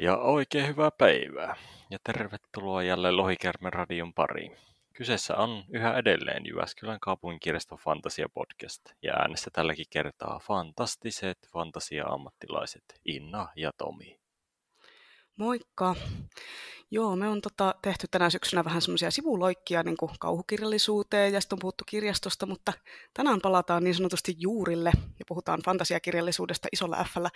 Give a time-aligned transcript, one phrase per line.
[0.00, 1.56] Ja oikein hyvää päivää.
[1.90, 4.56] Ja tervetuloa jälleen Lohikärmen radion pariin.
[4.92, 8.80] Kyseessä on yhä edelleen Jyväskylän kaupunkirjaston Fantasia Podcast.
[9.02, 14.20] Ja äänessä tälläkin kertaa fantastiset fantasia-ammattilaiset Inna ja Tomi.
[15.36, 15.96] Moikka!
[16.90, 21.56] Joo, me on tota, tehty tänä syksynä vähän semmoisia sivuloikkia niin kuin kauhukirjallisuuteen ja sitten
[21.56, 22.72] on puhuttu kirjastosta, mutta
[23.14, 27.30] tänään palataan niin sanotusti juurille ja puhutaan fantasiakirjallisuudesta isolla Fllä.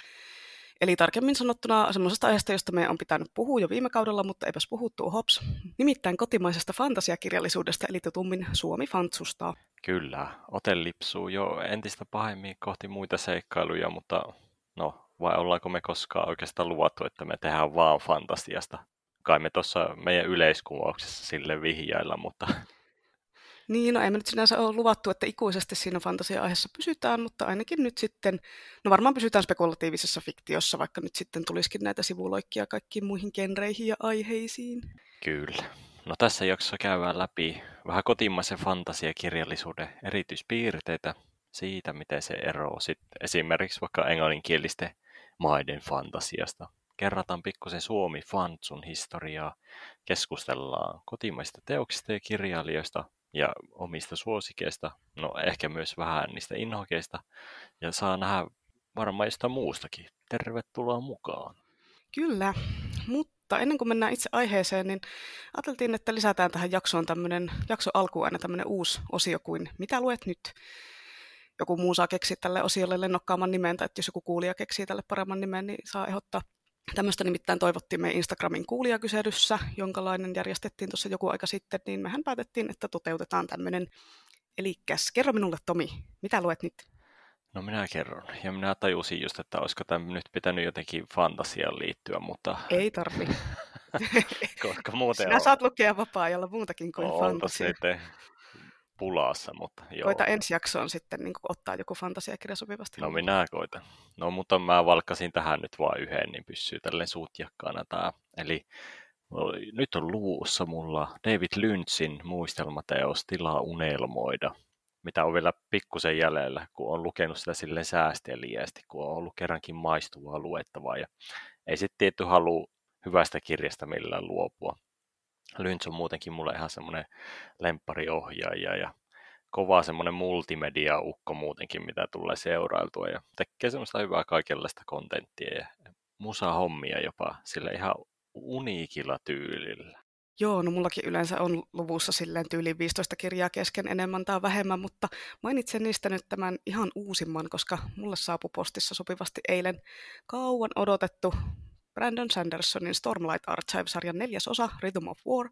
[0.80, 4.66] Eli tarkemmin sanottuna semmoisesta aiheesta, josta meidän on pitänyt puhua jo viime kaudella, mutta eipäs
[4.70, 5.40] puhuttu hops.
[5.78, 9.54] Nimittäin kotimaisesta fantasiakirjallisuudesta, eli tutummin Suomi Fantsusta.
[9.84, 14.22] Kyllä, ote lipsuu jo entistä pahemmin kohti muita seikkailuja, mutta
[14.76, 18.78] no, vai ollaanko me koskaan oikeastaan luvattu, että me tehdään vaan fantasiasta?
[19.22, 22.46] Kai me tuossa meidän yleiskuvauksessa sille vihjailla, mutta
[23.68, 27.82] niin, no ei me nyt sinänsä ole luvattu, että ikuisesti siinä fantasia-aiheessa pysytään, mutta ainakin
[27.82, 28.40] nyt sitten,
[28.84, 33.96] no varmaan pysytään spekulatiivisessa fiktiossa, vaikka nyt sitten tulisikin näitä sivuloikkia kaikkiin muihin genreihin ja
[34.00, 34.82] aiheisiin.
[35.24, 35.64] Kyllä.
[36.06, 41.14] No tässä jaksossa käydään läpi vähän kotimaisen fantasiakirjallisuuden erityispiirteitä
[41.52, 44.90] siitä, miten se eroaa sitten esimerkiksi vaikka englanninkielisten
[45.38, 46.68] maiden fantasiasta.
[46.96, 49.54] Kerrataan pikkusen Suomi Fantsun historiaa,
[50.04, 53.04] keskustellaan kotimaista teoksista ja kirjailijoista
[53.34, 57.20] ja omista suosikeista, no ehkä myös vähän niistä inhokeista,
[57.80, 58.46] ja saa nähdä
[58.96, 60.06] varmaan jostain muustakin.
[60.28, 61.54] Tervetuloa mukaan.
[62.14, 62.54] Kyllä,
[63.06, 65.00] mutta ennen kuin mennään itse aiheeseen, niin
[65.56, 70.26] ajateltiin, että lisätään tähän jaksoon tämmöinen, jakso alkuun aina tämmöinen uusi osio kuin Mitä luet
[70.26, 70.40] nyt?
[71.58, 75.02] Joku muu saa keksiä tälle osiolle lennokkaamman nimen, tai että jos joku kuulija keksii tälle
[75.08, 76.40] paremman nimen, niin saa ehdottaa
[76.94, 82.70] Tämmöistä nimittäin toivottiin me Instagramin kuulijakyselyssä, jonkalainen järjestettiin tuossa joku aika sitten, niin mehän päätettiin,
[82.70, 83.86] että toteutetaan tämmöinen.
[84.58, 84.74] Eli
[85.14, 85.88] kerro minulle Tomi,
[86.22, 86.74] mitä luet nyt?
[87.54, 88.22] No minä kerron.
[88.44, 92.58] Ja minä tajusin just, että olisiko tämä nyt pitänyt jotenkin fantasiaan liittyä, mutta...
[92.70, 93.28] Ei tarvi.
[94.62, 95.40] Koska muuten Sinä on...
[95.40, 97.72] saat lukea vapaa-ajalla muutakin kuin on fantasia
[98.98, 100.04] pulassa, mutta joo.
[100.04, 103.00] Koita ensi jaksoon sitten niin ottaa joku fantasiakirja sopivasti.
[103.00, 103.82] No minä koitan.
[104.16, 108.12] No mutta mä valkkasin tähän nyt vain yhden, niin pysyy tälleen suutjakkaana tää.
[108.36, 108.66] Eli
[109.72, 114.54] nyt on luvussa mulla David Lynchin muistelmateos Tilaa unelmoida,
[115.02, 119.74] mitä on vielä pikkusen jäljellä, kun on lukenut sitä sille säästeliästi, kun on ollut kerrankin
[119.74, 120.96] maistuvaa luettavaa.
[120.96, 121.06] Ja
[121.66, 122.66] ei sitten tietty halu
[123.06, 124.76] hyvästä kirjasta millään luopua.
[125.58, 127.04] Lynch on muutenkin mulle ihan semmoinen
[127.58, 128.94] lemppariohjaaja ja
[129.50, 135.66] kova semmoinen multimedia-ukko muutenkin, mitä tulee seurailtua ja tekee semmoista hyvää kaikenlaista kontenttia ja
[136.18, 137.94] musa-hommia jopa sille ihan
[138.34, 140.04] uniikilla tyylillä.
[140.40, 145.08] Joo, no mullakin yleensä on luvussa silleen tyyliin 15 kirjaa kesken enemmän tai vähemmän, mutta
[145.42, 149.80] mainitsen niistä nyt tämän ihan uusimman, koska mulle saapui postissa sopivasti eilen
[150.26, 151.34] kauan odotettu
[151.94, 155.48] Brandon Sandersonin Stormlight Archive-sarjan neljäs osa, Rhythm of War.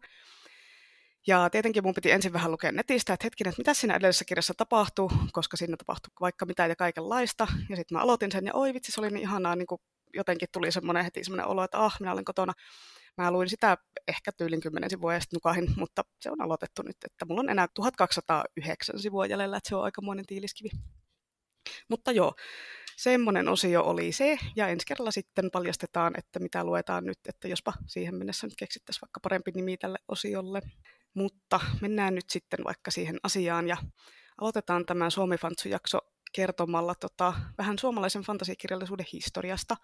[1.27, 4.53] Ja tietenkin mun piti ensin vähän lukea netistä, että hetkinen, että mitä siinä edellisessä kirjassa
[4.57, 7.47] tapahtuu, koska siinä tapahtuu vaikka mitä ja kaikenlaista.
[7.69, 9.81] Ja sitten mä aloitin sen, ja oi vitsi, se oli niin ihanaa, niin kuin
[10.13, 12.53] jotenkin tuli semmoinen heti semmoinen olo, että ah, minä olen kotona.
[13.17, 13.77] Mä luin sitä
[14.07, 17.49] ehkä tyylin kymmenen sivua ja sitten nukahin, mutta se on aloitettu nyt, että mulla on
[17.49, 20.69] enää 1209 sivua jäljellä, että se on aikamoinen tiiliskivi.
[21.89, 22.33] Mutta joo,
[22.97, 27.73] semmoinen osio oli se, ja ensi kerralla sitten paljastetaan, että mitä luetaan nyt, että jospa
[27.87, 30.61] siihen mennessä nyt keksittäisiin vaikka parempi nimi tälle osiolle.
[31.13, 33.77] Mutta mennään nyt sitten vaikka siihen asiaan, ja
[34.41, 35.99] aloitetaan tämä Suomi Fantsu-jakso
[36.33, 39.77] kertomalla tota, vähän suomalaisen fantasikirjallisuuden historiasta.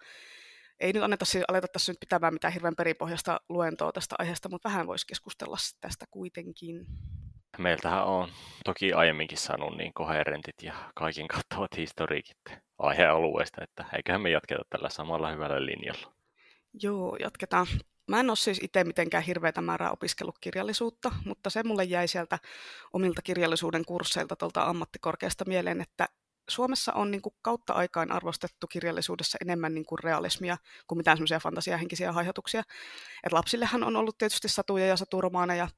[0.80, 4.86] Ei nyt anneta aleta tässä nyt pitämään mitään hirveän perinpohjasta luentoa tästä aiheesta, mutta vähän
[4.86, 6.86] voisi keskustella tästä kuitenkin
[7.58, 8.28] meiltähän on
[8.64, 12.38] toki aiemminkin saanut niin koherentit ja kaikin kattavat historiikit
[12.78, 16.12] aihealueesta, että eiköhän me jatketa tällä samalla hyvällä linjalla.
[16.82, 17.66] Joo, jatketaan.
[18.08, 22.38] Mä en ole siis itse mitenkään hirveätä määrää opiskellut kirjallisuutta, mutta se mulle jäi sieltä
[22.92, 26.08] omilta kirjallisuuden kursseilta tuolta ammattikorkeasta mieleen, että
[26.50, 31.40] Suomessa on niin kuin kautta aikaan arvostettu kirjallisuudessa enemmän niin kuin realismia kuin mitään semmoisia
[31.40, 32.62] fantasiahenkisiä haihatuksia.
[33.24, 35.68] Et lapsillehan on ollut tietysti satuja ja saturomaaneja,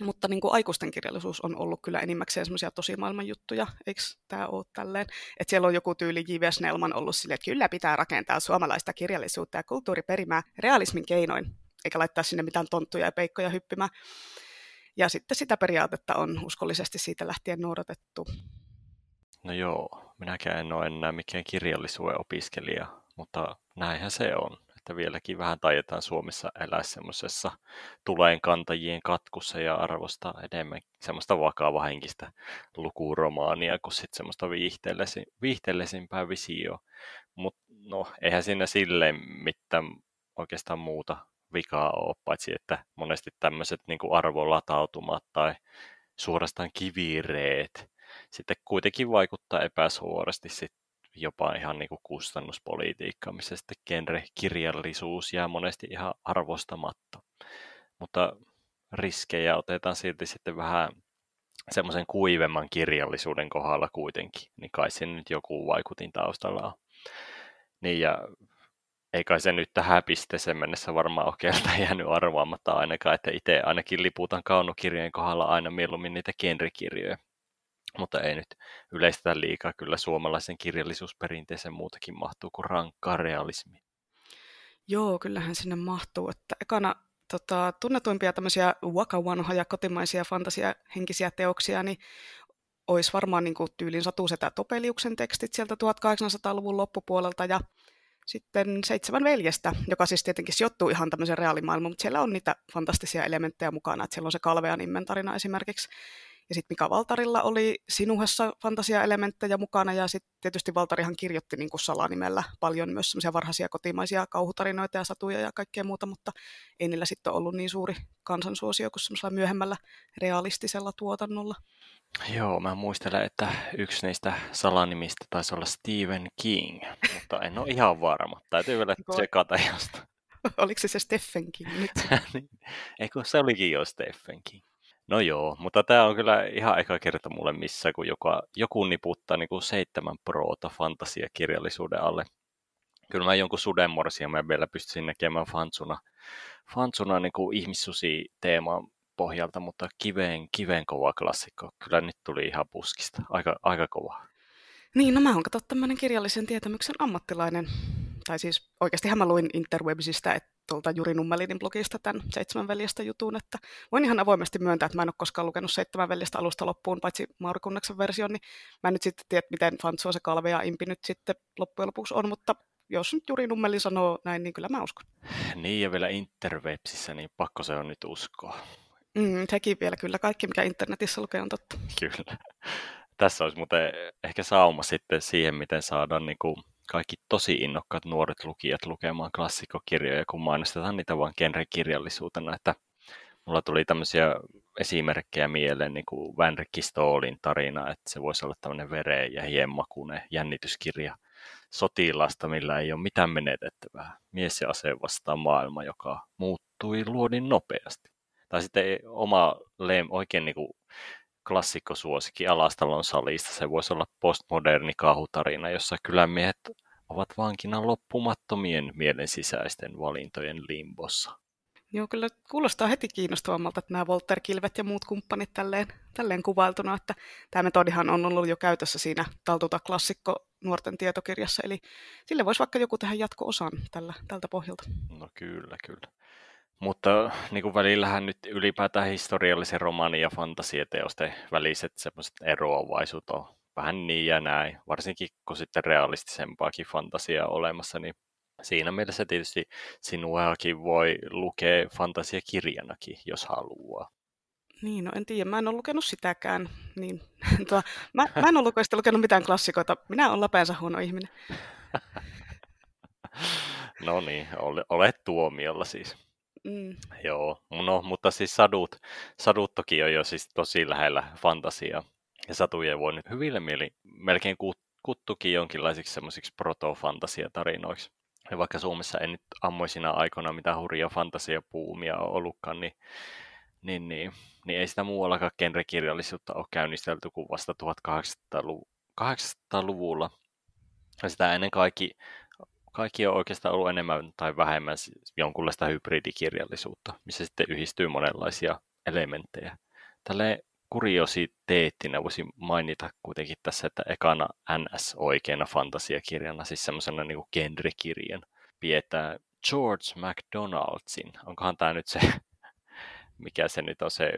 [0.00, 4.46] mutta niin kuin aikuisten kirjallisuus on ollut kyllä enimmäkseen semmoisia tosi maailman juttuja, eikö tämä
[4.46, 5.06] ole tälleen?
[5.40, 6.50] Että siellä on joku tyyli J.V.
[6.50, 11.46] Snellman ollut sille, että kyllä pitää rakentaa suomalaista kirjallisuutta ja kulttuuriperimää realismin keinoin,
[11.84, 13.90] eikä laittaa sinne mitään tonttuja ja peikkoja hyppimään.
[14.96, 18.26] Ja sitten sitä periaatetta on uskollisesti siitä lähtien noudatettu.
[19.44, 24.56] No joo, minäkään en ole enää mikään kirjallisuuden opiskelija, mutta näinhän se on
[24.90, 27.50] että vieläkin vähän taitetaan Suomessa elää semmoisessa
[28.42, 32.32] kantajien katkussa ja arvostaa enemmän semmoista vakavahenkistä
[32.76, 36.78] lukuromaania kuin sitten semmoista viihteellisin, viihteellisimpää visioa.
[37.34, 39.84] Mutta no, eihän siinä silleen mitään
[40.36, 41.16] oikeastaan muuta
[41.52, 45.54] vikaa ole, paitsi että monesti tämmöiset niin arvolatautumat tai
[46.16, 47.90] suorastaan kivireet
[48.30, 50.72] sitten kuitenkin vaikuttaa epäsuorasti sit
[51.16, 57.22] jopa ihan niin kuin kustannuspolitiikkaan, missä sitten genre-kirjallisuus jää monesti ihan arvostamatta.
[57.98, 58.36] Mutta
[58.92, 60.88] riskejä otetaan silti sitten vähän
[61.70, 66.72] semmoisen kuivemman kirjallisuuden kohdalla kuitenkin, niin kai se nyt joku vaikutin taustalla on.
[67.80, 68.18] Niin ja
[69.12, 73.60] ei kai se nyt tähän pisteeseen mennessä varmaan ole keltä jäänyt arvaamatta ainakaan, että itse
[73.60, 77.16] ainakin liputan kaunokirjojen kohdalla aina mieluummin niitä genrekirjoja.
[77.98, 78.54] Mutta ei nyt
[78.92, 83.78] yleistetä liikaa, kyllä suomalaisen kirjallisuusperinteeseen muutakin mahtuu kuin rankkaa realismi.
[84.88, 86.28] Joo, kyllähän sinne mahtuu.
[86.28, 86.94] Että ekana
[87.30, 89.18] tota, tunnetuimpia tämmöisiä waka
[89.68, 91.98] kotimaisia fantasiahenkisiä teoksia, niin
[92.88, 97.60] olisi varmaan niin kuin tyylin Satusetä Topeliuksen tekstit sieltä 1800-luvun loppupuolelta ja
[98.26, 103.24] sitten Seitsemän veljestä, joka siis tietenkin sijoittuu ihan tämmöiseen reaalimaailmaan, mutta siellä on niitä fantastisia
[103.24, 105.88] elementtejä mukana, että siellä on se Kalvean inventarina esimerkiksi.
[106.50, 111.80] Ja sitten Mika Valtarilla oli Sinuhessa fantasiaelementtejä mukana, ja sitten tietysti Valtarihan kirjoitti niin kuin
[111.80, 116.32] salanimellä paljon myös semmoisia varhaisia kotimaisia kauhutarinoita ja satuja ja kaikkea muuta, mutta
[116.80, 119.76] ei niillä sitten ollut niin suuri kansansuosio kuin semmoisella myöhemmällä
[120.18, 121.54] realistisella tuotannolla.
[122.34, 126.82] Joo, mä muistelen, että yksi niistä salanimistä taisi olla Stephen King,
[127.14, 128.40] mutta en ole ihan varma.
[128.50, 130.06] Täytyy vielä tsekata josta.
[130.56, 131.90] Oliko se se Stephen King nyt?
[132.34, 132.48] Niin.
[132.98, 134.69] Eikö se olikin jo Stephen King?
[135.10, 139.36] No joo, mutta tämä on kyllä ihan eka kerta mulle missä, kun joka, joku niputtaa
[139.36, 142.24] niin kuin seitsemän proota fantasiakirjallisuuden alle.
[143.12, 145.98] Kyllä mä jonkun sudenmorsia mä vielä pystyisin näkemään fansuna,
[146.74, 148.86] fansuna niin kuin ihmissusi teeman
[149.16, 151.70] pohjalta, mutta kiveen, kiveen kova klassikko.
[151.84, 153.22] Kyllä nyt tuli ihan puskista.
[153.30, 154.22] Aika, aika kova.
[154.94, 157.66] Niin, no mä oon katsottu tämmöinen kirjallisen tietämyksen ammattilainen.
[158.26, 163.36] Tai siis oikeasti mä luin Interwebsistä, että tuolta Juri Nummelinin blogista tämän Seitsemän veljestä jutun,
[163.36, 163.58] että
[163.92, 167.26] voin ihan avoimesti myöntää, että mä en ole koskaan lukenut Seitsemän veljestä alusta loppuun, paitsi
[167.38, 168.40] Mauri Kunnaksen version, niin
[168.82, 172.14] mä en nyt sitten tiedä, miten Fantsua se Kalve ja Impi nyt sitten loppujen lopuksi
[172.14, 172.54] on, mutta
[172.88, 175.06] jos nyt Juri Nummelin sanoo näin, niin kyllä mä uskon.
[175.54, 178.58] Niin, ja vielä Interwebsissä, niin pakko se on nyt uskoa.
[179.14, 180.18] Mm, sekin vielä kyllä.
[180.18, 181.78] Kaikki, mikä internetissä lukee, on totta.
[182.00, 182.38] Kyllä.
[183.16, 183.92] Tässä olisi muuten
[184.24, 186.56] ehkä sauma sitten siihen, miten saadaan niin kuin
[186.90, 192.54] kaikki tosi innokkaat nuoret lukijat lukemaan klassikkokirjoja, kun mainostetaan niitä vain genrekirjallisuutena.
[192.54, 192.74] Että
[193.46, 194.34] mulla tuli tämmöisiä
[194.80, 200.22] esimerkkejä mieleen, niin kuin Van Stoolin tarina, että se voisi olla tämmöinen vereen ja hienmakuinen
[200.30, 201.16] jännityskirja
[201.70, 204.18] sotilasta, millä ei ole mitään menetettävää.
[204.32, 208.08] Mies ja ase vastaan maailma, joka muuttui luodin nopeasti.
[208.48, 210.70] Tai sitten oma lem, oikein niin kuin
[211.48, 213.54] klassikkosuosikki Alastalon salista.
[213.54, 216.70] Se voisi olla postmoderni kahutarina, jossa kylämiehet
[217.08, 221.40] ovat vankina loppumattomien mielen sisäisten valintojen limbossa.
[221.92, 227.14] Joo, kyllä kuulostaa heti kiinnostavammalta, että nämä Volter-kilvet ja muut kumppanit tälleen, tälleen kuvailtuna, että
[227.50, 231.78] tämä metodihan on ollut jo käytössä siinä Taltuta klassikko nuorten tietokirjassa, eli
[232.26, 234.82] sille voisi vaikka joku tehdä jatko-osan tällä, tältä pohjalta.
[235.18, 236.19] No kyllä, kyllä.
[236.80, 243.46] Mutta niin kuin välillähän nyt ylipäätään historiallisen romaanin ja fantasiateosten väliset semmoiset eroavaisuut on
[243.76, 248.14] vähän niin ja näin, varsinkin kun sitten realistisempaakin fantasiaa olemassa, niin
[248.62, 249.64] siinä mielessä tietysti
[250.00, 254.08] sinuakin voi lukea fantasiakirjanakin, jos haluaa.
[254.82, 256.68] Niin, no en tiedä, mä en ole lukenut sitäkään.
[256.96, 257.20] Niin,
[257.68, 257.82] tuo,
[258.14, 261.30] mä, mä en ole lukenut mitään klassikoita, minä olen läpeensä huono ihminen.
[264.06, 264.48] no niin,
[264.88, 266.29] olet tuomiolla siis.
[266.64, 266.96] Mm.
[267.24, 268.96] Joo, no, mutta siis sadut,
[269.38, 272.02] sadut toki on jo siis tosi lähellä fantasiaa.
[272.48, 274.56] Ja satuja voi nyt hyville mieli melkein
[275.02, 278.10] kuttukin jonkinlaisiksi semmoisiksi proto-fantasiatarinoiksi.
[278.50, 282.92] Ja vaikka Suomessa ei nyt ammoisina aikoina mitään hurjaa fantasiapuumia ole ollutkaan, niin,
[283.82, 284.32] niin, niin,
[284.66, 290.30] niin ei sitä muuallakaan genrekirjallisuutta ole käynnistelty kuin vasta 1800-luvulla.
[291.22, 292.10] Ja sitä ennen kaikki
[292.92, 294.96] kaikki on oikeastaan ollut enemmän tai vähemmän
[295.36, 299.78] jonkunlaista hybridikirjallisuutta, missä sitten yhdistyy monenlaisia elementtejä.
[300.24, 308.42] Tälle kuriositeettina voisi mainita kuitenkin tässä, että ekana NS-oikeana fantasiakirjana, siis semmoisena niin genrekirjan,
[308.80, 309.38] pidetään
[309.70, 311.32] George McDonaldsin.
[311.46, 312.20] Onkohan tämä nyt se,
[313.38, 314.30] mikä se nyt on se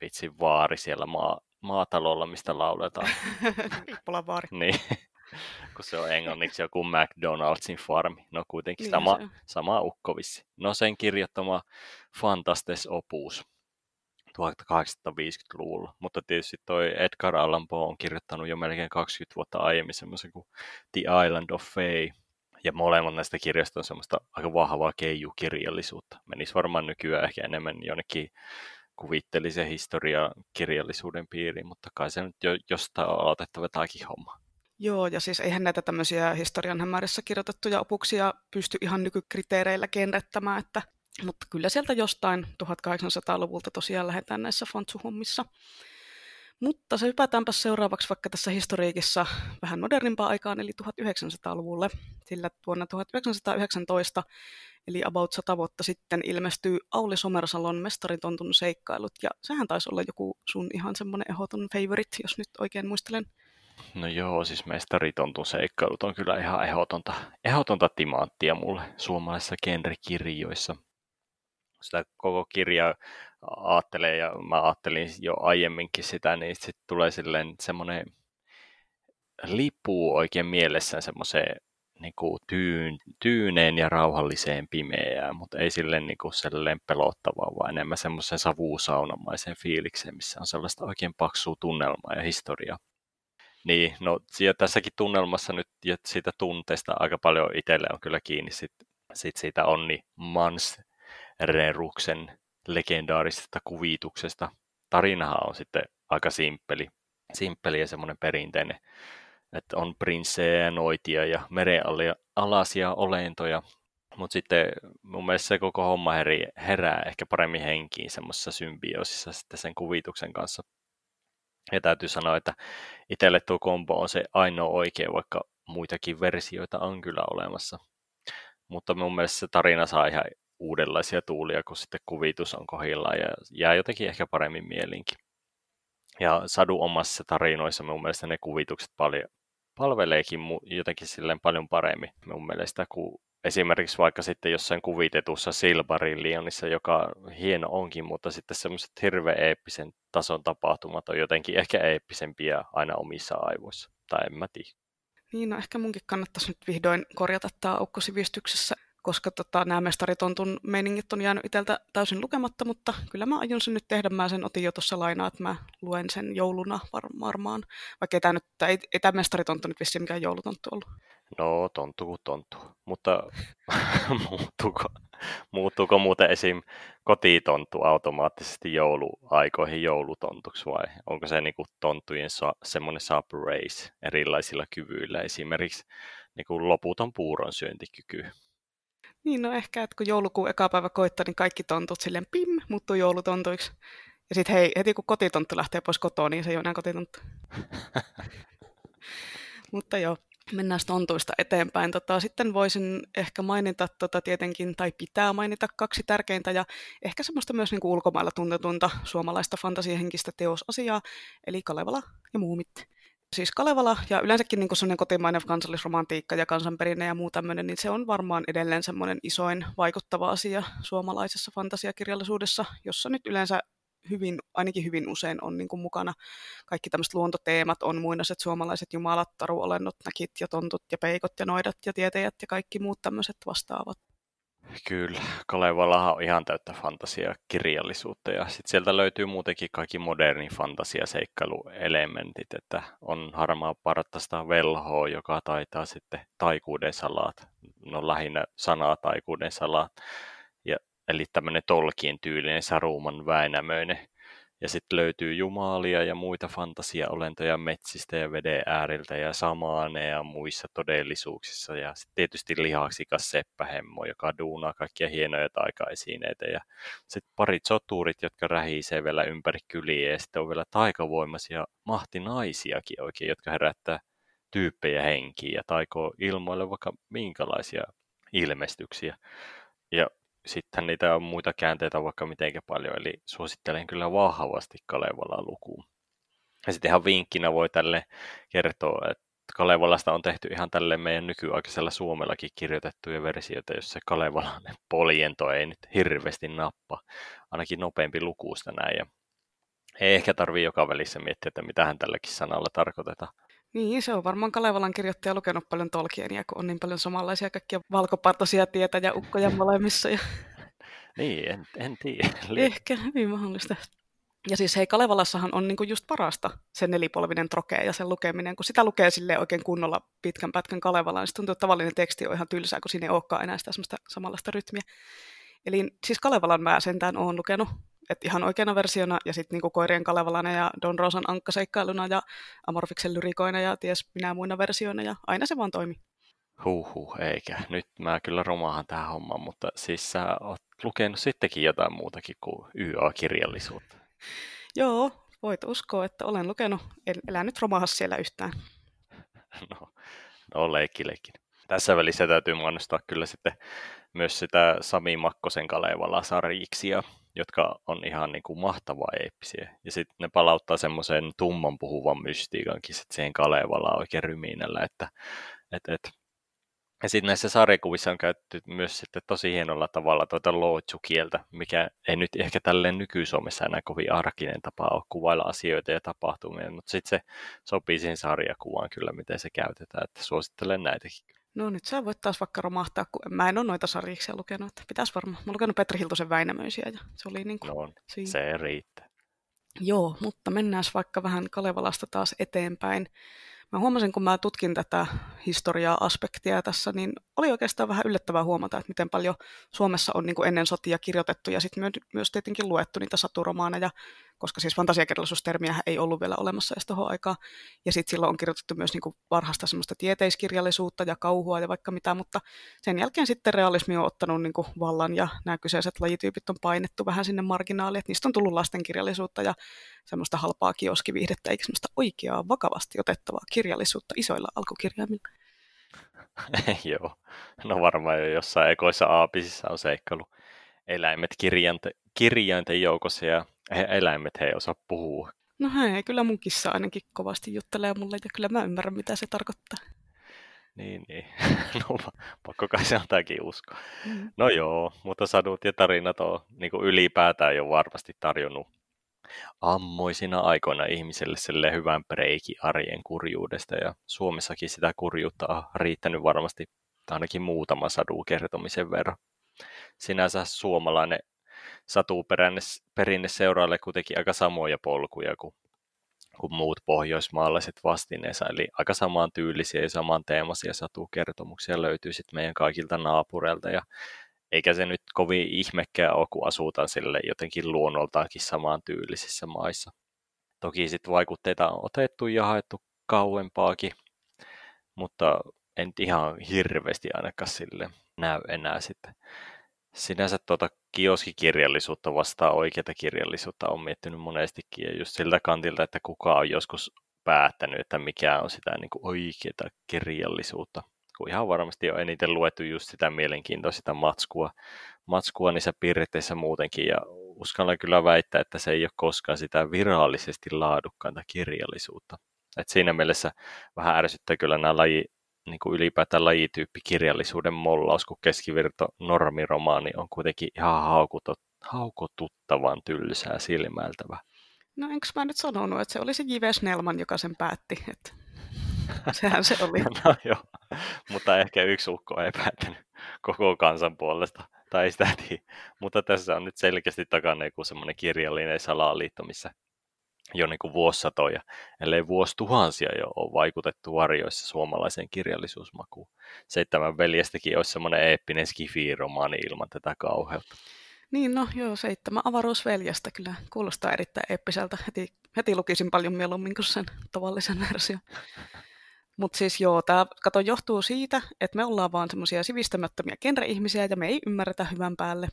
[0.00, 3.08] vitsin vaari siellä maa, maatalolla, mistä lauletaan?
[3.86, 4.48] Pippulan vaari.
[4.50, 4.80] niin
[5.76, 8.26] kun se on englanniksi joku McDonald'sin farmi.
[8.30, 10.44] No kuitenkin niin sama, sama ukkovissi.
[10.56, 11.62] No sen kirjoittama
[12.20, 13.44] Fantastes Opus
[14.38, 20.32] 1850-luvulla, mutta tietysti toi Edgar Allan Poe on kirjoittanut jo melkein 20 vuotta aiemmin semmoisen
[20.32, 20.46] kuin
[20.92, 22.08] The Island of Fae,
[22.64, 26.20] Ja molemmat näistä kirjoista on semmoista aika vahvaa keijukirjallisuutta.
[26.26, 28.30] Menisi varmaan nykyään ehkä enemmän jonnekin
[28.96, 34.40] kuvittelisen historia kirjallisuuden piiriin, mutta kai se nyt jo jostain on aloitettava tämäkin homma.
[34.82, 40.82] Joo, ja siis eihän näitä tämmöisiä historian hämärissä kirjoitettuja opuksia pysty ihan nykykriteereillä kenrettämään, että,
[41.24, 45.44] mutta kyllä sieltä jostain 1800-luvulta tosiaan lähdetään näissä fontsuhommissa.
[46.60, 49.26] Mutta se hypätäänpä seuraavaksi vaikka tässä historiikissa
[49.62, 51.90] vähän modernimpaan aikaan, eli 1900-luvulle,
[52.24, 54.22] sillä vuonna 1919,
[54.88, 60.38] eli about 100 vuotta sitten, ilmestyy Auli Somersalon Mestaritontun seikkailut, ja sehän taisi olla joku
[60.50, 63.26] sun ihan semmoinen ehdoton favorite, jos nyt oikein muistelen.
[63.94, 70.76] No joo, siis mestaritontun seikkailut on kyllä ihan ehdotonta, ehdotonta timanttia mulle suomalaisissa genrekirjoissa.
[71.82, 72.94] Sitä koko kirjaa
[73.56, 78.06] ajattelee, ja mä ajattelin jo aiemminkin sitä, niin sitten tulee silleen semmoinen
[79.42, 81.56] lipuu oikein mielessään semmoiseen
[82.00, 87.70] niin kuin tyyn, tyyneen ja rauhalliseen pimeään, mutta ei silleen, niin kuin silleen pelottavaa, vaan
[87.70, 92.78] enemmän semmoisen savuusaunamaisen fiilikseen, missä on sellaista oikein paksua tunnelmaa ja historiaa.
[93.64, 94.18] Niin, no
[94.58, 98.72] tässäkin tunnelmassa nyt ja siitä tunteesta aika paljon itselle on kyllä kiinni sit,
[99.14, 102.38] sit siitä Onni Mansreruksen
[102.68, 104.50] legendaarisesta kuvituksesta.
[104.90, 106.88] Tarinahan on sitten aika simppeli,
[107.34, 108.80] simppeli ja semmoinen perinteinen,
[109.52, 113.62] että on prinssejä ja noitia ja merenalaisia olentoja,
[114.16, 114.66] mutta sitten
[115.02, 116.12] mun mielestä se koko homma
[116.56, 120.62] herää ehkä paremmin henkiin semmoisessa symbioosissa sitten sen kuvituksen kanssa.
[121.72, 122.52] Ja täytyy sanoa, että
[123.10, 127.78] itselle tuo kombo on se ainoa oikea, vaikka muitakin versioita on kyllä olemassa.
[128.68, 130.24] Mutta mun mielestä se tarina saa ihan
[130.58, 135.18] uudenlaisia tuulia, kun sitten kuvitus on kohdillaan ja jää jotenkin ehkä paremmin mielinkin.
[136.20, 139.28] Ja Sadu omassa tarinoissa mun mielestä ne kuvitukset paljon,
[139.78, 147.12] palveleekin jotenkin silleen paljon paremmin mun mielestä kuin esimerkiksi vaikka sitten jossain kuvitetussa Silbarillionissa, joka
[147.38, 153.36] hieno onkin, mutta sitten semmoiset hirveän eeppisen tason tapahtumat on jotenkin ehkä eeppisempiä aina omissa
[153.40, 154.70] aivoissa, tai en mä tiedä.
[155.32, 160.60] Niin, no ehkä munkin kannattaisi nyt vihdoin korjata tämä aukko sivistyksessä koska tota, nämä mestaritontun
[160.62, 164.08] meiningit on jäänyt itseltä täysin lukematta, mutta kyllä mä aion sen nyt tehdä.
[164.08, 167.62] Mä sen otin jo tuossa lainaa, että mä luen sen jouluna var- varmaan.
[168.00, 170.88] Vaikka tämä, nyt, ei tämä mestaritonttu nyt vissiin mikään joulutonttu ollut.
[171.38, 172.56] No, tonttu kuin tonttu.
[172.84, 173.22] Mutta
[174.30, 174.84] muuttuuko,
[175.50, 176.62] muuttuuko muuten esim.
[177.04, 185.20] kotitonttu automaattisesti jouluaikoihin joulutontuksi vai onko se niin kuin tonttujen sa- semmoinen subrace erilaisilla kyvyillä,
[185.20, 185.84] esimerkiksi
[186.36, 188.24] niin kuin loputon puuron syöntikyky?
[189.24, 192.96] Niin, no ehkä, että kun joulukuun eka päivä koittaa, niin kaikki tontut silleen pim, muuttuu
[192.96, 193.72] joulutontuiksi.
[194.30, 197.20] Ja sitten hei, heti kun kotitonttu lähtee pois kotoa, niin se ei ole enää kotitonttu.
[199.72, 200.16] Mutta joo,
[200.52, 201.90] mennään tontuista eteenpäin.
[201.90, 206.64] Tota, sitten voisin ehkä mainita tota, tietenkin, tai pitää mainita kaksi tärkeintä ja
[207.02, 211.00] ehkä semmoista myös niin kuin ulkomailla tuntetunta suomalaista fantasiahenkistä teosasiaa,
[211.46, 212.02] eli Kalevala
[212.34, 212.68] ja Muumit
[213.36, 217.90] siis Kalevala ja yleensäkin niin semmoinen kotimainen kansallisromantiikka ja kansanperinne ja muu tämmöinen, niin se
[217.90, 223.60] on varmaan edelleen semmoinen isoin vaikuttava asia suomalaisessa fantasiakirjallisuudessa, jossa nyt yleensä
[224.10, 226.12] hyvin, ainakin hyvin usein on niin kuin mukana.
[226.66, 231.76] Kaikki tämmöiset luontoteemat, on muinaiset suomalaiset jumalat, taruolennot, näkit ja tontut ja peikot ja noidat
[231.86, 233.98] ja tietäjät ja kaikki muut tämmöiset vastaavat.
[234.88, 242.82] Kyllä, Kalevalahan on ihan täyttä fantasiakirjallisuutta ja sitten sieltä löytyy muutenkin kaikki moderni fantasiaseikkailuelementit, että
[243.00, 247.48] on harmaa parttasta velhoa, joka taitaa sitten taikuuden salat,
[247.84, 250.02] no lähinnä sanaa taikuuden salat, ja,
[251.10, 253.98] eli tämmöinen Tolkien tyylinen Saruman Väinämöinen
[254.60, 261.76] ja sitten löytyy jumalia ja muita fantasiaolentoja metsistä ja veden ääriltä ja samaaneja muissa todellisuuksissa.
[261.76, 266.44] Ja sitten tietysti lihaksikas seppähemmo, joka duunaa kaikkia hienoja taikaesineitä.
[266.44, 266.60] Ja
[267.08, 270.10] sitten parit soturit, jotka rähisee vielä ympäri kyliä.
[270.10, 273.98] Ja sitten on vielä taikavoimaisia mahtinaisiakin oikein, jotka herättää
[274.50, 277.82] tyyppejä henkiin ja taikoo ilmoille vaikka minkälaisia
[278.32, 279.16] ilmestyksiä.
[279.92, 280.06] Ja
[280.46, 285.84] sitten niitä on muita käänteitä vaikka mitenkä paljon, eli suosittelen kyllä vahvasti Kalevalan lukuun.
[286.66, 288.04] Ja sitten ihan vinkkinä voi tälle
[288.48, 289.24] kertoa, että
[289.56, 295.78] Kalevalasta on tehty ihan tälle meidän nykyaikaisella suomellakin kirjoitettuja versioita, jossa Kalevalan poljento ei nyt
[295.94, 297.00] hirveästi nappa,
[297.50, 298.96] ainakin nopeampi lukuusta näin.
[298.98, 299.06] Ja
[300.00, 303.34] ei ehkä tarvii joka välissä miettiä, että mitä hän tälläkin sanalla tarkoitetaan.
[303.72, 307.80] Niin, se on varmaan Kalevalan kirjoittaja lukenut paljon Tolkienia, kun on niin paljon samanlaisia kaikkia
[307.92, 310.08] valkopartoisia tietä ja ukkoja molemmissa.
[310.08, 310.18] Ja...
[311.18, 312.28] niin, en, en tiedä.
[312.56, 313.76] Ehkä, hyvin mahdollista.
[314.50, 318.56] Ja siis hei, Kalevalassahan on niinku just parasta se nelipolvinen trokea ja sen lukeminen.
[318.56, 322.34] Kun sitä lukee sille oikein kunnolla pitkän pätkän Kalevalaan, niin tuntuu, että tavallinen teksti on
[322.34, 323.70] ihan tylsää, kun siinä ei olekaan enää sitä
[324.08, 324.82] samanlaista rytmiä.
[325.66, 327.68] Eli siis Kalevalan mä sentään oon lukenut,
[328.10, 332.22] että ihan oikeana versiona, ja sitten niinku Koirien Kalevalana ja Don Rosan ankkaseikkailuna ja
[332.66, 335.94] Amorfiksen lyrikoina ja ties minä muina versioina, ja aina se vaan toimi.
[336.64, 337.62] Huhhuh, eikä.
[337.68, 342.68] Nyt mä kyllä romaahan tähän hommaan, mutta siis sä oot lukenut sittenkin jotain muutakin kuin
[342.78, 343.96] YA-kirjallisuutta.
[344.76, 345.10] Joo,
[345.42, 346.80] voit uskoa, että olen lukenut.
[347.06, 348.52] En elänyt romaha siellä yhtään.
[349.70, 349.88] No,
[350.54, 351.32] no leikki, leikki.
[351.68, 353.52] Tässä välissä täytyy mainostaa kyllä sitten
[354.12, 357.02] myös sitä Sami Makkosen Kalevala sarjiksia,
[357.36, 359.76] jotka on ihan niin kuin mahtavaa eeppisiä.
[359.84, 365.08] Ja sitten ne palauttaa semmoisen tumman puhuvan mystiikankin sitten siihen Kalevalaan oikein ryminällä, että
[365.72, 366.10] et, et,
[367.02, 372.16] ja sitten näissä sarjakuvissa on käytetty myös sitten tosi hienolla tavalla tuota lootsu-kieltä, mikä ei
[372.16, 377.18] nyt ehkä tälleen nyky-Suomessa enää kovin arkinen tapa ole kuvailla asioita ja tapahtumia, mutta sitten
[377.20, 377.26] se
[377.64, 381.39] sopii siihen sarjakuvaan kyllä, miten se käytetään, että suosittelen näitäkin.
[381.54, 384.82] No nyt sä voit taas vaikka romahtaa, kun mä en ole noita sarjiksia lukenut, että
[384.88, 385.42] pitäisi varmaan.
[385.42, 388.30] Mä oon lukenut Petri Hiltosen Väinämöisiä ja se oli niin kuin no, siinä.
[388.30, 389.10] se riittää.
[389.80, 393.06] Joo, mutta mennään vaikka vähän Kalevalasta taas eteenpäin.
[393.72, 395.06] Mä huomasin, kun mä tutkin tätä
[395.46, 399.34] historiaa-aspektia tässä, niin oli oikeastaan vähän yllättävää huomata, että miten paljon
[399.74, 403.90] Suomessa on niin kuin ennen sotia kirjoitettu ja sitten myös tietenkin luettu niitä saturomaaneja
[404.40, 407.36] koska siis fantasiakirjallisuustermiä ei ollut vielä olemassa edes tuohon aikaan.
[407.84, 411.90] Ja sitten silloin on kirjoitettu myös niin kuin varhaista semmoista tieteiskirjallisuutta ja kauhua ja vaikka
[411.90, 412.40] mitä, mutta
[412.82, 417.06] sen jälkeen sitten realismi on ottanut niin kuin vallan ja nämä kyseiset lajityypit on painettu
[417.06, 419.54] vähän sinne marginaaliin, että niistä on tullut lastenkirjallisuutta ja
[420.04, 425.28] semmoista halpaa kioskiviihdettä, eikä semmoista oikeaa vakavasti otettavaa kirjallisuutta isoilla alkukirjaimilla.
[426.92, 427.16] Joo,
[427.64, 430.24] no varmaan jo jossain ekoissa aapisissa on seikkailu
[430.88, 431.30] eläimet
[432.14, 435.30] kirjainten, joukossa ja eläimet he ei osaa puhua.
[435.58, 439.26] No hei, kyllä mun kissa ainakin kovasti juttelee mulle ja kyllä mä ymmärrän mitä se
[439.26, 439.78] tarkoittaa.
[440.74, 441.24] Niin, niin.
[441.88, 441.96] No,
[442.46, 443.74] pakko kai se antaakin usko.
[444.06, 444.30] Mm.
[444.36, 448.66] No joo, mutta sadut ja tarinat on niin kuin ylipäätään jo varmasti tarjonnut
[449.60, 456.64] ammoisina aikoina ihmiselle sille hyvän breiki arjen kurjuudesta ja Suomessakin sitä kurjuutta on riittänyt varmasti
[457.10, 459.16] ainakin muutama sadu kertomisen verran.
[459.98, 461.18] Sinänsä suomalainen
[461.90, 465.54] satuperinne seuraalle kuitenkin aika samoja polkuja kuin,
[466.40, 472.54] kuin muut pohjoismaalaiset vastineensa, eli aika samaan tyylisiä ja saman teemaisia satukertomuksia löytyy sitten meidän
[472.54, 473.82] kaikilta naapureilta, ja
[474.52, 479.90] eikä se nyt kovin ihmekään ole, kun asutaan sille jotenkin luonnoltaankin samaan tyylisissä maissa.
[480.60, 483.92] Toki sitten vaikutteita on otettu ja haettu kauempaakin,
[484.94, 485.40] mutta
[485.76, 489.14] en ihan hirveästi ainakaan sille näy enää sitten
[489.94, 496.34] sinänsä tuota kioskikirjallisuutta vastaan oikeata kirjallisuutta on miettinyt monestikin ja just siltä kantilta, että kuka
[496.34, 496.92] on joskus
[497.24, 500.82] päättänyt, että mikä on sitä niin kuin oikeaa kirjallisuutta.
[501.18, 504.50] Kun ihan varmasti on eniten luettu just sitä mielenkiintoista matskua,
[505.06, 506.96] matskua niissä piirteissä muutenkin ja
[507.40, 512.18] uskallan kyllä väittää, että se ei ole koskaan sitä virallisesti laadukkainta kirjallisuutta.
[512.56, 513.32] Et siinä mielessä
[513.76, 515.04] vähän ärsyttää kyllä nämä laji,
[515.46, 523.38] niin kuin ylipäätään lajityyppi kirjallisuuden mollaus, kun keskivirto normiromaani on kuitenkin ihan haukutot, haukotuttavan tylsää
[523.38, 524.18] silmäiltävä.
[524.76, 526.52] No enkö mä nyt sanonut, että se oli se J.V.
[526.52, 528.12] Snellman, joka sen päätti, että
[529.12, 529.78] sehän se oli.
[530.04, 530.42] no joo,
[531.10, 532.78] mutta ehkä yksi ukko ei päättänyt
[533.20, 535.42] koko kansan puolesta, tai sitä tiedä.
[535.80, 539.50] Mutta tässä on nyt selkeästi takana joku semmoinen kirjallinen salaliitto, missä
[540.34, 541.40] jo niin kuin vuosisatoja,
[541.80, 546.08] ellei vuosituhansia jo ole vaikutettu varjoissa suomalaiseen kirjallisuusmakuun.
[546.48, 550.54] Seitsemän veljestäkin olisi semmoinen eeppinen skifi-romaani ilman tätä kauheutta.
[551.10, 554.78] Niin, no joo, seitsemän avaruusveljestä kyllä kuulostaa erittäin eeppiseltä.
[554.86, 558.00] Heti, heti lukisin paljon mieluummin kuin sen tavallisen version.
[559.16, 563.96] Mutta siis joo, tämä kato johtuu siitä, että me ollaan vaan semmoisia sivistämättömiä genre-ihmisiä ja
[563.96, 565.28] me ei ymmärretä hyvän päälle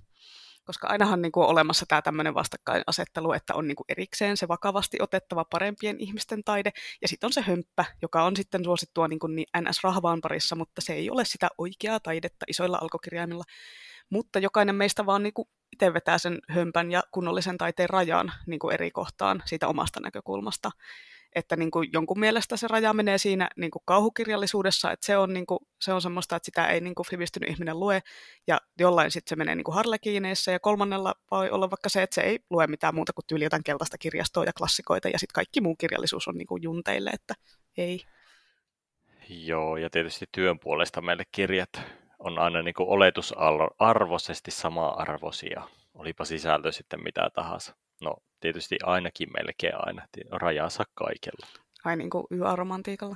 [0.68, 4.48] koska ainahan niin kuin on olemassa tämä tämmöinen vastakkainasettelu, että on niin kuin erikseen se
[4.48, 9.20] vakavasti otettava parempien ihmisten taide, ja sitten on se hömppä, joka on sitten suosittua niin,
[9.20, 13.44] kuin niin NS-rahvaan parissa, mutta se ei ole sitä oikeaa taidetta isoilla alkokirjaimilla.
[14.10, 18.60] Mutta jokainen meistä vaan niin kuin itse vetää sen hömpän ja kunnollisen taiteen rajan niin
[18.60, 20.72] kuin eri kohtaan siitä omasta näkökulmasta
[21.36, 25.34] että niin kuin jonkun mielestä se raja menee siinä niin kuin kauhukirjallisuudessa, että se on,
[25.34, 28.02] niin kuin, se on semmoista, että sitä ei niin kuin sivistynyt ihminen lue,
[28.48, 32.16] ja jollain sitten se menee niin kuin harlekiineissa, ja kolmannella voi olla vaikka se, että
[32.16, 35.62] se ei lue mitään muuta kuin tyyli jotain keltaista kirjastoa ja klassikoita, ja sitten kaikki
[35.62, 37.34] muu kirjallisuus on niin kuin junteille, että
[37.78, 38.02] ei.
[39.30, 41.82] Joo, ja tietysti työn puolesta meille kirjat
[42.20, 45.62] on aina niin kuin oletusarvoisesti sama-arvoisia,
[45.94, 47.76] olipa sisältö sitten mitä tahansa.
[48.02, 51.48] No tietysti ainakin melkein aina, rajansa kaikella.
[51.86, 53.16] Ai niin kuin yöromantiikalla?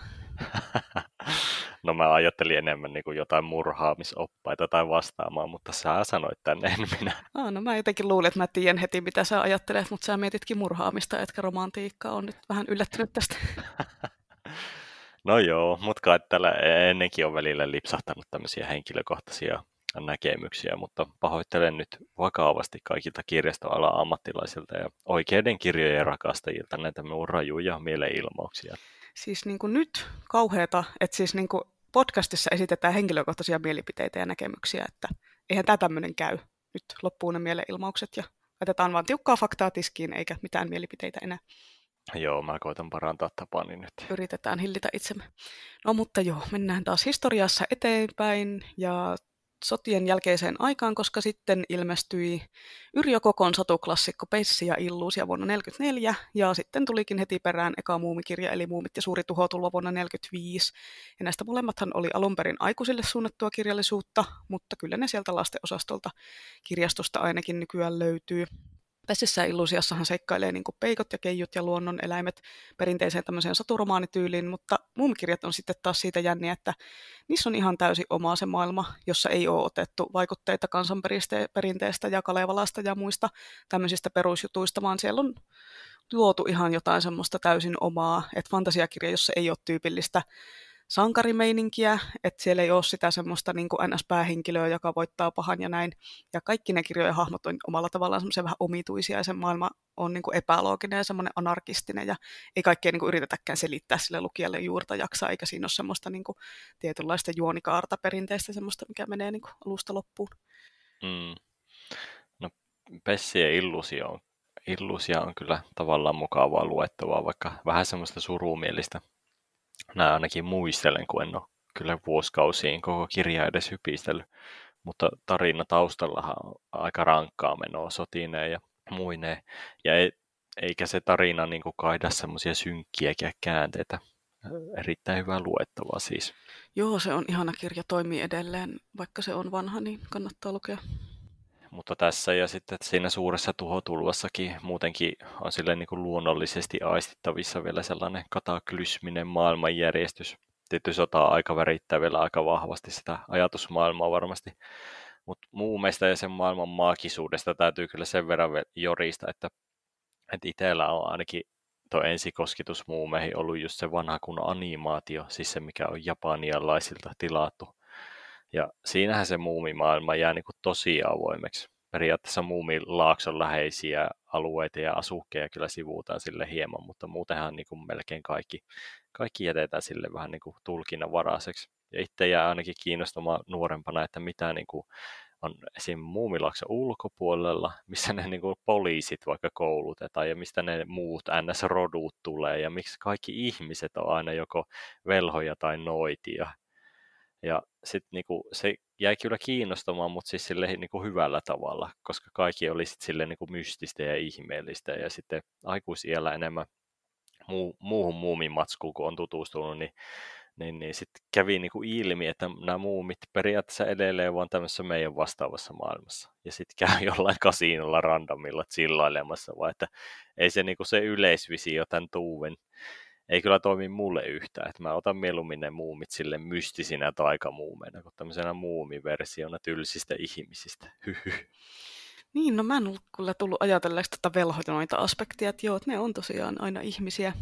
[1.83, 6.87] no mä ajattelin enemmän niin kuin jotain murhaamisoppaita tai vastaamaan, mutta sä sanoit tänne, en
[6.99, 7.11] minä.
[7.33, 10.57] Ah, no mä jotenkin luulin, että mä tiedän heti, mitä sä ajattelet, mutta sä mietitkin
[10.57, 12.11] murhaamista, etkä romantiikkaa.
[12.11, 13.35] On nyt vähän yllättynyt tästä.
[15.27, 16.51] no joo, mutta kai täällä
[16.89, 19.63] ennenkin on välillä lipsahtanut tämmöisiä henkilökohtaisia
[19.99, 27.79] näkemyksiä, mutta pahoittelen nyt vakavasti kaikilta kirjastoalan ammattilaisilta ja oikeiden kirjojen rakastajilta näitä minun rajuja
[27.79, 28.75] mielenilmauksia.
[29.15, 34.85] Siis niin kuin nyt kauheata, että siis niin kuin podcastissa esitetään henkilökohtaisia mielipiteitä ja näkemyksiä,
[34.87, 35.07] että
[35.49, 36.37] eihän tämä tämmöinen käy.
[36.73, 38.23] Nyt loppuu ne mielenilmaukset ja
[38.61, 41.37] laitetaan vaan tiukkaa faktaa tiskiin eikä mitään mielipiteitä enää.
[42.15, 43.93] Joo, mä koitan parantaa tapani nyt.
[44.09, 45.23] Yritetään hillitä itsemme.
[45.85, 49.15] No mutta joo, mennään taas historiassa eteenpäin ja
[49.65, 52.41] sotien jälkeiseen aikaan, koska sitten ilmestyi
[52.93, 58.51] Yrjö Kokon satuklassikko Pessi ja Illuusia vuonna 1944, ja sitten tulikin heti perään eka muumikirja,
[58.51, 60.73] eli Muumit ja suuri tuhotulva vuonna 1945.
[61.19, 66.09] Ja näistä molemmathan oli alun perin aikuisille suunnattua kirjallisuutta, mutta kyllä ne sieltä lastenosastolta
[66.63, 68.45] kirjastosta ainakin nykyään löytyy.
[69.07, 72.41] Pessissä illuusiassahan seikkailee niin peikot ja keijut ja luonnon eläimet
[72.77, 76.73] perinteiseen tämmöiseen saturomaanityyliin, mutta muumikirjat on sitten taas siitä jänniä, että
[77.27, 82.81] niissä on ihan täysin oma se maailma, jossa ei ole otettu vaikutteita kansanperinteestä ja Kalevalasta
[82.81, 83.29] ja muista
[83.69, 85.33] tämmöisistä perusjutuista, vaan siellä on
[86.13, 90.21] luotu ihan jotain semmoista täysin omaa, että fantasiakirja, jossa ei ole tyypillistä
[90.91, 95.91] sankarimeininkiä, että siellä ei ole sitä semmoista niin kuin NS-päähenkilöä, joka voittaa pahan ja näin.
[96.33, 100.13] Ja kaikki ne kirjojen hahmot on omalla tavallaan semmoisia vähän omituisia ja se maailma on
[100.13, 102.15] niin kuin epälooginen ja semmoinen anarkistinen ja
[102.55, 106.23] ei kaikkea niin kuin yritetäkään selittää sille lukijalle juurta jaksaa, eikä siinä ole semmoista niin
[106.23, 106.35] kuin
[106.79, 110.29] tietynlaista juonikaarta perinteistä semmoista, mikä menee niin kuin alusta loppuun.
[111.03, 111.35] Mm.
[112.39, 112.49] No
[113.03, 114.19] Pessi ja Illusio on,
[114.67, 119.01] Illusia on kyllä tavallaan mukavaa luettavaa, vaikka vähän semmoista surumielistä
[119.95, 124.25] Nämä ainakin muistelen, kun en ole kyllä vuosikausiin koko kirjaa edes hypistellyt.
[124.83, 129.43] Mutta tarina taustallahan on aika rankkaa menoa sotineen ja muineen.
[129.85, 130.11] Ja ei,
[130.61, 133.99] eikä se tarina niin kuin kaida semmoisia synkkiäkään käänteitä.
[134.77, 136.33] Erittäin hyvä luettavaa siis.
[136.75, 138.79] Joo, se on ihana kirja, toimii edelleen.
[138.97, 140.77] Vaikka se on vanha, niin kannattaa lukea.
[141.71, 147.83] Mutta tässä ja sitten siinä suuressa tuhotulvassakin muutenkin on sille niin kuin luonnollisesti aistittavissa vielä
[147.83, 150.37] sellainen kataklysminen maailmanjärjestys.
[150.69, 154.51] Tietysti sota-aika värittää vielä aika vahvasti sitä ajatusmaailmaa varmasti.
[155.25, 159.47] Mutta muumeista ja sen maailman maagisuudesta täytyy kyllä sen verran jorista, että,
[160.33, 161.41] että itsellä on ainakin
[161.91, 167.69] tuo ensikosketus muumeihin ollut just se vanha kun animaatio, siis se mikä on japanialaisilta tilattu
[168.53, 171.67] ja siinähän se muumimaailma jää niin kuin tosi avoimeksi.
[171.91, 178.23] Periaatteessa muumilaakson läheisiä alueita ja asukkeja kyllä sivuutaan sille hieman, mutta muutenhan niin kuin melkein
[178.23, 178.59] kaikki,
[179.11, 181.69] kaikki jätetään sille vähän niin kuin tulkinnan varaiseksi.
[181.91, 184.83] Ja itse jää ainakin kiinnostamaan nuorempana, että mitä niin kuin
[185.41, 185.99] on esim.
[185.99, 192.59] muumilaakson ulkopuolella, missä ne niin kuin poliisit vaikka koulutetaan ja mistä ne muut NS-rodut tulee
[192.59, 194.65] ja miksi kaikki ihmiset on aina joko
[195.07, 196.51] velhoja tai noitia
[197.43, 202.69] ja sitten niinku, se jäi kyllä kiinnostamaan, mutta siis sille niinku hyvällä tavalla, koska kaikki
[202.69, 204.91] oli sitten sille niinku mystistä ja ihmeellistä.
[204.91, 206.65] Ja sitten aikuisiellä enemmän
[207.47, 209.91] muu, muuhun muumimatskuun, kun on tutustunut, niin,
[210.55, 215.73] niin, niin sitten kävi niinku ilmi, että nämä muumit periaatteessa edelleen vaan tämmöisessä meidän vastaavassa
[215.73, 216.29] maailmassa.
[216.45, 219.87] Ja sitten käy jollain kasiinolla randomilla chillailemassa, vaan että
[220.37, 222.55] ei se, niinku se yleisvisio tämän tuuven
[223.29, 224.69] ei kyllä toimi mulle yhtään.
[224.69, 230.91] Että mä otan mieluummin ne muumit sille mystisinä taikamuumeina kuin tämmöisenä muumiversiona tylsistä ihmisistä.
[231.05, 231.33] Hyhy.
[232.33, 235.99] Niin, no mä en ollut kyllä tullut ajatelleeksi tätä velhoituneita aspektia, että joo, että ne
[235.99, 237.33] on tosiaan aina ihmisiä.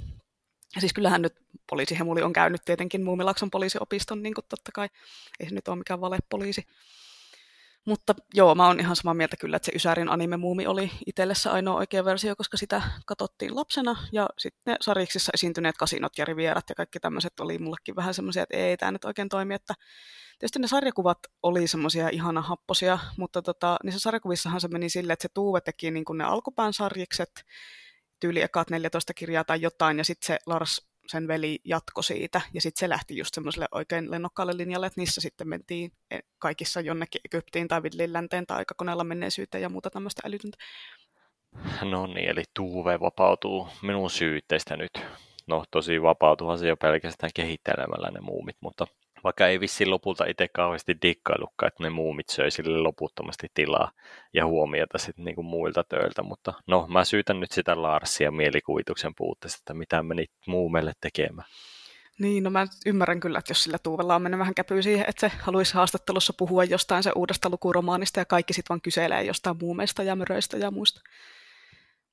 [0.76, 1.36] Ja siis kyllähän nyt
[1.70, 4.90] poliisihemuli on käynyt tietenkin Muumilakson poliisiopiston, niin kuin totta kai.
[5.40, 6.66] Ei se nyt ole mikään valepoliisi.
[7.90, 11.50] Mutta joo, mä oon ihan samaa mieltä kyllä, että se Ysärin anime-muumi oli itselle se
[11.50, 13.96] ainoa oikea versio, koska sitä katsottiin lapsena.
[14.12, 18.44] Ja sitten ne sariksissa esiintyneet kasinot ja rivierat ja kaikki tämmöiset oli mullekin vähän semmoisia,
[18.44, 19.54] että ei tämä nyt oikein toimi.
[19.54, 19.74] Että
[20.40, 25.24] tietysti ne sarjakuvat oli semmoisia ihana happosia, mutta tota, niissä sarjakuvissahan se meni silleen, että
[25.24, 27.46] se Tuuve teki niin kuin ne alkupään sarjikset,
[28.20, 32.62] tyyli ekat 14 kirjaa tai jotain, ja sitten se Lars sen veli jatko siitä, ja
[32.62, 37.22] sitten se lähti just semmoiselle oikein lennokkaalle linjalle, että niissä sitten mentiin e, kaikissa jonnekin
[37.26, 40.58] Egyptiin tai Villin länteen tai aikakoneella menneisyyteen ja muuta tämmöistä älytöntä.
[41.82, 44.92] No niin, eli Tuuve vapautuu minun syytteistä nyt.
[45.48, 48.88] No tosi vapautuhan se jo pelkästään kehittelemällä ne muumit, mutta
[49.24, 53.92] vaikka ei vissiin lopulta itse kauheasti dikkailukkaan, että ne muumit söi sille loputtomasti tilaa
[54.34, 59.58] ja huomiota sitten niinku muilta töiltä, mutta no mä syytän nyt sitä Larsia mielikuvituksen puutteesta,
[59.62, 61.48] että mitä meni muumeille tekemään.
[62.20, 65.30] Niin, no mä ymmärrän kyllä, että jos sillä Tuuvella on mennyt vähän käpyy siihen, että
[65.30, 70.04] se haluaisi haastattelussa puhua jostain se uudesta lukuromaanista ja kaikki sitten vaan kyselee jostain muumeista
[70.04, 71.02] ja möröistä ja muista.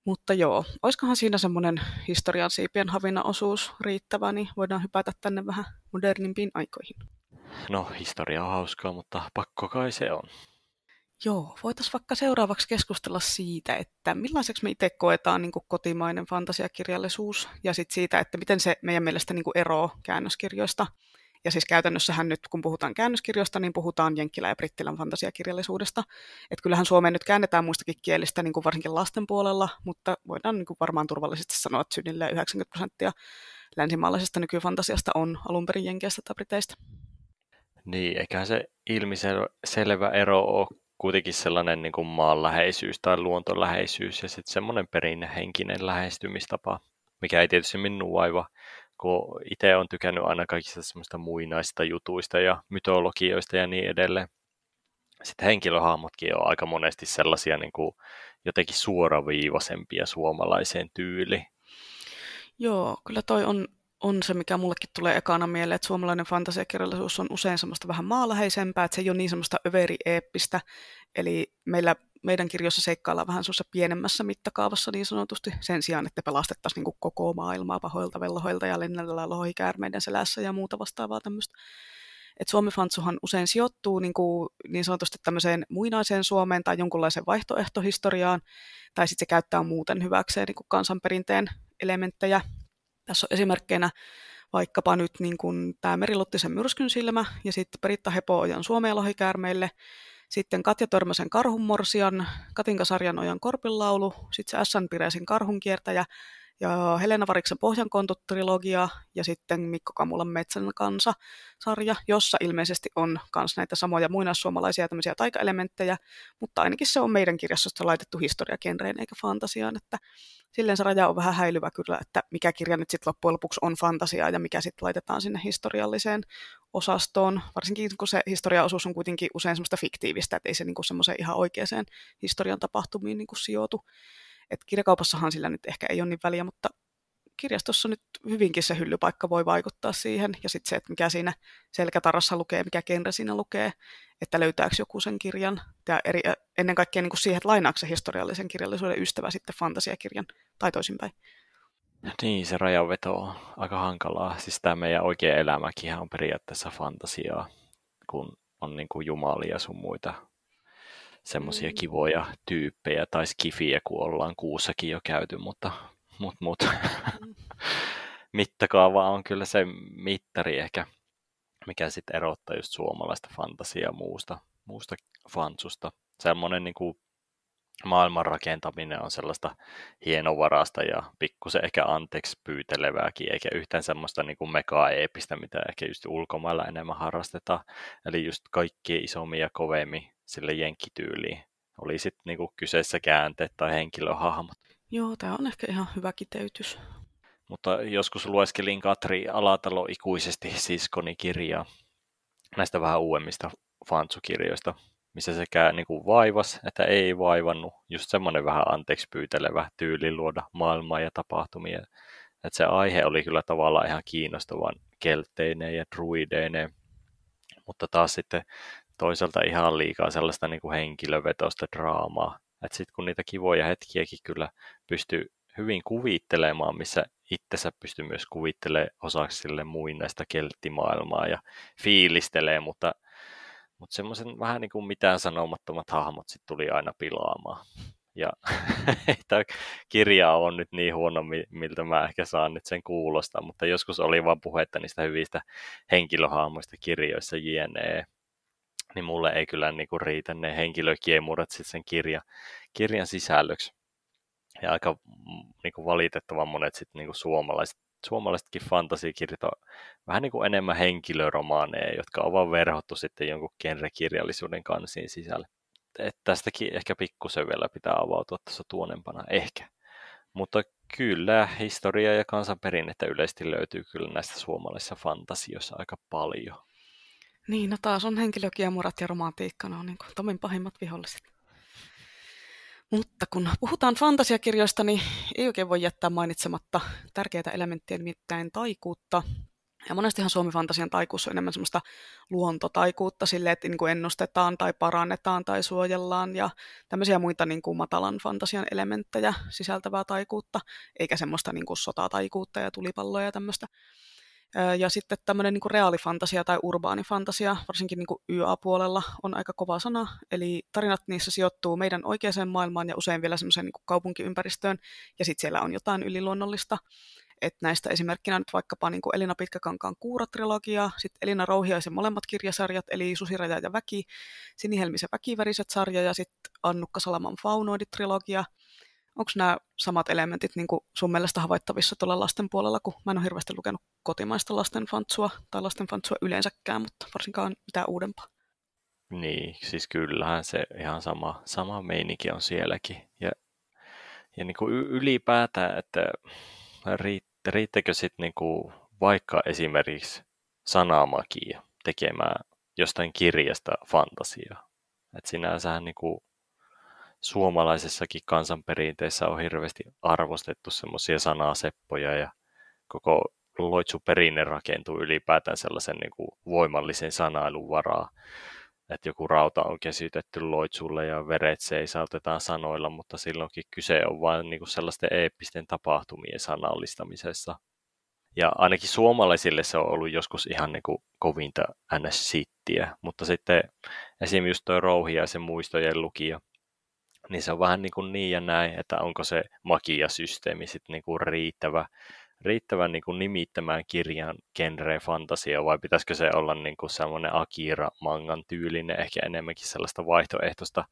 [0.07, 5.65] Mutta joo, olisikohan siinä semmoinen historian siipien havina osuus riittävä, niin voidaan hypätä tänne vähän
[5.93, 6.97] modernimpiin aikoihin.
[7.71, 10.23] No, historia on hauskaa, mutta pakko kai se on.
[11.25, 17.75] Joo, voitaisiin vaikka seuraavaksi keskustella siitä, että millaiseksi me itse koetaan niin kotimainen fantasiakirjallisuus ja
[17.75, 20.87] sitten siitä, että miten se meidän mielestä niin eroaa käännöskirjoista.
[21.47, 26.03] Ja siis käytännössähän nyt, kun puhutaan käännöskirjoista, niin puhutaan jenkkilä- ja brittilän fantasiakirjallisuudesta.
[26.51, 30.67] Että kyllähän Suomeen nyt käännetään muistakin kielistä, niin kuin varsinkin lasten puolella, mutta voidaan niin
[30.67, 33.13] kuin varmaan turvallisesti sanoa, että synnille 90 prosenttia
[33.77, 36.75] länsimaalaisesta nykyfantasiasta on alun perin jenkeistä tai briteistä.
[37.85, 40.67] Niin, eiköhän se ilmiselvä ero ole
[40.99, 46.81] kuitenkin sellainen niin kuin maanläheisyys tai luontoläheisyys ja sitten semmoinen perinnehenkinen lähestymistapa,
[47.23, 48.47] mikä ei tietysti minun vaiva,
[49.01, 54.29] kun itse on tykännyt aina kaikista semmoista muinaista jutuista ja mytologioista ja niin edelleen.
[55.23, 57.93] Sitten henkilöhahmotkin on aika monesti sellaisia niin kuin
[58.45, 61.47] jotenkin suoraviivaisempia suomalaiseen tyyliin.
[62.59, 63.69] Joo, kyllä toi on
[64.01, 68.85] on se, mikä mullekin tulee ekana mieleen, että suomalainen fantasiakirjallisuus on usein semmoista vähän maaläheisempää,
[68.85, 70.61] että se ei ole niin semmoista överi-eeppistä,
[71.17, 76.85] eli meillä meidän kirjoissa seikkaillaan vähän semmoisessa pienemmässä mittakaavassa niin sanotusti, sen sijaan, että pelastettaisiin
[76.85, 81.55] niin koko maailmaa pahoilta vellohoilta ja lennellä lohikäärmeiden selässä ja muuta vastaavaa tämmöistä.
[82.41, 88.41] Et Suomi-fantsuhan usein sijoittuu niin, kuin, niin sanotusti tämmöiseen muinaiseen Suomeen tai jonkunlaiseen vaihtoehtohistoriaan,
[88.95, 91.47] tai sitten se käyttää muuten hyväkseen niin kuin kansanperinteen
[91.83, 92.41] elementtejä,
[93.07, 93.91] tässä on esimerkkeinä
[94.53, 99.71] vaikkapa nyt niin kuin tämä Meriluttisen myrskyn silmä ja sitten Peritta Hepo-ojan Suomeen lohikäärmeille,
[100.29, 104.89] sitten Katja Törmäsen karhunmorsian, Katinka Sarjanojan korpilaulu, sitten se S.N.
[104.91, 106.05] Piresin karhunkiertäjä
[106.61, 113.77] ja Helena Variksen Pohjankontot-trilogia ja sitten Mikko Kamulan Metsän kansa-sarja, jossa ilmeisesti on myös näitä
[113.77, 115.97] samoja muinaissuomalaisia tämmöisiä taikaelementtejä,
[116.41, 119.99] mutta ainakin se on meidän kirjastosta laitettu historiakenreen eikä fantasiaan, että
[120.53, 123.75] silleen se raja on vähän häilyvä kyllä, että mikä kirja nyt sitten loppujen lopuksi on
[123.81, 126.21] fantasiaa ja mikä sitten laitetaan sinne historialliseen
[126.73, 131.17] osastoon, varsinkin kun se historiaosuus on kuitenkin usein semmoista fiktiivistä, että ei se niinku semmoiseen
[131.21, 131.85] ihan oikeaan
[132.23, 133.85] historian tapahtumiin niinku sijoitu.
[134.51, 136.69] Et kirjakaupassahan sillä nyt ehkä ei ole niin väliä, mutta
[137.37, 141.33] kirjastossa nyt hyvinkin se hyllypaikka voi vaikuttaa siihen, ja sitten se, että mikä siinä
[141.73, 143.73] selkätarassa lukee, mikä genre siinä lukee,
[144.21, 146.21] että löytääkö joku sen kirjan, ja eri,
[146.59, 150.27] ennen kaikkea niin kuin siihen, että lainaako se historiallisen kirjallisuuden ystävä sitten fantasiakirjan,
[150.59, 151.13] tai toisinpäin.
[152.23, 154.39] Niin, se rajanveto on aika hankalaa.
[154.39, 157.49] Siis tämä meidän oikea elämäkin on periaatteessa fantasiaa,
[158.11, 160.15] kun on niin kuin jumalia sun muita
[161.27, 161.75] semmoisia mm.
[161.81, 165.73] kivoja tyyppejä tai skifiä, kun ollaan kuussakin jo käyty, mutta
[166.19, 166.59] mut, mut.
[166.63, 167.35] Mm.
[168.33, 169.65] mittakaava on kyllä se
[169.97, 170.87] mittari ehkä,
[171.67, 174.95] mikä sitten erottaa just suomalaista fantasiaa muusta, muusta
[175.33, 175.93] fansusta.
[176.21, 176.99] Semmoinen niin kuin
[177.85, 179.57] maailman rakentaminen on sellaista
[180.07, 186.07] hienovarasta ja pikkusen ehkä anteeksi pyytelevääkin, eikä yhtään semmoista niin kuin mega-eepistä, mitä ehkä just
[186.07, 187.65] ulkomailla enemmän harrastetaan.
[188.07, 191.43] Eli just kaikki isommin ja kovemmin sille jenkkityyliin.
[191.81, 194.57] Oli sitten niinku kyseessä käänteet tai henkilöhahmot.
[194.91, 196.79] Joo, tämä on ehkä ihan hyvä kiteytys.
[197.49, 201.67] Mutta joskus lueskelin Katri Alatalo ikuisesti siskoni kirjaa
[202.57, 203.51] näistä vähän uudemmista
[203.89, 204.75] fansukirjoista,
[205.17, 207.75] missä sekä niin kuin vaivas että ei vaivannut.
[207.89, 211.79] Just semmoinen vähän anteeksi pyytelevä tyyli luoda maailmaa ja tapahtumia.
[212.45, 216.71] Että se aihe oli kyllä tavallaan ihan kiinnostavan keltteineen ja druideineen.
[217.67, 218.43] Mutta taas sitten
[218.99, 222.39] toisaalta ihan liikaa sellaista niin kuin henkilövetosta draamaa.
[222.65, 224.49] Että sitten kun niitä kivoja hetkiäkin kyllä
[224.89, 225.27] pystyy
[225.59, 231.39] hyvin kuvittelemaan, missä itsensä pystyy myös kuvittelemaan osaksi sille muinaista kelttimaailmaa ja
[231.83, 232.93] fiilistelee, mutta,
[233.79, 237.67] mutta semmoisen vähän niin kuin mitään sanomattomat hahmot sitten tuli aina pilaamaan.
[238.15, 238.33] Ja
[239.29, 239.43] tämä
[239.89, 244.25] kirja on nyt niin huono, miltä mä ehkä saan nyt sen kuulostaa, mutta joskus oli
[244.25, 245.41] vaan puhetta niistä hyvistä
[245.93, 248.07] henkilöhahmoista kirjoissa jne
[248.97, 252.23] niin mulle ei kyllä niin kuin riitä ne henkilökiemurat sitten sen kirja,
[252.73, 253.75] kirjan sisällöksi.
[254.63, 259.51] Ja aika mm, niin kuin valitettavan monet sitten niin kuin suomalaiset, suomalaisetkin fantasiakirjat on
[260.07, 265.47] vähän niin kuin enemmän henkilöromaaneja, jotka on vaan verhottu sitten jonkun genrekirjallisuuden kansiin sisälle.
[265.99, 269.69] Et tästäkin ehkä pikkusen vielä pitää avautua tuossa tuonempana, ehkä.
[270.33, 270.63] Mutta
[270.97, 276.59] kyllä, historia ja kansanperinnettä yleisesti löytyy kyllä näistä suomalaisissa fantasioissa aika paljon.
[277.49, 281.36] Niin, no taas on henkilökiemurat ja romantiikka, ne on niin kuin Tomin pahimmat viholliset.
[282.91, 285.01] Mutta kun puhutaan fantasiakirjoista, niin
[285.35, 286.81] ei oikein voi jättää mainitsematta
[287.15, 289.23] tärkeitä elementtiä, nimittäin taikuutta.
[289.89, 291.81] Ja monestihan Suomi-fantasian taikuus on enemmän semmoista
[292.31, 296.51] luontotaikuutta sille, että niin kuin ennustetaan tai parannetaan tai suojellaan ja
[296.89, 300.61] tämmöisiä muita niin kuin matalan fantasian elementtejä sisältävää taikuutta,
[300.99, 303.67] eikä semmoista niin kuin sotataikuutta ja tulipalloja ja tämmöistä.
[304.79, 310.19] Ja sitten tämmöinen niin reaalifantasia tai urbaanifantasia, varsinkin niin YA-puolella, on aika kova sana.
[310.31, 314.79] Eli tarinat niissä sijoittuu meidän oikeaan maailmaan ja usein vielä semmoiseen niin kaupunkiympäristöön,
[315.19, 316.79] ja sitten siellä on jotain yliluonnollista.
[317.43, 323.17] Et näistä esimerkkinä nyt vaikkapa niin Elina Pitkäkankaan Kuura-trilogia, sitten Elina Rouhiaisen molemmat kirjasarjat, eli
[323.17, 324.05] Susiraja ja Väki,
[324.57, 328.45] Sinihelmisen väkiväriset sarja ja sitten Annukka Salaman Faunoidit-trilogia–
[329.17, 333.19] onko nämä samat elementit niin kuin sun mielestä havaittavissa tuolla lasten puolella, kun mä en
[333.19, 338.27] ole hirveästi lukenut kotimaista lasten fantsua tai lasten fantsua yleensäkään, mutta varsinkaan mitään uudempaa.
[339.11, 343.11] Niin, siis kyllähän se ihan sama, sama meininki on sielläkin.
[343.21, 343.31] Ja,
[344.37, 346.01] ja niin kuin ylipäätään, että
[347.47, 350.23] riittäkö sitten niin vaikka esimerkiksi
[350.67, 352.45] sanamakia tekemään
[352.79, 354.69] jostain kirjasta fantasiaa.
[355.19, 356.21] Että sinänsähän niin kuin
[357.21, 362.31] suomalaisessakin kansanperinteessä on hirveästi arvostettu semmoisia sanaseppoja ja
[362.89, 363.25] koko
[363.59, 368.09] loitsuperinne rakentuu ylipäätään sellaisen niin kuin voimallisen sanailun varaa.
[368.91, 374.51] Että joku rauta on kesytetty loitsulle ja veret seisautetaan sanoilla, mutta silloinkin kyse on vain
[374.51, 377.57] niin kuin sellaisten eeppisten tapahtumien sanallistamisessa.
[378.37, 381.63] Ja ainakin suomalaisille se on ollut joskus ihan niin kuin kovinta
[381.99, 383.63] ns-sittiä, mutta sitten
[384.21, 386.41] esimerkiksi just tuo Rouhiaisen muistojen lukija,
[387.29, 391.03] niin se on vähän niin, kuin niin ja näin, että onko se magia-systeemi sitten niin
[391.03, 391.87] kuin riittävä,
[392.41, 398.45] riittävä niin kuin nimittämään kirjan genre fantasia, vai pitäisikö se olla niin kuin semmoinen Akira-mangan
[398.49, 400.85] tyylinen, ehkä enemmänkin sellaista vaihtoehtoista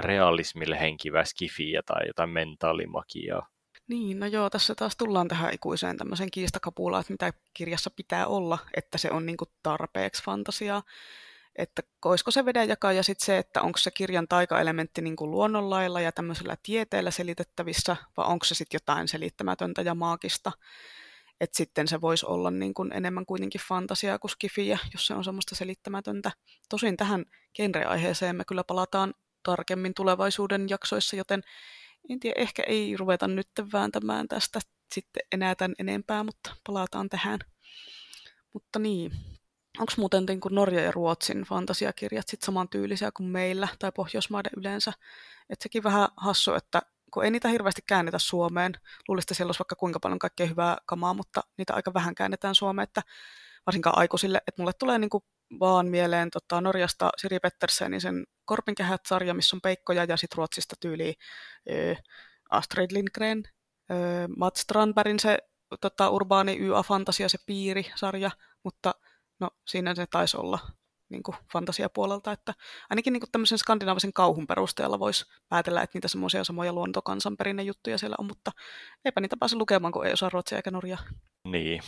[0.00, 3.46] realismille henkivää skifiä tai jotain mentaalimagiaa.
[3.88, 8.58] Niin, no joo, tässä taas tullaan tähän ikuiseen tämmöisen kiistakapulaan, että mitä kirjassa pitää olla,
[8.76, 10.82] että se on niin kuin tarpeeksi fantasiaa
[11.56, 16.00] että olisiko se vedenjakaja ja sitten se, että onko se kirjan taikaelementti niin kuin luonnonlailla
[16.00, 20.52] ja tämmöisellä tieteellä selitettävissä, vai onko se sitten jotain selittämätöntä ja maagista.
[21.40, 25.24] Että sitten se voisi olla niin kuin enemmän kuitenkin fantasiaa kuin skifiä, jos se on
[25.24, 26.32] semmoista selittämätöntä.
[26.68, 31.42] Tosin tähän genreaiheeseen me kyllä palataan tarkemmin tulevaisuuden jaksoissa, joten
[32.08, 34.60] en tiedä, ehkä ei ruveta nyt vääntämään tästä
[34.94, 37.38] sitten enää tämän enempää, mutta palataan tähän.
[38.52, 39.12] Mutta niin,
[39.78, 44.92] Onko muuten niin kuin Norja ja Ruotsin fantasiakirjat sit samantyylisiä kuin meillä tai Pohjoismaiden yleensä?
[45.50, 48.72] Et sekin vähän hassu, että kun ei niitä hirveästi käännetä Suomeen,
[49.08, 52.54] luulisin, että siellä olisi vaikka kuinka paljon kaikkea hyvää kamaa, mutta niitä aika vähän käännetään
[52.54, 53.02] Suomeen, että
[53.66, 55.24] varsinkaan aikuisille, että mulle tulee niin kuin
[55.60, 61.14] vaan mieleen tota, Norjasta Siri Pettersenin sen Korpinkehät-sarja, missä on peikkoja, ja sitten Ruotsista tyyli
[61.70, 61.96] ö,
[62.50, 63.42] Astrid Lindgren,
[63.90, 63.94] ö,
[64.36, 65.38] Mats Strandbergin se
[65.80, 68.30] tota, urbaani YA-fantasia, se piiri-sarja,
[68.64, 68.94] mutta
[69.42, 70.58] No siinä se taisi olla
[71.08, 72.54] niin kuin fantasiapuolelta, että
[72.90, 78.16] ainakin niin kuin tämmöisen skandinaavisen kauhun perusteella voisi päätellä, että niitä semmoisia samoja luontokansanperinnejuttuja siellä
[78.18, 78.50] on, mutta
[79.04, 80.98] eipä niitä pääse lukemaan, kun ei osaa ruotsia eikä norjaa.
[81.44, 81.82] Niin,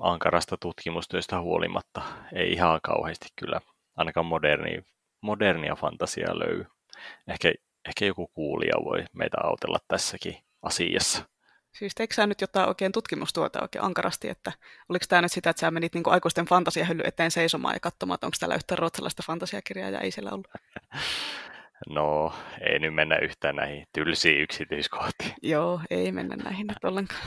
[0.00, 2.02] ankarasta tutkimustyöstä huolimatta
[2.34, 3.60] ei ihan kauheasti kyllä
[3.96, 4.84] ainakaan moderni,
[5.20, 6.64] modernia fantasiaa löy.
[7.28, 7.52] Ehkä,
[7.88, 11.24] ehkä joku kuulija voi meitä autella tässäkin asiassa.
[11.72, 14.52] Siis teikö sä nyt jotain oikein tutkimustuota oikein ankarasti, että
[14.88, 18.26] oliko tämä nyt sitä, että sä menit niinku aikuisten fantasiahylly eteen seisomaan ja katsomaan, että
[18.26, 20.48] onko täällä yhtään ruotsalaista fantasiakirjaa ja ei siellä ollut?
[21.88, 25.34] No, ei nyt mennä yhtään näihin tylsiin yksityiskohtiin.
[25.42, 27.26] Joo, ei mennä näihin nyt ollenkaan.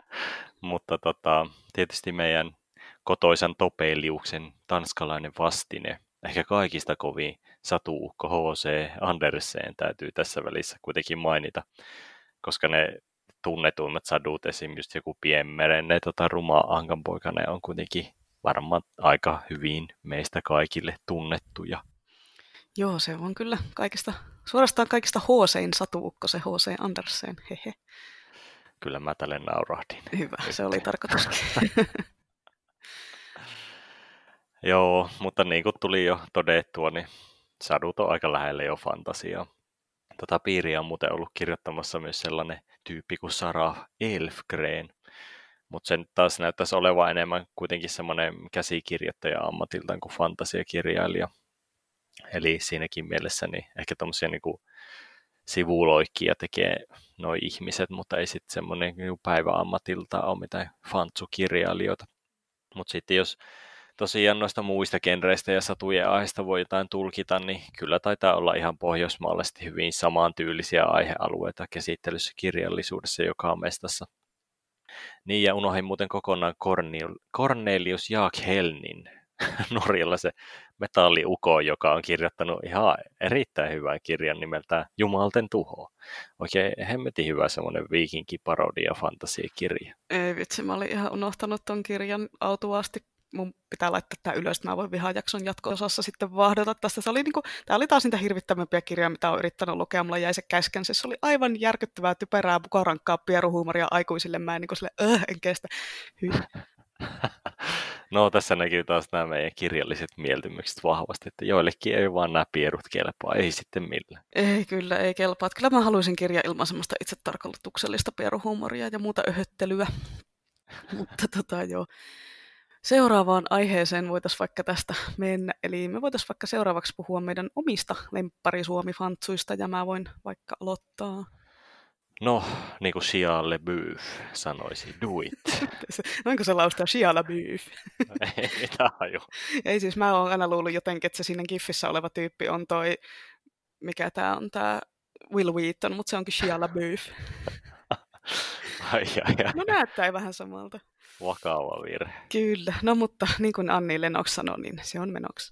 [0.60, 2.56] Mutta tota, tietysti meidän
[3.04, 8.90] kotoisan Topeliuksen tanskalainen vastine, ehkä kaikista kovin satuukko H.C.
[9.00, 11.62] Andersen täytyy tässä välissä kuitenkin mainita,
[12.40, 12.98] koska ne
[13.42, 14.76] tunnetuimmat sadut, esim.
[14.76, 18.06] just joku pienmerenne tota, ruma ankanpoikane on kuitenkin
[18.44, 21.82] varmaan aika hyvin meistä kaikille tunnettuja.
[22.76, 24.12] Joo, se on kyllä kaikista,
[24.44, 26.74] suorastaan kaikista H.C.in satuukko se H.C.
[26.78, 27.72] Andersen, hehe.
[28.80, 30.02] Kyllä mä tälle naurahdin.
[30.18, 30.54] Hyvä, Nyt.
[30.54, 31.28] se oli tarkoitus.
[34.62, 37.06] Joo, mutta niin kuin tuli jo todettua, niin
[37.62, 39.46] sadut on aika lähellä jo fantasiaa.
[40.20, 44.88] Tota piiriä on muuten ollut kirjoittamassa myös sellainen tyyppi kuin Sarah Elfgren,
[45.68, 51.28] mutta sen taas näyttäisi olevan enemmän kuitenkin semmoinen käsikirjoittaja ammatiltaan kuin fantasiakirjailija.
[52.32, 54.60] Eli siinäkin mielessä niin ehkä tuommoisia niin
[55.46, 56.76] sivuloikkia tekee
[57.18, 62.04] nuo ihmiset, mutta ei sitten semmoinen niin päiväammatilta ole mitään fantsukirjailijoita.
[62.74, 63.36] Mutta sitten jos
[64.00, 68.78] tosiaan noista muista genreistä ja satujen aiheista voi jotain tulkita, niin kyllä taitaa olla ihan
[68.78, 74.06] pohjoismaalaisesti hyvin samantyylisiä aihealueita käsittelyssä kirjallisuudessa joka mestassa.
[75.24, 76.54] Niin ja unohdin muuten kokonaan
[77.36, 79.04] Cornelius Jaak Helnin,
[79.80, 80.30] Norjalla se
[80.78, 85.88] metalliuko, joka on kirjoittanut ihan erittäin hyvän kirjan nimeltään Jumalten tuho.
[86.38, 89.94] Oikein hemmetin hyvä semmoinen viikinkiparodia fantasiakirja.
[90.10, 93.00] Ei vitsi, mä olin ihan unohtanut ton kirjan autuasti
[93.34, 97.00] mun pitää laittaa tämä ylös, että mä voin vihajakson jatko-osassa sitten vahdota tästä.
[97.00, 100.04] Se oli niinku, tämä oli taas niitä hirvittävämpiä kirjoja, mitä olen yrittänyt lukea.
[100.04, 100.84] Mulla jäi se käsken.
[100.84, 104.38] Se oli aivan järkyttävää, typerää, bukarankkaa, pieruhuumoria aikuisille.
[104.38, 105.68] Mä en, niinku sille, öh, en kestä.
[108.10, 112.88] No tässä näkyy taas nämä meidän kirjalliset mieltymykset vahvasti, että joillekin ei vaan nämä pierut
[112.90, 114.24] kelpaa, ei sitten millään.
[114.34, 115.48] Ei kyllä, ei kelpaa.
[115.56, 119.86] Kyllä mä haluaisin kirja ilman semmoista itsetarkoituksellista pieruhuumoria ja muuta öhöttelyä.
[120.98, 121.86] Mutta tota joo.
[122.84, 125.52] Seuraavaan aiheeseen voitaisiin vaikka tästä mennä.
[125.62, 131.24] Eli me voitaisiin vaikka seuraavaksi puhua meidän omista lemppari-Suomi-fantsuista, ja mä voin vaikka aloittaa.
[132.20, 132.44] No,
[132.80, 134.02] niin kuin Shia LeBeouf
[134.32, 135.70] sanoisi, do it.
[136.24, 137.66] Noinko se laustaa Shia LeBeouf?
[138.36, 138.68] ei
[139.00, 139.20] haju.
[139.64, 142.94] Ei siis, mä oon aina luullut jotenkin, että se siinä Giffissä oleva tyyppi on toi,
[143.80, 144.80] mikä tää on tää
[145.34, 147.08] Will Wheaton, mutta se onkin Shia LaBeouf.
[148.92, 149.52] ai, ai, ai.
[149.54, 150.80] No näyttää vähän samalta.
[151.22, 152.12] Vakava virhe.
[152.32, 155.50] Kyllä, no mutta niin kuin Anni Lennox sanoi, niin se on menoksi.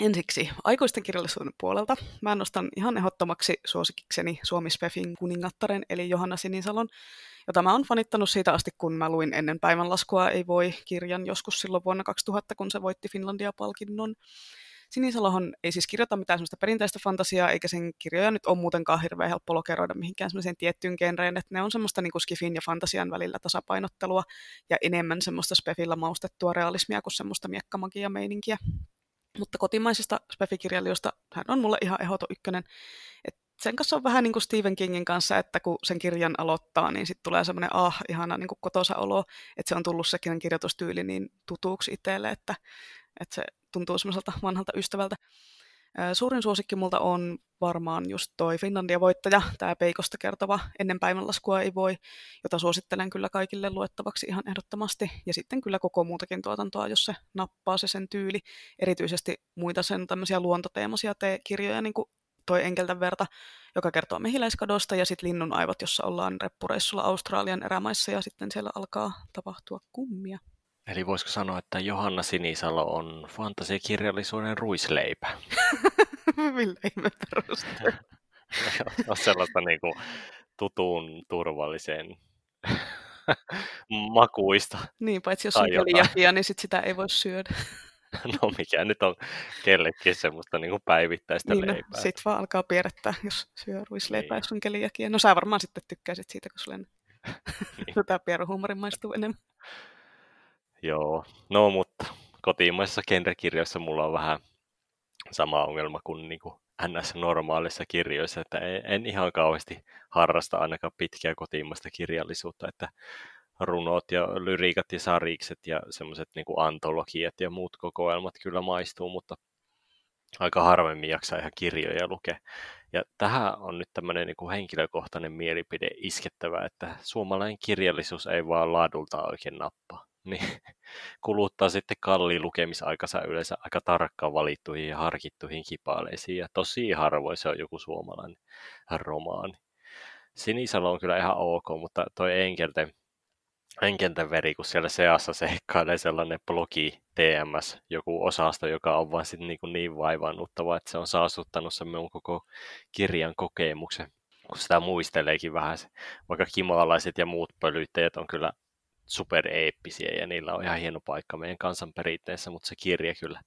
[0.00, 1.96] Ensiksi aikuisten kirjallisuuden puolelta.
[2.22, 6.88] Mä nostan ihan ehdottomaksi suosikikseni Suomi Spefin kuningattaren, eli Johanna Sinisalon,
[7.46, 11.60] jota mä oon fanittanut siitä asti, kun mä luin ennen päivänlaskua Ei voi kirjan joskus
[11.60, 14.14] silloin vuonna 2000, kun se voitti Finlandia-palkinnon.
[14.92, 19.30] Sinisalohan ei siis kirjoita mitään sellaista perinteistä fantasiaa, eikä sen kirjoja nyt ole muutenkaan hirveän
[19.30, 23.10] helppo lokeroida mihinkään sellaiseen tiettyyn genreen, että ne on semmoista niin kuin skifin ja fantasian
[23.10, 24.22] välillä tasapainottelua
[24.70, 28.56] ja enemmän semmoista spefillä maustettua realismia kuin semmoista miekkamagia meininkiä.
[29.38, 32.64] Mutta kotimaisista spefikirjailijoista hän on mulle ihan ehdoton ykkönen.
[33.24, 36.90] Et sen kanssa on vähän niin kuin Stephen Kingin kanssa, että kun sen kirjan aloittaa,
[36.90, 39.24] niin sitten tulee semmoinen ah, ihana niin kuin kotosa olo,
[39.56, 42.54] että se on tullut sekin kirjoitustyyli niin tutuksi itselle, että,
[43.20, 45.16] että se tuntuu semmoiselta vanhalta ystävältä.
[46.12, 51.96] Suurin suosikki multa on varmaan just toi Finlandia-voittaja, tämä Peikosta kertova Ennen päivänlaskua ei voi,
[52.44, 55.10] jota suosittelen kyllä kaikille luettavaksi ihan ehdottomasti.
[55.26, 58.38] Ja sitten kyllä koko muutakin tuotantoa, jos se nappaa se sen tyyli.
[58.78, 62.10] Erityisesti muita sen tämmöisiä luontoteemaisia te- kirjoja, niin kuin
[62.46, 63.26] toi Enkeltä verta,
[63.74, 68.70] joka kertoo mehiläiskadosta, ja sitten Linnun aivot, jossa ollaan reppureissulla Australian erämaissa, ja sitten siellä
[68.74, 70.38] alkaa tapahtua kummia.
[70.86, 75.38] Eli voisiko sanoa, että Johanna Sinisalo on fantasiakirjallisuuden ruisleipä?
[76.54, 77.08] Millä ihme
[79.08, 79.94] on sellaista niin kuin
[80.58, 82.16] tutuun turvalliseen
[84.14, 84.78] makuista.
[84.98, 87.50] Niin, paitsi jos on keliakia, niin sit sitä ei voi syödä.
[88.24, 89.14] no mikä nyt on
[89.64, 91.90] kellekin semmoista niin kuin päivittäistä niin, no, leipää.
[91.96, 94.44] No, sit vaan alkaa pierrettää, jos syö ruisleipää, niin.
[94.44, 95.10] jos on keliakia.
[95.10, 97.94] No sä varmaan sitten tykkäisit siitä, kun sulle niin.
[97.94, 99.38] tätä pieruhuumorin maistuu enemmän.
[100.82, 102.06] Joo, no mutta
[102.42, 104.38] kotimaisissa genrekirjoissa mulla on vähän
[105.30, 106.54] sama ongelma kuin, niin kuin
[106.88, 112.88] NS-normaalissa kirjoissa, että en, en ihan kauheasti harrasta ainakaan pitkiä kotimaista kirjallisuutta, että
[113.60, 119.34] runot ja lyriikat ja sarikset ja semmoiset niin antologiat ja muut kokoelmat kyllä maistuu, mutta
[120.38, 122.38] aika harvemmin jaksaa ihan kirjoja lukea.
[122.92, 128.72] Ja tähän on nyt tämmöinen niin kuin henkilökohtainen mielipide iskettävä, että suomalainen kirjallisuus ei vaan
[128.72, 130.60] laadulta oikein nappaa niin
[131.20, 136.38] kuluttaa sitten kalliin lukemisaikansa yleensä aika tarkkaan valittuihin ja harkittuihin kipaaleisiin.
[136.38, 138.36] Ja tosi harvoin se on joku suomalainen
[138.90, 139.54] romaani.
[140.36, 142.92] Sinisalo on kyllä ihan ok, mutta toi Enkelten,
[143.82, 149.48] Enkelten veri, kun siellä seassa seikkailee sellainen blogi TMS, joku osasto, joka on vaan sitten
[149.48, 152.46] niin, niin vaivannuttava, että se on saastuttanut sen minun koko
[152.92, 154.12] kirjan kokemuksen
[154.52, 155.78] kun sitä muisteleekin vähän,
[156.28, 158.52] vaikka kimalaiset ja muut pölyttäjät on kyllä
[159.12, 163.40] supereeppisiä ja niillä on ihan hieno paikka meidän kansanperinteessä, mutta se kirja kyllä,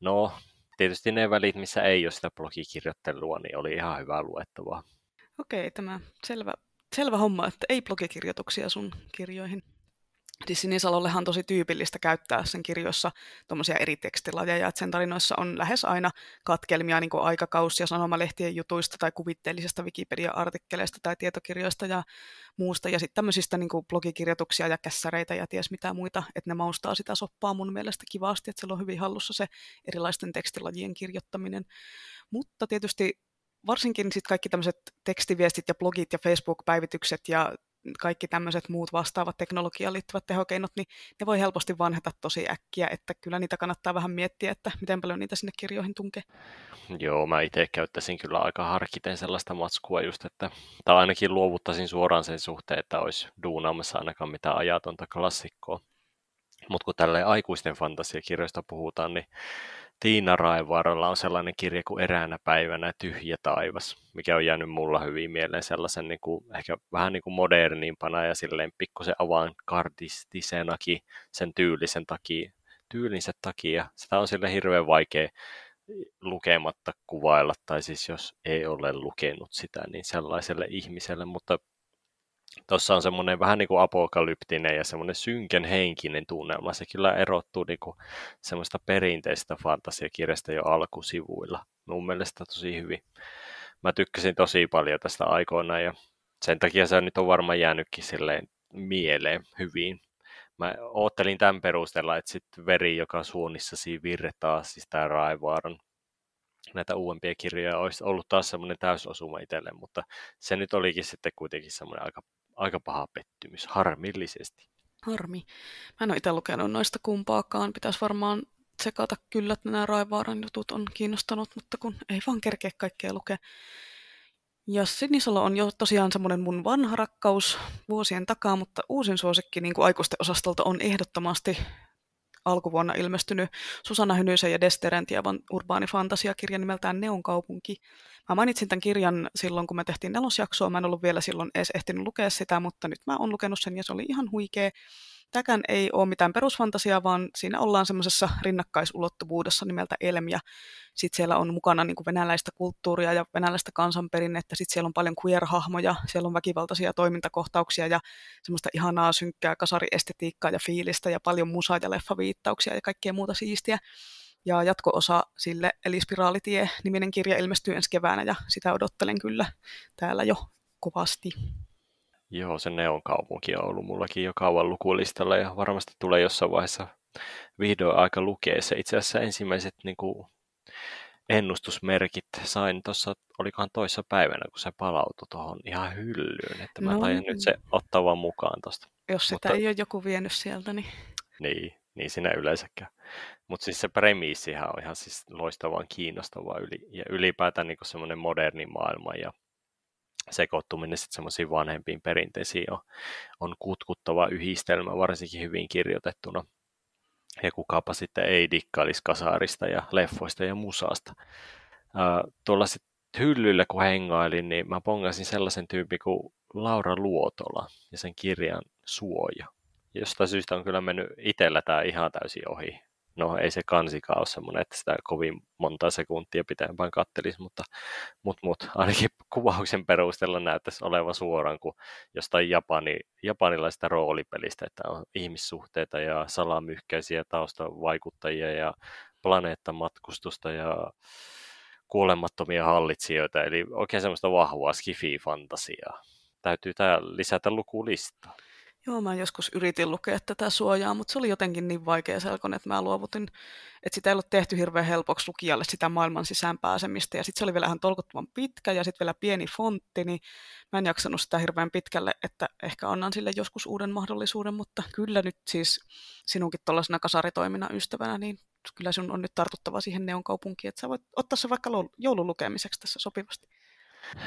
[0.00, 0.32] no
[0.76, 4.82] tietysti ne välit, missä ei ole sitä blogikirjoittelua, niin oli ihan hyvää luettavaa.
[5.38, 6.52] Okei, tämä selvä,
[6.96, 9.62] selvä homma, että ei blogikirjoituksia sun kirjoihin.
[10.52, 13.10] Sinisalollehan on tosi tyypillistä käyttää sen kirjoissa
[13.48, 16.10] tuommoisia eri tekstilajeja, että sen tarinoissa on lähes aina
[16.44, 22.02] katkelmia niin aikakausia sanomalehtien jutuista tai kuvitteellisesta Wikipedia-artikkeleista tai tietokirjoista ja
[22.56, 26.94] muusta, ja sitten tämmöisistä niin blogikirjoituksia ja kässäreitä ja ties mitä muita, että ne maustaa
[26.94, 29.46] sitä soppaa mun mielestä kivasti, että siellä on hyvin hallussa se
[29.88, 31.64] erilaisten tekstilajien kirjoittaminen.
[32.30, 33.20] Mutta tietysti
[33.66, 37.54] varsinkin sitten kaikki tämmöiset tekstiviestit ja blogit ja Facebook-päivitykset ja
[37.98, 40.86] kaikki tämmöiset muut vastaavat teknologiaan liittyvät tehokeinot, niin
[41.20, 45.18] ne voi helposti vanheta tosi äkkiä, että kyllä niitä kannattaa vähän miettiä, että miten paljon
[45.18, 46.22] niitä sinne kirjoihin tunkee.
[46.98, 50.50] Joo, mä itse käyttäisin kyllä aika harkiten sellaista matskua just, että,
[50.84, 55.80] tai ainakin luovuttaisin suoraan sen suhteen, että olisi duunaamassa ainakaan mitään ajatonta klassikkoa.
[56.68, 59.26] Mutta kun tälle aikuisten fantasiakirjoista puhutaan, niin
[60.00, 65.30] Tiina Raivaaralla on sellainen kirja kuin Eräänä päivänä tyhjä taivas, mikä on jäänyt mulla hyvin
[65.30, 71.00] mieleen sellaisen niin kuin, ehkä vähän niin kuin modernimpana ja silleen pikkusen avantgardistisenakin
[71.32, 72.52] sen tyylisen takia,
[72.88, 73.88] tyylinsä takia.
[73.96, 75.28] Sitä on sille hirveän vaikea
[76.20, 81.58] lukematta kuvailla, tai siis jos ei ole lukenut sitä, niin sellaiselle ihmiselle, mutta
[82.66, 86.72] Tuossa on semmoinen vähän niin kuin apokalyptinen ja semmoinen synken henkinen tunnelma.
[86.72, 87.78] Se kyllä erottuu niin
[88.40, 91.64] semmoista perinteistä fantasiakirjasta jo alkusivuilla.
[91.86, 93.02] Mun mielestä tosi hyvin.
[93.82, 95.94] Mä tykkäsin tosi paljon tästä aikoina ja
[96.44, 100.00] sen takia se nyt on varmaan jäänytkin silleen mieleen hyvin.
[100.58, 105.78] Mä oottelin tämän perusteella, että sitten veri, joka suunnissasi virtaa, siis tämä Raivaaran
[106.74, 110.02] näitä uudempia kirjoja olisi ollut taas semmoinen täysosuma itselle, mutta
[110.38, 112.20] se nyt olikin sitten kuitenkin semmoinen aika
[112.56, 114.68] aika paha pettymys, harmillisesti.
[115.02, 115.46] Harmi.
[116.00, 117.72] Mä en ole itse lukenut noista kumpaakaan.
[117.72, 118.42] Pitäisi varmaan
[118.76, 123.36] tsekata kyllä, että nämä Raivaaran jutut on kiinnostanut, mutta kun ei vaan kerkeä kaikkea lukea.
[124.66, 129.74] Ja Sinisalo on jo tosiaan semmoinen mun vanha rakkaus vuosien takaa, mutta uusin suosikki niin
[129.74, 131.58] kuin aikuisten osastolta on ehdottomasti
[132.44, 133.50] alkuvuonna ilmestynyt
[133.86, 137.76] Susanna Hynysen ja Desterentiavan urbaani fantasiakirja nimeltään Neon kaupunki.
[138.28, 140.70] Mä mainitsin tämän kirjan silloin, kun me tehtiin nelosjaksoa.
[140.70, 143.76] Mä en ollut vielä silloin edes ehtinyt lukea sitä, mutta nyt mä oon lukenut sen
[143.76, 144.70] ja se oli ihan huikea.
[145.30, 150.38] Tämäkään ei ole mitään perusfantasiaa, vaan siinä ollaan semmoisessa rinnakkaisulottuvuudessa nimeltä Elm, ja
[150.94, 155.14] sitten siellä on mukana niin kuin venäläistä kulttuuria ja venäläistä kansanperinnettä, sitten siellä on paljon
[155.24, 158.00] queer-hahmoja, siellä on väkivaltaisia toimintakohtauksia ja
[158.42, 163.78] semmoista ihanaa synkkää kasariestetiikkaa ja fiilistä ja paljon musa- ja leffaviittauksia ja kaikkea muuta siistiä.
[164.44, 169.46] Ja jatko-osa sille, eli Spiraalitie-niminen kirja ilmestyy ensi keväänä ja sitä odottelen kyllä
[169.96, 170.36] täällä jo
[170.80, 171.30] kovasti.
[172.30, 176.86] Joo, se Neon kaupunki on ollut mullakin jo kauan lukulistalla ja varmasti tulee jossain vaiheessa
[177.58, 178.76] vihdoin aika lukea se.
[178.76, 180.26] Itse asiassa ensimmäiset niin kuin,
[181.28, 187.00] ennustusmerkit sain tuossa, olikohan toissa päivänä, kun se palautui tuohon ihan hyllyyn, että mä no,
[187.00, 188.88] tain nyt se ottaa vaan mukaan tuosta.
[189.08, 190.86] Jos sitä Mutta, ei ole joku vienyt sieltä, niin...
[191.40, 192.90] Niin, niin siinä yleensäkään.
[193.48, 198.66] Mutta siis se premiissihän on ihan siis loistavan kiinnostavaa yli, ja ylipäätään niin semmoinen moderni
[198.66, 199.32] maailma ja
[200.30, 202.78] sekoittuminen sitten semmoisiin vanhempiin perinteisiin on,
[203.40, 206.44] on kutkuttava yhdistelmä, varsinkin hyvin kirjoitettuna.
[207.42, 211.12] Ja kukapa sitten ei dikkailisi kasaarista ja leffoista ja musasta.
[211.84, 217.98] Uh, tuolla sitten hyllyllä kun hengailin, niin mä pongasin sellaisen tyypin kuin Laura Luotola ja
[217.98, 219.46] sen kirjan Suoja.
[219.94, 222.80] Jostain syystä on kyllä mennyt itsellä tämä ihan täysin ohi
[223.16, 227.62] no ei se kansikaan ole semmoinen, että sitä kovin monta sekuntia pitempään kattelisi, mutta
[228.22, 231.74] mut, mut, ainakin kuvauksen perusteella näyttäisi olevan suoraan kuin
[232.14, 238.74] jostain Japani, japanilaista roolipelistä, että on ihmissuhteita ja salamyhkäisiä taustavaikuttajia ja
[239.22, 240.90] planeettamatkustusta ja
[241.88, 246.02] kuolemattomia hallitsijoita, eli oikein semmoista vahvaa skifi-fantasiaa.
[246.42, 248.34] Täytyy tää lisätä lukulistaan.
[248.86, 252.68] Joo, mä joskus yritin lukea tätä suojaa, mutta se oli jotenkin niin vaikea selkon, että
[252.68, 253.28] mä luovutin,
[253.82, 257.16] että sitä ei ollut tehty hirveän helpoksi lukijalle sitä maailman sisään pääsemistä.
[257.16, 260.20] Ja sitten se oli vielä ihan tolkuttoman pitkä ja sitten vielä pieni fontti, niin
[260.72, 265.22] mä en jaksanut sitä hirveän pitkälle, että ehkä annan sille joskus uuden mahdollisuuden, mutta kyllä
[265.22, 265.80] nyt siis
[266.26, 268.38] sinunkin tuollaisena kasaritoiminnan ystävänä, niin
[268.74, 272.80] kyllä sun on nyt tartuttava siihen neon kaupunkiin, että sä voit ottaa se vaikka joululukemiseksi
[272.80, 273.53] tässä sopivasti.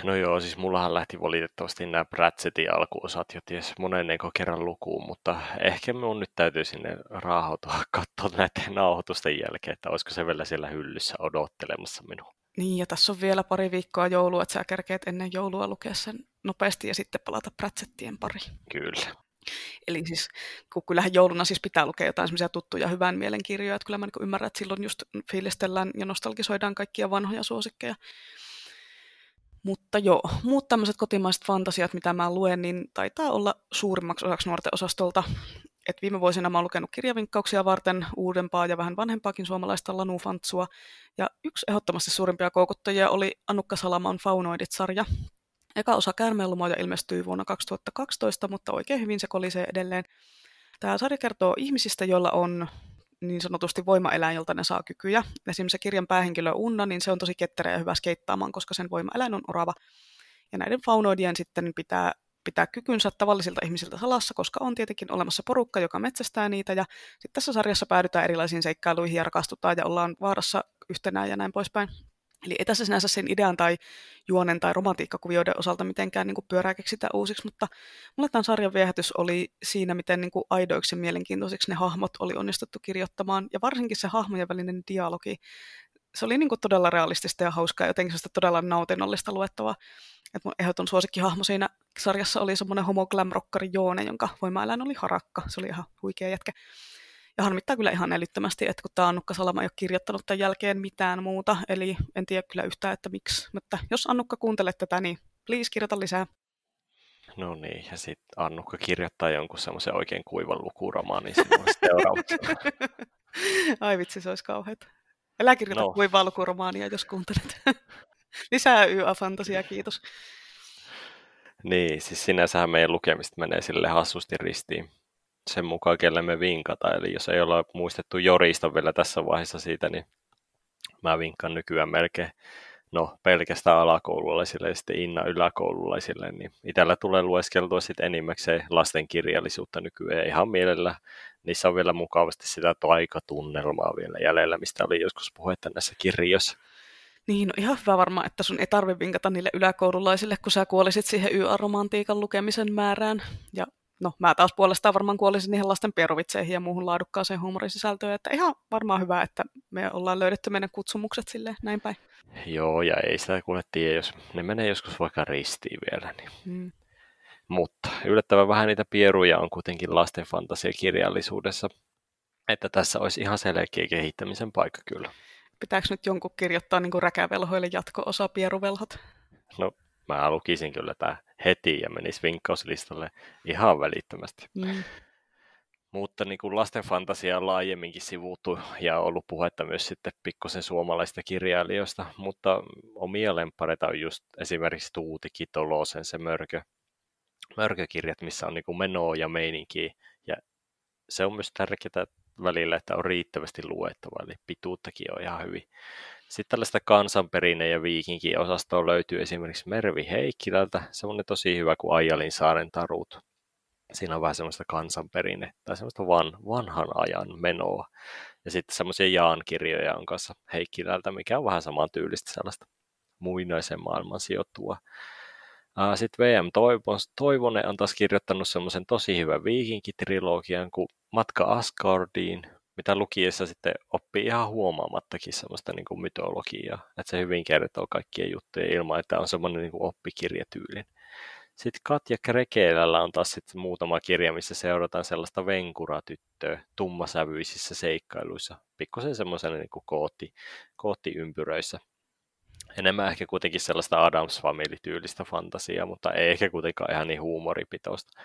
[0.04, 5.42] No joo, siis mullahan lähti valitettavasti nämä Pratsettin alkuosat jo ties monen kerran lukuun, mutta
[5.60, 10.68] ehkä mun nyt täytyy sinne raahautua katsoa näiden nauhoitusten jälkeen, että olisiko se vielä siellä
[10.68, 12.34] hyllyssä odottelemassa minua.
[12.58, 16.20] Niin, ja tässä on vielä pari viikkoa joulua, että sä kerkeet ennen joulua lukea sen
[16.44, 18.40] nopeasti ja sitten palata Pratsettien pari.
[18.72, 19.16] Kyllä.
[19.88, 20.30] Eli siis,
[20.74, 24.06] kun kyllähän jouluna siis pitää lukea jotain semmoisia tuttuja hyvän mielen kirjoja, että kyllä mä
[24.06, 27.96] niin ymmärrän, että silloin just fiilistellään ja nostalgisoidaan kaikkia vanhoja suosikkeja.
[29.64, 34.70] Mutta joo, muut tämmöiset kotimaiset fantasiat, mitä mä luen, niin taitaa olla suurimmaksi osaksi nuorten
[34.74, 35.24] osastolta.
[35.90, 40.68] Et viime vuosina mä oon lukenut kirjavinkkauksia varten uudempaa ja vähän vanhempaakin suomalaista lanufantsua.
[41.18, 45.06] Ja yksi ehdottomasti suurimpia koukuttajia oli Anukka Salaman Faunoidit-sarja.
[45.76, 50.04] Eka osa Käärmeenlumoja ilmestyi vuonna 2012, mutta oikein hyvin se kolisee edelleen.
[50.80, 52.68] Tämä sarja kertoo ihmisistä, joilla on
[53.22, 55.24] niin sanotusti voimaeläin, jolta ne saa kykyjä.
[55.48, 58.90] Esimerkiksi se kirjan päähenkilö Unna, niin se on tosi ketterä ja hyvä skeittaamaan, koska sen
[58.90, 59.74] voimaeläin on orava.
[60.52, 62.12] Ja näiden faunoidien sitten pitää
[62.44, 67.34] pitää kykynsä tavallisilta ihmisiltä salassa, koska on tietenkin olemassa porukka, joka metsästää niitä, ja sitten
[67.34, 71.90] tässä sarjassa päädytään erilaisiin seikkailuihin ja rakastutaan ja ollaan vaarassa yhtenään ja näin poispäin.
[72.46, 73.78] Eli ei tässä sinänsä sen idean tai
[74.28, 77.68] juonen tai romantiikkakuvioiden osalta mitenkään niin kuin pyörää keksitä uusiksi, mutta
[78.18, 82.34] mulle tämän sarjan viehätys oli siinä, miten niin kuin aidoiksi ja mielenkiintoisiksi ne hahmot oli
[82.34, 85.36] onnistuttu kirjoittamaan, ja varsinkin se hahmojen välinen dialogi.
[86.16, 89.76] Se oli niin kuin todella realistista ja hauskaa, jotenkin sitä todella nautinnollista luettavaa.
[90.36, 91.70] Et mun ehdoton suosikkihahmo siinä
[92.00, 95.42] sarjassa oli semmoinen homo glam rockari Joone, jonka voimaeläin oli harakka.
[95.48, 96.52] Se oli ihan huikea jätkä.
[97.38, 100.78] Ja harmittaa kyllä ihan älyttömästi, että kun tämä Annukka Salama ei ole kirjoittanut tämän jälkeen
[100.82, 103.48] mitään muuta, eli en tiedä kyllä yhtään, että miksi.
[103.54, 106.28] Mutta jos Annukka kuuntelet tätä, niin please kirjoita lisää.
[107.38, 111.34] No niin, ja sitten Annukka kirjoittaa jonkun semmoisen oikein kuivan lukuromaanin
[111.80, 112.38] seuraavaksi.
[113.82, 114.88] Ai vitsi, se olisi kauheata.
[115.40, 115.94] Älä kirjoita no.
[115.94, 117.62] kuivaa lukuromaania, jos kuuntelet.
[118.52, 120.02] Lisää YA-fantasia, kiitos.
[121.64, 124.90] Niin, siis sinänsähän meidän lukemista menee sille hassusti ristiin
[125.48, 126.92] sen mukaan, kelle me vinkata.
[126.92, 130.06] Eli jos ei olla muistettu Jorista vielä tässä vaiheessa siitä, niin
[131.02, 132.32] mä vinkkaan nykyään melkein
[132.92, 140.28] no, pelkästään alakoululaisille ja sitten Inna yläkoululaisille, niin itsellä tulee lueskeltua sitten enimmäkseen lastenkirjallisuutta nykyään
[140.28, 140.96] ihan mielellä.
[141.44, 146.58] Niissä on vielä mukavasti sitä taikatunnelmaa vielä jäljellä, mistä oli joskus puhetta näissä kirjoissa.
[147.28, 151.06] Niin, no ihan hyvä varmaan, että sun ei tarvi vinkata niille yläkoululaisille, kun sä kuolisit
[151.06, 153.22] siihen YA-romantiikan lukemisen määrään.
[153.54, 153.66] Ja
[154.00, 158.56] no mä taas puolestaan varmaan kuolisin niihin lasten peruvitseihin ja muuhun laadukkaaseen huumorisisältöön, että ihan
[158.72, 161.96] varmaan hyvä, että me ollaan löydetty meidän kutsumukset sille näin päin.
[162.46, 166.14] Joo, ja ei sitä kuule tiedä, jos ne menee joskus vaikka ristiin vielä.
[166.18, 166.30] Niin.
[166.46, 166.72] Hmm.
[167.48, 171.70] Mutta yllättävän vähän niitä pieruja on kuitenkin lasten fantasiakirjallisuudessa,
[172.48, 175.12] että tässä olisi ihan selkeä kehittämisen paikka kyllä.
[175.60, 179.00] Pitääkö nyt jonkun kirjoittaa niin räkävelhoille jatko-osa pieruvelhot?
[179.58, 179.72] No
[180.08, 183.10] mä lukisin kyllä tämä heti ja menisi vinkkauslistalle
[183.46, 184.46] ihan välittömästi.
[184.56, 184.84] Mm.
[185.92, 191.22] Mutta niin kuin lasten fantasia on laajemminkin sivuttu ja ollut puhetta myös sitten pikkusen suomalaista
[191.24, 192.64] kirjailijoista, mutta
[192.96, 196.62] omia lempareita on just esimerkiksi Tuuti Kitolosen se mörkö,
[197.58, 199.94] mörkökirjat, missä on niin kuin menoa ja meininkiä.
[200.28, 200.36] Ja
[201.10, 202.06] se on myös tärkeää
[202.44, 205.64] välillä, että on riittävästi luettava, eli pituuttakin on ihan hyvin.
[206.30, 212.72] Sitten tällaista kansanperinne- ja viikinki-osastoa löytyy esimerkiksi Mervi Heikkilältä, semmoinen tosi hyvä kuin Aijalin saaren
[212.72, 213.20] tarut.
[213.94, 217.88] Siinä on vähän semmoista kansanperinne tai semmoista van, vanhan ajan menoa.
[218.46, 222.66] Ja sitten semmoisia Jaan-kirjoja on kanssa Heikkilältä, mikä on vähän saman tyylistä sellaista
[223.20, 224.78] muinaisen maailman sijoittua.
[225.96, 226.50] Sitten VM
[227.16, 232.42] Toivonen on taas kirjoittanut semmoisen tosi hyvän viikinkitrilogian kuin Matka Asgardiin,
[232.78, 238.28] mitä lukiessa sitten oppii ihan huomaamattakin semmoista niin kuin mytologiaa, että se hyvin kertoo kaikkia
[238.28, 240.86] juttuja ilman, että on semmoinen niin kuin oppikirjatyylin.
[241.56, 249.16] Sitten Katja Krekelällä on taas sitten muutama kirja, missä seurataan sellaista venkuratyttöä tummasävyisissä seikkailuissa, pikkusen
[249.16, 250.34] semmoisena niin kooti,
[250.76, 251.80] koottiympyröissä
[252.78, 258.22] enemmän ehkä kuitenkin sellaista Adams Family-tyylistä fantasiaa, mutta ei ehkä kuitenkaan ihan niin huumoripitoista.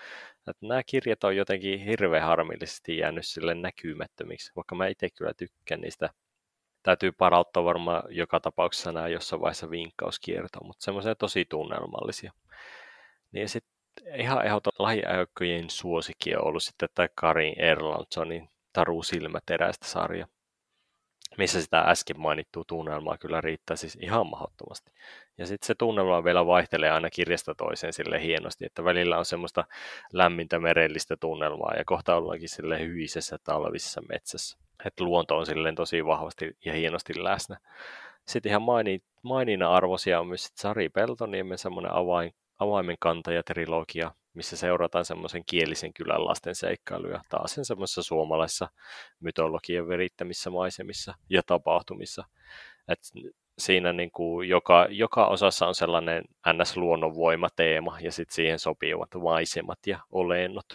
[0.47, 5.81] Että nämä kirjat on jotenkin hirveän harmillisesti jäänyt sille näkymättömiksi, vaikka mä itse kyllä tykkään
[5.81, 6.09] niistä.
[6.83, 12.31] Täytyy parauttaa varmaan joka tapauksessa nämä jossain vaiheessa vinkkauskiertoon, mutta semmoisia tosi tunnelmallisia.
[13.31, 13.73] Niin sitten
[14.15, 20.27] ihan ehdoton lähiaikojen suosikki on ollut sitten tämä Karin Erlandsonin Taru silmäteräistä sarja
[21.37, 24.91] missä sitä äsken mainittua tunnelmaa kyllä riittää siis ihan mahdottomasti.
[25.37, 29.65] Ja sitten se tunnelma vielä vaihtelee aina kirjasta toiseen sille hienosti, että välillä on semmoista
[30.13, 34.57] lämmintä merellistä tunnelmaa ja kohta ollaankin sille hyisessä talvisessa metsässä.
[34.85, 37.57] Että luonto on silleen tosi vahvasti ja hienosti läsnä.
[38.27, 38.63] Sitten ihan
[39.21, 45.93] mainina arvoisia on myös Sari Peltoniemen semmoinen avain, avaimen kantaja trilogia, missä seurataan semmoisen kielisen
[45.93, 48.67] kylän lasten seikkailuja taas semmoisessa suomalaisessa
[49.19, 52.23] mytologian verittämissä maisemissa ja tapahtumissa.
[52.87, 52.99] Et
[53.57, 59.99] siinä niin kuin joka, joka osassa on sellainen NS-luonnonvoimateema ja sitten siihen sopivat maisemat ja
[60.11, 60.65] olennot.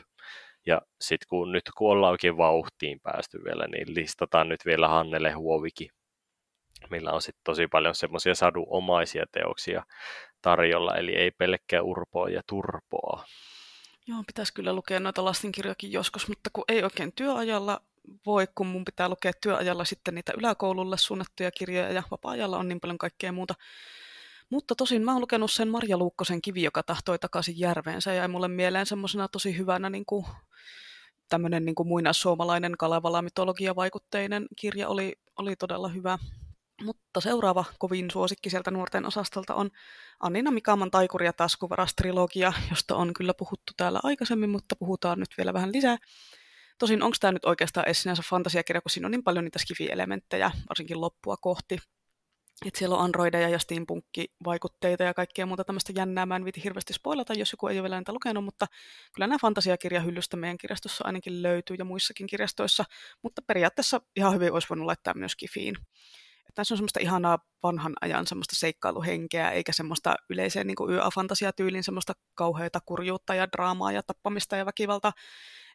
[0.67, 5.33] Ja sitten kun nyt kun ollaan oikein vauhtiin päästy vielä, niin listataan nyt vielä Hannele
[5.33, 5.91] Huovikin,
[6.91, 9.83] millä on sitten tosi paljon semmoisia sadunomaisia teoksia
[10.43, 13.25] tarjolla, eli ei pelkkää urpoa ja turpoa.
[14.07, 17.81] Joo, pitäisi kyllä lukea noita lastenkirjojakin joskus, mutta kun ei oikein työajalla
[18.27, 22.81] voi, kun mun pitää lukea työajalla sitten niitä yläkoululle suunnattuja kirjoja ja vapaa-ajalla on niin
[22.81, 23.55] paljon kaikkea muuta.
[24.51, 28.49] Mutta tosin mä oon lukenut sen Marja Luukkosen kivi, joka tahtoi takaisin järveensä ja mulle
[28.49, 30.27] mieleen semmoisena tosi hyvänä niin kuin,
[31.29, 36.19] tämmöinen niin kuin muinaissuomalainen Kalevala mytologia vaikutteinen kirja oli, oli todella hyvä.
[36.83, 39.71] Mutta seuraava kovin suosikki sieltä nuorten osastolta on
[40.21, 45.29] Annina Mikaman Taikuri ja taskuvaras trilogia, josta on kyllä puhuttu täällä aikaisemmin, mutta puhutaan nyt
[45.39, 45.97] vielä vähän lisää.
[46.79, 50.51] Tosin onko tämä nyt oikeastaan edes sinänsä fantasiakirja, kun siinä on niin paljon niitä skifi-elementtejä,
[50.69, 51.79] varsinkin loppua kohti.
[52.67, 56.27] Et siellä on androideja ja steampunkki-vaikutteita ja kaikkea muuta tämmöistä jännää.
[56.27, 58.67] Mä en viiti hirveästi spoilata, jos joku ei ole vielä niitä lukenut, mutta
[59.15, 62.85] kyllä nämä fantasiakirjahyllystä meidän kirjastossa ainakin löytyy ja muissakin kirjastoissa.
[63.23, 65.75] Mutta periaatteessa ihan hyvin olisi voinut laittaa myös Kifiin.
[66.55, 72.81] Tässä on semmoista ihanaa vanhan ajan semmoista seikkailuhenkeä, eikä semmoista yleiseen niin yöafantasiatyyliin semmoista kauheita
[72.87, 75.13] kurjuutta ja draamaa ja tappamista ja väkivaltaa.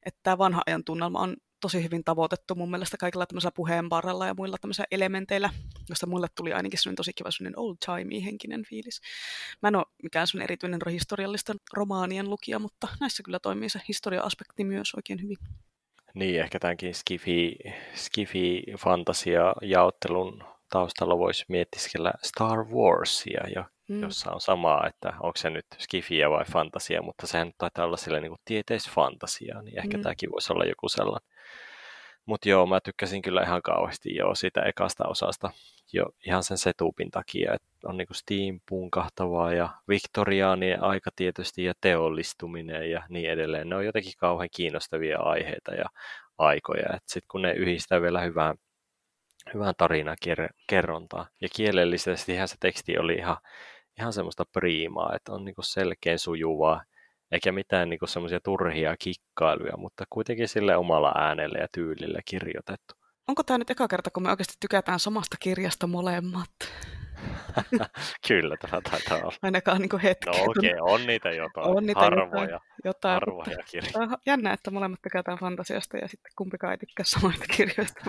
[0.05, 4.34] Että tämä vanha ajan tunnelma on tosi hyvin tavoitettu mun mielestä kaikilla tämmöisellä puheenparrella ja
[4.34, 5.49] muilla tämmöisillä elementeillä,
[5.89, 9.01] josta mulle tuli ainakin semmoinen tosi kiva semmoinen old timey henkinen fiilis.
[9.61, 14.63] Mä en ole mikään semmoinen erityinen historiallisten romaanien lukija, mutta näissä kyllä toimii se historia-aspekti
[14.63, 15.38] myös oikein hyvin.
[16.13, 17.55] Niin, ehkä tämänkin skifi,
[17.95, 20.43] skifi fantasia jaottelun
[20.74, 24.01] taustalla voisi miettiskellä Star Warsia, ja, mm.
[24.01, 28.19] jossa on samaa, että onko se nyt skifiä vai fantasia, mutta sehän taitaa olla sille
[28.19, 30.03] niin tieteisfantasia, niin ehkä mm.
[30.03, 31.30] tämäkin voisi olla joku sellainen.
[32.26, 35.49] Mutta joo, mä tykkäsin kyllä ihan kauheasti jo siitä ekasta osasta
[35.93, 42.91] jo ihan sen setupin takia, että on niinku steampunkahtavaa ja viktoriaanien aika tietysti ja teollistuminen
[42.91, 43.69] ja niin edelleen.
[43.69, 45.86] Ne on jotenkin kauhean kiinnostavia aiheita ja
[46.38, 46.99] aikoja.
[47.05, 48.55] Sitten kun ne yhdistää vielä hyvään
[49.53, 49.73] hyvän
[50.67, 53.37] kerrontaa Ja kielellisesti se teksti oli ihan,
[53.99, 56.83] ihan semmoista priimaa, että on niinku selkeän sujuvaa,
[57.31, 62.93] eikä mitään niinku semmoisia turhia kikkailuja, mutta kuitenkin sille omalla äänellä ja tyylillä kirjoitettu.
[63.27, 66.49] Onko tämä nyt eka kerta, kun me oikeasti tykätään samasta kirjasta molemmat?
[68.28, 69.34] Kyllä, tämä taitaa olla.
[69.41, 70.30] Ainakaan niin hetki.
[70.30, 74.17] No okei, okay, on niitä jotain on niitä harvoja, jotain, jotain harvoja kirjoja.
[74.26, 78.01] Jännä, että molemmat tykätään fantasiasta ja sitten kumpikaan ei tykkää samoista kirjoista.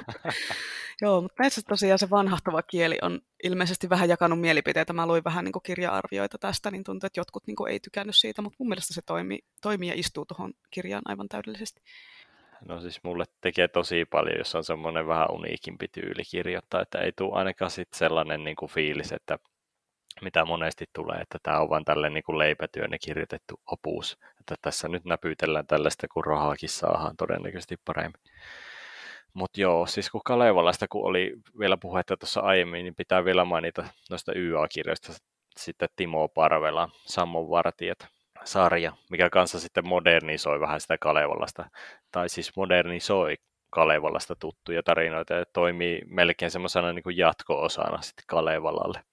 [1.03, 4.93] Joo, mutta näissä tosiaan se vanhahtava kieli on ilmeisesti vähän jakanut mielipiteitä.
[4.93, 8.57] Mä luin vähän niin kirja-arvioita tästä, niin tuntuu, että jotkut niin ei tykännyt siitä, mutta
[8.59, 11.83] mun mielestä se toimii, toimii ja istuu tuohon kirjaan aivan täydellisesti.
[12.69, 17.12] No siis mulle tekee tosi paljon, jos on semmoinen vähän uniikimpi tyyli kirjoittaa, että ei
[17.12, 19.39] tule ainakaan sit sellainen niin kuin fiilis, että
[20.23, 24.89] mitä monesti tulee, että tämä on vain tälle niin kuin leipätyönne kirjoitettu opus, että tässä
[24.89, 28.21] nyt näpytellään tällaista, kun rahaakin saadaan todennäköisesti paremmin.
[29.35, 33.85] Mutta joo, siis kun Kalevalasta, kun oli vielä puhetta tuossa aiemmin, niin pitää vielä mainita
[34.11, 35.12] noista YA-kirjoista
[35.57, 38.14] sitten Timo Parvela, Sammon vartijat,
[38.45, 41.70] sarja, mikä kanssa sitten modernisoi vähän sitä Kalevalasta,
[42.11, 43.34] tai siis modernisoi
[43.70, 49.05] Kalevalasta tuttuja tarinoita ja toimii melkein semmoisena niin kuin jatko-osana sitten Kalevalalle.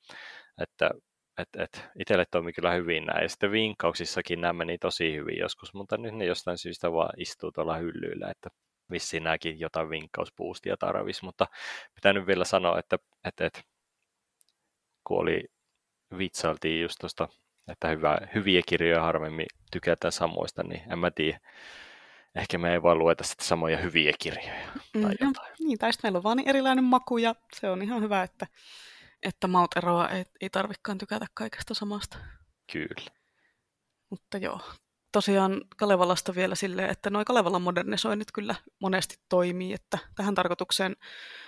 [0.58, 0.92] Että
[1.38, 3.24] et, et, itselle toimi kyllä hyvin näin.
[3.24, 7.52] Ja sitten vinkkauksissakin nämä meni tosi hyvin joskus, mutta nyt ne jostain syystä vaan istuu
[7.52, 8.50] tuolla hyllyillä, että
[8.92, 11.48] vissiin nämäkin jotain vinkkauspuustia tarvisi, mutta
[11.96, 13.62] pitää nyt vielä sanoa, että, että, että
[15.04, 15.44] kun oli
[16.18, 17.28] vitsailtiin just tuosta
[17.72, 21.40] että hyvä, hyviä kirjoja harvemmin tykätään samoista, niin en mä tiedä.
[22.36, 24.54] Ehkä me ei vaan lueta sitten samoja hyviä kirjoja
[25.02, 25.54] tai mm, jotain.
[25.60, 28.48] Niin, tai sitten meillä on vaan niin erilainen maku ja se on ihan hyvä, että,
[29.24, 32.18] että maut eroa ei, ei tarvikaan tykätä kaikesta samasta.
[32.72, 33.12] Kyllä.
[34.10, 34.60] Mutta joo,
[35.12, 40.96] tosiaan Kalevalasta vielä silleen, että noin Kalevalan modernisoinnit kyllä monesti toimii, että tähän tarkoitukseen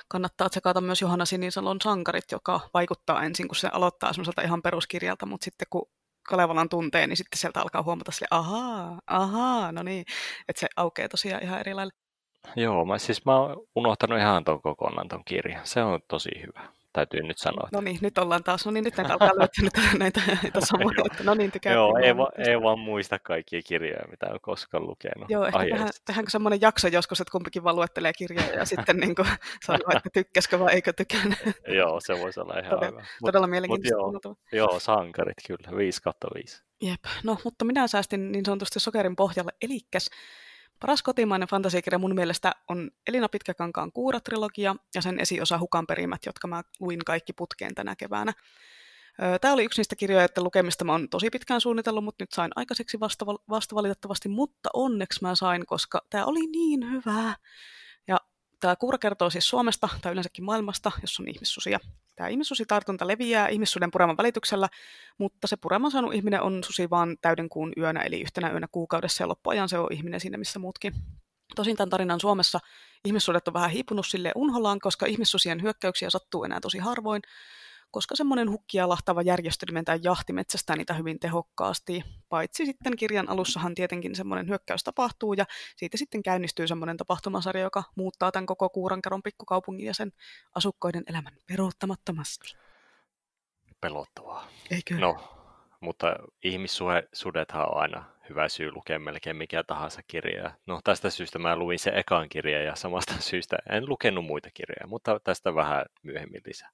[0.07, 5.25] kannattaa tsekata myös Johanna Sinisalon sankarit, joka vaikuttaa ensin, kun se aloittaa semmoiselta ihan peruskirjalta,
[5.25, 5.89] mutta sitten kun
[6.23, 10.05] Kalevalan tuntee, niin sitten sieltä alkaa huomata sille, ahaa, ahaa, no niin,
[10.47, 11.93] että se aukeaa tosiaan ihan eri lailla.
[12.55, 15.61] Joo, mä siis mä oon unohtanut ihan ton kokonaan ton kirjan.
[15.63, 17.69] Se on tosi hyvä täytyy nyt sanoa.
[17.71, 21.23] No niin, nyt ollaan taas, no niin, nyt näitä alkaa löytää näitä, näitä samoja, että
[21.23, 21.73] no niin, tykkää.
[21.73, 25.29] Joo, ei, va, ei vaan muista kaikkia kirjoja, mitä on koskaan lukenut.
[25.29, 29.15] Joo, ehkä tehdään, tehdäänkö semmoinen jakso joskus, että kumpikin vaan luettelee kirjoja ja sitten niin
[29.15, 29.27] kuin,
[29.65, 31.39] sanoo, että tykkäskö vai eikö tykännyt.
[31.79, 33.07] joo, se voisi olla ihan todella, hyvä.
[33.21, 34.11] Todella mielenkiintoista.
[34.11, 36.63] Mut joo, joo, sankarit kyllä, 5 kautta 5.
[36.81, 40.09] Jep, no mutta minä säästin niin sanotusti sokerin pohjalle, elikkäs
[40.83, 46.47] Paras kotimainen fantasiakirja mun mielestä on Elina Pitkäkankaan Kuura-trilogia ja sen esiosa Hukan perimät, jotka
[46.47, 48.33] mä luin kaikki putkeen tänä keväänä.
[49.41, 52.51] Tämä oli yksi niistä kirjoja, että lukemista mä oon tosi pitkään suunnitellut, mutta nyt sain
[52.55, 57.35] aikaiseksi vasta, vasta valitettavasti, mutta onneksi mä sain, koska tämä oli niin hyvää.
[58.63, 61.79] Tämä kuura kertoo siis Suomesta tai yleensäkin maailmasta, jossa on ihmissusia.
[62.15, 64.69] Tämä ihmissusitartunta leviää ihmissuden pureman välityksellä,
[65.17, 69.23] mutta se pureman saanut ihminen on susi vain täyden kuun yönä, eli yhtenä yönä kuukaudessa,
[69.23, 70.93] ja loppuajan se on ihminen siinä, missä muutkin.
[71.55, 72.59] Tosin tämän tarinan Suomessa
[73.05, 77.21] ihmissudet on vähän hiipunut sille unholaan, koska ihmissusien hyökkäyksiä sattuu enää tosi harvoin,
[77.93, 82.03] koska semmoinen hukkia lahtava järjestö nimeltään jahti metsästää niitä hyvin tehokkaasti.
[82.29, 87.83] Paitsi sitten kirjan alussahan tietenkin semmoinen hyökkäys tapahtuu ja siitä sitten käynnistyy semmoinen tapahtumasarja, joka
[87.95, 90.11] muuttaa tämän koko Kuurankaron pikkukaupungin ja sen
[90.55, 92.55] asukkaiden elämän peruuttamattomasti.
[93.81, 94.47] Pelottavaa.
[94.71, 94.95] Eikö?
[94.95, 95.17] No,
[95.79, 100.51] mutta ihmissudethan on aina hyvä syy lukea melkein mikä tahansa kirja.
[100.65, 104.87] No tästä syystä mä luin se ekan kirja ja samasta syystä en lukenut muita kirjoja,
[104.87, 106.69] mutta tästä vähän myöhemmin lisää.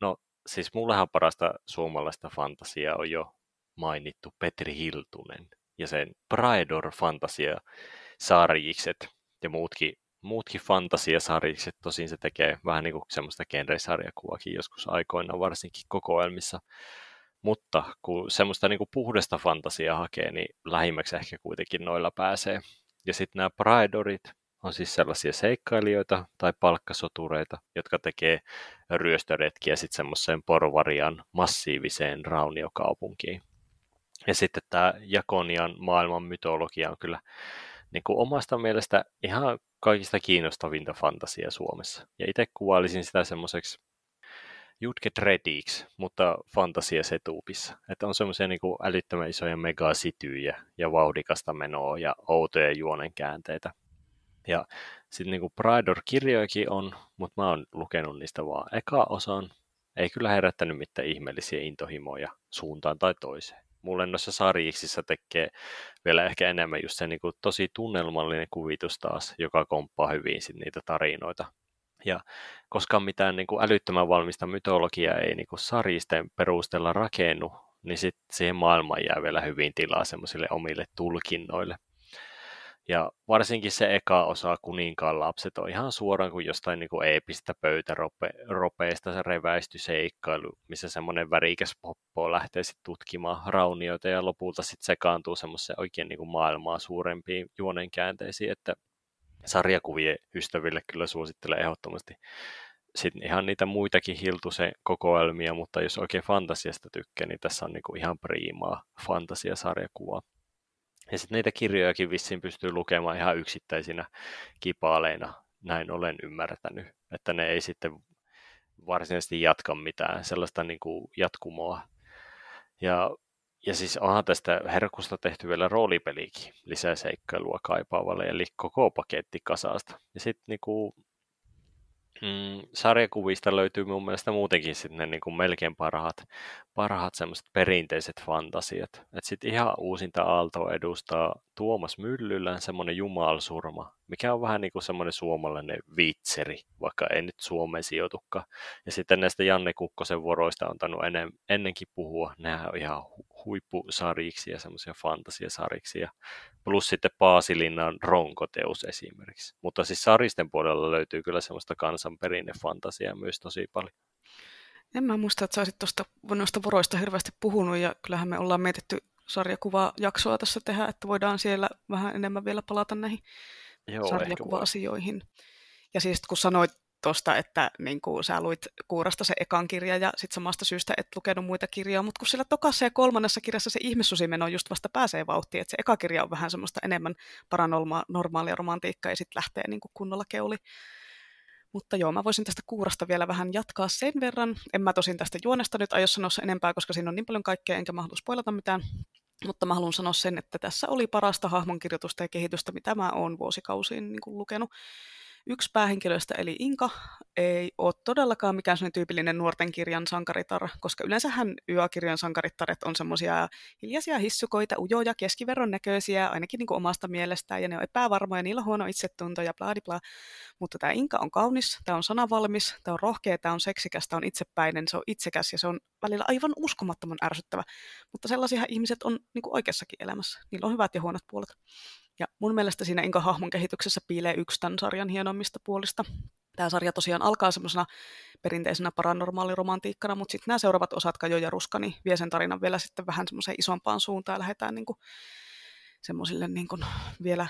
[0.00, 3.34] No siis mullehan parasta suomalaista fantasiaa on jo
[3.76, 7.56] mainittu Petri Hiltunen ja sen Praedor fantasia
[8.18, 9.08] sarjikset
[9.42, 11.76] ja muutkin, muutkin fantasiasarjikset.
[11.82, 16.60] Tosin se tekee vähän niin kuin semmoista genresarjakuvakin joskus aikoina, varsinkin kokoelmissa.
[17.42, 22.60] Mutta kun semmoista niin kuin puhdasta fantasiaa hakee, niin lähimmäksi ehkä kuitenkin noilla pääsee.
[23.06, 24.22] Ja sitten nämä Praedorit
[24.62, 28.40] on siis sellaisia seikkailijoita tai palkkasotureita, jotka tekee
[28.90, 33.42] ryöstöretkiä sitten semmoiseen porvarian massiiviseen rauniokaupunkiin.
[34.26, 37.20] Ja sitten tämä Jakonian maailman mytologia on kyllä
[37.90, 42.06] niin kuin omasta mielestä ihan kaikista kiinnostavinta fantasia Suomessa.
[42.18, 43.80] Ja itse kuvailisin sitä semmoiseksi
[44.80, 47.78] Jutke Dreadiksi, mutta fantasiasetuupissa.
[47.88, 53.72] Että on semmoisia niin älyttömän isoja megasityjä ja vauhdikasta menoa ja outoja juonen käänteitä.
[54.48, 54.64] Ja
[55.10, 59.50] sitten niin Pridor-kirjojakin on, mutta mä oon lukenut niistä vaan eka osan.
[59.96, 63.62] Ei kyllä herättänyt mitään ihmeellisiä intohimoja suuntaan tai toiseen.
[63.82, 65.48] Mulle noissa sarjiksissa tekee
[66.04, 70.56] vielä ehkä enemmän just se niin kuin tosi tunnelmallinen kuvitus taas, joka komppaa hyvin sit
[70.56, 71.44] niitä tarinoita.
[72.04, 72.20] Ja
[72.68, 78.24] koska mitään niin kuin älyttömän valmista mytologiaa ei niin kuin sarjisten perusteella rakennu, niin sitten
[78.30, 81.76] siihen maailmaan jää vielä hyvin tilaa semmoisille omille tulkinnoille.
[82.88, 87.52] Ja varsinkin se eka osa Kuninkaan lapset on ihan suoraan kuin jostain niin kuin eepistä
[87.60, 94.84] pöytäropeesta se reväisty seikkailu, missä semmoinen värikäs poppo lähtee sitten tutkimaan raunioita ja lopulta sitten
[94.84, 98.72] sekaantuu semmoiseen oikein niin kuin maailmaa suurempiin juonenkäänteisiin, että
[99.44, 102.14] sarjakuvien ystäville kyllä suosittelen ehdottomasti.
[102.96, 107.94] Sitten ihan niitä muitakin Hiltusen kokoelmia, mutta jos oikein fantasiasta tykkää, niin tässä on niinku
[107.94, 110.20] ihan priimaa fantasiasarjakuvaa.
[111.12, 114.04] Ja sitten niitä kirjojakin vissiin pystyy lukemaan ihan yksittäisinä
[114.60, 117.92] kipaaleina, näin olen ymmärtänyt, että ne ei sitten
[118.86, 121.80] varsinaisesti jatka mitään sellaista niin kuin jatkumoa.
[122.80, 123.10] Ja,
[123.66, 129.98] ja siis onhan tästä herkusta tehty vielä roolipelikin lisää seikkailua kaipaavalle, eli koko paketti kasasta.
[130.14, 130.92] Ja sitten niin
[132.22, 136.16] mm, sarjakuvista löytyy mun mielestä muutenkin sitten ne niin kuin melkein parhaat,
[136.74, 138.90] parhaat semmoiset perinteiset fantasiat.
[138.94, 144.82] Että sitten ihan uusinta aaltoa edustaa Tuomas Myllylän semmoinen jumalsurma, mikä on vähän niin kuin
[144.82, 148.46] semmoinen suomalainen vitseri, vaikka ei nyt Suomeen sijoitukaan.
[148.86, 152.34] Ja sitten näistä Janne Kukkosen vuoroista on tannut ennen, ennenkin puhua.
[152.38, 153.02] Nehän on ihan
[153.44, 155.98] huippusariksi ja semmoisia fantasiasariksi.
[155.98, 156.10] Ja
[156.64, 159.56] plus sitten Paasilinnan ronkoteus esimerkiksi.
[159.62, 163.94] Mutta siis saristen puolella löytyy kyllä semmoista kansanperinnefantasiaa myös tosi paljon.
[164.94, 168.60] En mä muista, että sä olisit tuosta noista voroista hirveästi puhunut, ja kyllähän me ollaan
[168.60, 173.18] mietitty sarjakuva-jaksoa tässä tehdä, että voidaan siellä vähän enemmän vielä palata näihin
[173.88, 175.22] Joo, sarjakuva-asioihin.
[175.94, 176.70] Ja siis kun sanoit
[177.02, 181.06] tuosta, että niin kuin sä luit Kuurasta se ekan kirja ja sitten samasta syystä et
[181.16, 185.26] lukenut muita kirjoja, mutta kun sillä tokassa ja kolmannessa kirjassa se ihmissusimeno just vasta pääsee
[185.26, 187.14] vauhtiin, että se eka kirja on vähän semmoista enemmän
[187.50, 190.56] paranormaalia romantiikkaa ja sitten lähtee niin kuin kunnolla keuli.
[191.72, 194.56] Mutta joo, mä voisin tästä kuurasta vielä vähän jatkaa sen verran.
[194.72, 197.76] En mä tosin tästä juonesta nyt aio sanoa enempää, koska siinä on niin paljon kaikkea,
[197.76, 198.80] enkä mä halua spoilata mitään.
[199.46, 203.38] Mutta mä haluan sanoa sen, että tässä oli parasta hahmonkirjoitusta ja kehitystä, mitä mä oon
[203.38, 204.70] vuosikausiin niin kuin lukenut.
[205.46, 206.90] Yksi päähenkilöistä, eli Inka,
[207.36, 213.48] ei ole todellakaan mikään sellainen tyypillinen nuorten kirjan sankaritar, koska yleensähän yökirjan sankarittaret on semmoisia
[213.82, 218.58] hiljaisia hissukoita, ujoja, keskiverron näköisiä, ainakin niin kuin omasta mielestään, ja ne on epävarmoja, niillä
[218.58, 220.00] on huono itsetunto ja bla bla.
[220.58, 224.18] Mutta tämä Inka on kaunis, tämä on sanavalmis, tämä on rohkea, tämä on seksikäs, tämä
[224.18, 227.62] on itsepäinen, se on itsekäs ja se on välillä aivan uskomattoman ärsyttävä.
[228.12, 230.40] Mutta sellaisia ihmiset on niin kuin oikeassakin elämässä.
[230.50, 231.56] Niillä on hyvät ja huonot puolet.
[232.20, 236.04] Ja mun mielestä siinä Inka hahmon kehityksessä piilee yksi tämän sarjan hienommista puolista.
[236.56, 237.86] Tämä sarja tosiaan alkaa semmoisena
[238.42, 242.78] perinteisenä paranormaaliromantiikkana, mutta sitten nämä seuraavat osat, Kajo ja Ruska, niin vie sen tarinan vielä
[242.78, 244.86] sitten vähän semmoiseen isompaan suuntaan ja lähdetään niin
[246.02, 246.66] semmoisille niin
[247.22, 247.46] vielä,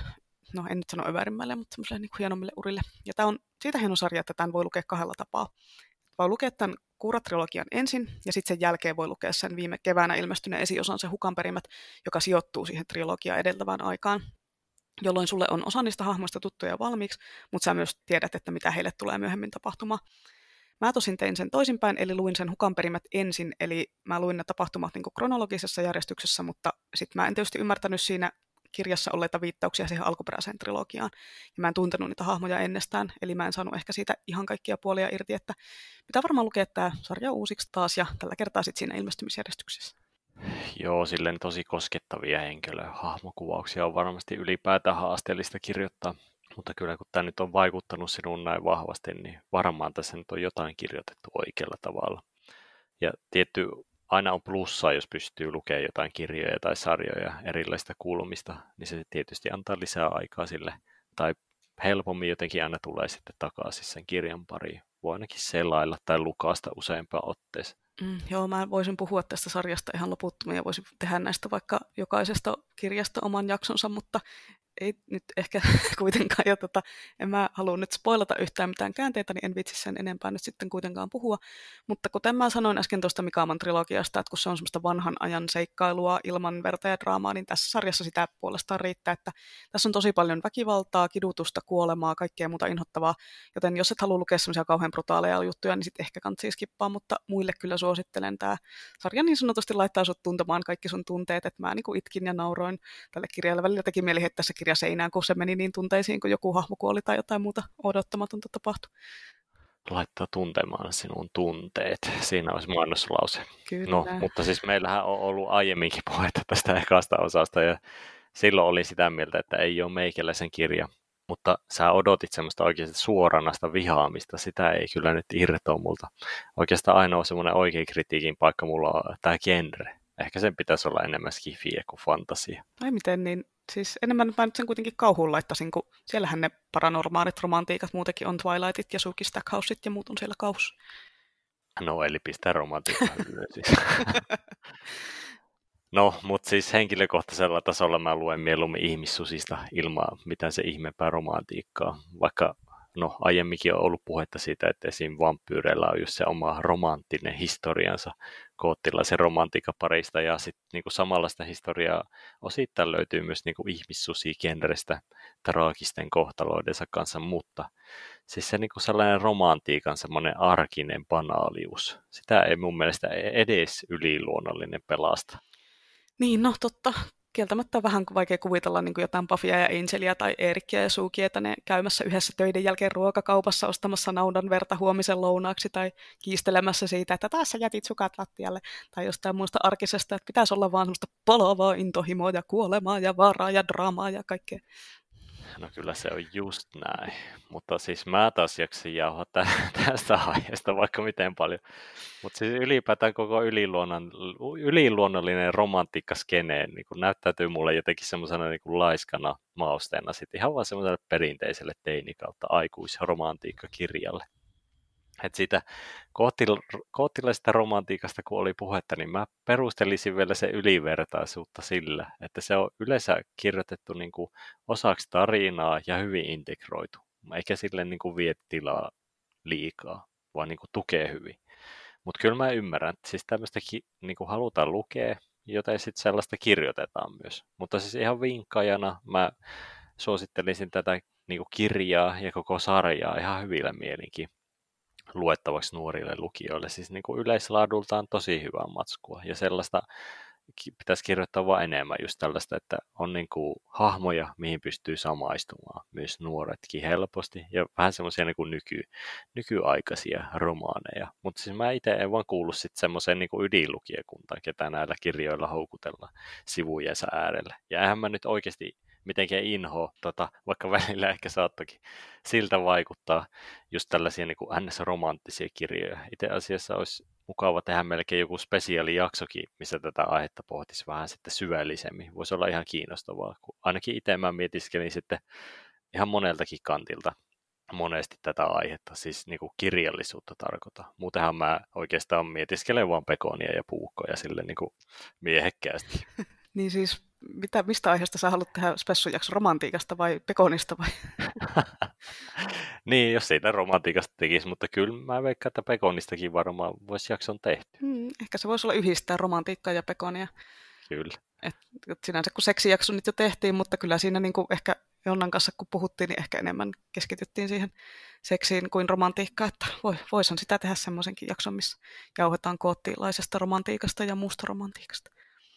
[0.54, 2.80] no en nyt sano överimmälle, mutta semmoiselle niin hienommille urille.
[3.06, 5.48] Ja tämä on siitä hieno sarja, että tämän voi lukea kahdella tapaa.
[6.18, 10.62] Voi lukea tämän Kuuratrilogian ensin, ja sitten sen jälkeen voi lukea sen viime keväänä ilmestyneen
[10.62, 11.64] esiosan, se Hukanperimät,
[12.06, 14.20] joka sijoittuu siihen trilogiaan edeltävään aikaan
[15.02, 17.18] jolloin sulle on osa niistä hahmoista tuttuja valmiiksi,
[17.52, 20.00] mutta sä myös tiedät, että mitä heille tulee myöhemmin tapahtumaan.
[20.80, 24.94] Mä tosin tein sen toisinpäin, eli luin sen hukanperimät ensin, eli mä luin ne tapahtumat
[24.94, 28.32] niin kronologisessa järjestyksessä, mutta sitten mä en tietysti ymmärtänyt siinä
[28.72, 31.10] kirjassa olleita viittauksia siihen alkuperäiseen trilogiaan.
[31.56, 34.78] Ja mä en tuntenut niitä hahmoja ennestään, eli mä en saanut ehkä siitä ihan kaikkia
[34.78, 35.54] puolia irti, että
[36.06, 39.96] pitää varmaan lukea tämä sarja uusiksi taas ja tällä kertaa sitten siinä ilmestymisjärjestyksessä.
[40.80, 46.14] Joo, silleen tosi koskettavia henkilöhahmokuvauksia on varmasti ylipäätään haasteellista kirjoittaa.
[46.56, 50.42] Mutta kyllä kun tämä nyt on vaikuttanut sinuun näin vahvasti, niin varmaan tässä nyt on
[50.42, 52.22] jotain kirjoitettu oikealla tavalla.
[53.00, 53.68] Ja tietty
[54.08, 59.50] aina on plussaa, jos pystyy lukemaan jotain kirjoja tai sarjoja erilaisista kulmista, niin se tietysti
[59.50, 60.74] antaa lisää aikaa sille,
[61.16, 61.34] tai
[61.84, 64.82] helpommin jotenkin aina tulee sitten takaisin sen kirjan pariin.
[65.02, 67.80] Voi ainakin selailla tai lukasta useampaan otteeseen.
[68.00, 72.56] Mm, joo, mä voisin puhua tästä sarjasta ihan loputtomia ja voisin tehdä näistä vaikka jokaisesta
[72.76, 74.20] kirjasta oman jaksonsa, mutta
[74.80, 75.60] ei nyt ehkä
[75.98, 76.80] kuitenkaan, ja tota,
[77.18, 80.70] en mä halua nyt spoilata yhtään mitään käänteitä, niin en vitsi sen enempää nyt sitten
[80.70, 81.36] kuitenkaan puhua.
[81.86, 85.44] Mutta kuten mä sanoin äsken tuosta Mikaaman trilogiasta, että kun se on semmoista vanhan ajan
[85.48, 89.30] seikkailua ilman verta ja draamaa, niin tässä sarjassa sitä puolestaan riittää, että
[89.72, 93.14] tässä on tosi paljon väkivaltaa, kidutusta, kuolemaa, kaikkea muuta inhottavaa,
[93.54, 97.16] joten jos et halua lukea semmoisia kauhean brutaaleja juttuja, niin sitten ehkä kansi skippaa, mutta
[97.26, 98.56] muille kyllä suosittelen tämä
[98.98, 102.78] sarja niin sanotusti laittaa sut tuntemaan kaikki sun tunteet, että mä niin itkin ja nauroin
[103.12, 103.62] tälle kirjalle.
[103.62, 106.76] Välillä teki mieli heittää se kirja seinään, kun se meni niin tunteisiin, kun joku hahmo
[106.78, 108.92] kuoli tai jotain muuta odottamatonta tapahtui.
[109.90, 111.98] Laittaa tuntemaan sinun tunteet.
[112.20, 113.42] Siinä olisi mainoslause.
[113.68, 113.90] Kyllä.
[113.90, 117.78] No, mutta siis meillähän on ollut aiemminkin puhetta tästä ekasta osasta ja
[118.34, 120.88] silloin oli sitä mieltä, että ei ole meikäläisen kirja.
[121.28, 124.38] Mutta sä odotit semmoista oikeasti suoranasta vihaamista.
[124.38, 126.08] Sitä ei kyllä nyt irtoa multa.
[126.56, 129.99] Oikeastaan ainoa semmoinen oikein kritiikin paikka mulla on tämä genre.
[130.20, 132.64] Ehkä sen pitäisi olla enemmän skifiä kuin fantasia.
[132.82, 137.40] Ai miten, niin siis enemmän mä nyt sen kuitenkin kauhuun laittaisin, kun siellähän ne paranormaalit
[137.40, 140.78] romantiikat muutenkin on Twilightit ja Suki Stackhouset ja muut on siellä kaus.
[141.80, 143.08] No, eli pistää romantiikkaa
[143.54, 143.76] siis.
[145.92, 152.56] No, mutta siis henkilökohtaisella tasolla mä luen mieluummin ihmissusista ilman mitään se ihmeempää romantiikkaa, vaikka
[152.96, 155.16] no aiemminkin on ollut puhetta siitä, että esim.
[155.18, 158.10] vampyyreillä on just se oma romanttinen historiansa
[158.56, 162.04] koottilaisen romantiikaparista ja sitten niinku samanlaista historiaa
[162.42, 165.00] osittain löytyy myös niinku ihmissusi-genrestä
[165.44, 167.68] traagisten kohtaloidensa kanssa, mutta
[168.26, 174.80] siis se niinku sellainen romantiikan semmoinen arkinen banaalius, sitä ei mun mielestä e-, edes yliluonnollinen
[174.86, 175.38] pelasta.
[176.18, 176.92] Niin, no totta
[177.32, 181.26] kieltämättä on vähän vaikea kuvitella niin kuin jotain Buffya ja Angelia tai Erikkiä ja Suukia,
[181.26, 187.14] että ne käymässä yhdessä töiden jälkeen ruokakaupassa ostamassa naudan verta huomisen lounaaksi tai kiistelemässä siitä,
[187.14, 188.60] että taas sä jätit sukat lattialle
[188.94, 193.50] tai jostain muista arkisesta, että pitäisi olla vaan semmoista palavaa intohimoa ja kuolemaa ja vaaraa
[193.50, 194.58] ja draamaa ja kaikkea.
[195.58, 197.12] No kyllä se on just näin,
[197.48, 199.26] mutta siis mä taas jaksin jauhaa
[199.86, 201.60] tästä aiheesta vaikka miten paljon.
[202.22, 204.12] Mutta siis ylipäätään koko yliluonnon,
[204.58, 211.72] yliluonnollinen romantiikkaskene niin näyttäytyy mulle jotenkin semmoisena niin laiskana mausteena sitten ihan vaan semmoiselle perinteiselle
[211.82, 214.24] teini kautta aikuisromantiikkakirjalle
[215.24, 215.62] että siitä
[216.90, 222.70] koottilaisesta romantiikasta, kun oli puhetta, niin mä perustelisin vielä se ylivertaisuutta sillä, että se on
[222.80, 224.30] yleensä kirjoitettu niin kuin
[224.68, 226.98] osaksi tarinaa ja hyvin integroitu,
[227.36, 228.90] eikä sille niin kuin vie tilaa
[229.44, 231.36] liikaa, vaan niin kuin tukee hyvin.
[232.04, 233.60] Mutta kyllä mä ymmärrän, että siis tämmöistä
[234.00, 235.16] niin kuin halutaan lukea,
[235.46, 237.44] joten sitten sellaista kirjoitetaan myös.
[237.58, 239.30] Mutta siis ihan vinkkaajana mä
[239.96, 244.28] suosittelisin tätä niin kuin kirjaa ja koko sarjaa ihan hyvillä mielinkin
[245.14, 246.68] luettavaksi nuorille lukijoille.
[246.68, 249.82] Siis niin kuin yleislaadultaan tosi hyvää matskua ja sellaista
[250.78, 256.20] pitäisi kirjoittaa vaan enemmän just tällaista, että on niin kuin hahmoja, mihin pystyy samaistumaan myös
[256.20, 258.82] nuoretkin helposti ja vähän semmoisia niin kuin nyky,
[259.34, 261.12] nykyaikaisia romaaneja.
[261.22, 265.46] Mutta siis mä itse en vaan kuulu sitten semmoiseen niin kuin ydinlukijakuntaan, ketä näillä kirjoilla
[265.46, 266.08] houkutella
[266.46, 267.54] sivujensa äärelle.
[267.70, 271.80] Ja eihän mä nyt oikeasti mitenkään inho, tota, vaikka välillä ehkä saattokin
[272.26, 273.26] siltä vaikuttaa
[273.70, 275.98] just tällaisia niin kuin NS-romanttisia kirjoja.
[276.12, 282.14] Itse asiassa olisi mukava tehdä melkein joku spesiaalijaksokin, missä tätä aihetta pohtisi vähän sitten syvällisemmin.
[282.14, 285.18] Voisi olla ihan kiinnostavaa, kun ainakin itse mä mietiskelin sitten
[285.94, 287.12] ihan moneltakin kantilta
[287.72, 290.84] monesti tätä aihetta, siis niin kuin kirjallisuutta tarkoita.
[290.96, 294.70] Muutenhan mä oikeastaan mietiskelen vaan pekonia ja puukkoja sille niin kuin
[295.20, 296.04] miehekkäästi.
[296.54, 297.09] niin siis
[297.40, 300.88] mitä, mistä aiheesta sä haluat tehdä spessujakso, romantiikasta vai pekonista vai?
[302.90, 307.78] niin, jos siitä romantiikasta tekisi, mutta kyllä mä veikkaan, että pekonistakin varmaan voisi jakson tehty.
[307.80, 310.26] Hmm, ehkä se voisi olla yhdistää romantiikkaa ja pekonia.
[310.88, 311.14] Kyllä.
[311.42, 311.56] Et,
[311.88, 314.76] et sinänsä kun seksijakso nyt jo tehtiin, mutta kyllä siinä niinku ehkä
[315.06, 317.72] Jonnan kanssa kun puhuttiin, niin ehkä enemmän keskityttiin siihen
[318.22, 321.78] seksiin kuin romantiikkaan, että voi, voisin sitä tehdä semmoisenkin jakson, missä
[322.18, 325.10] jauhetaan koottilaisesta romantiikasta ja muusta romantiikasta.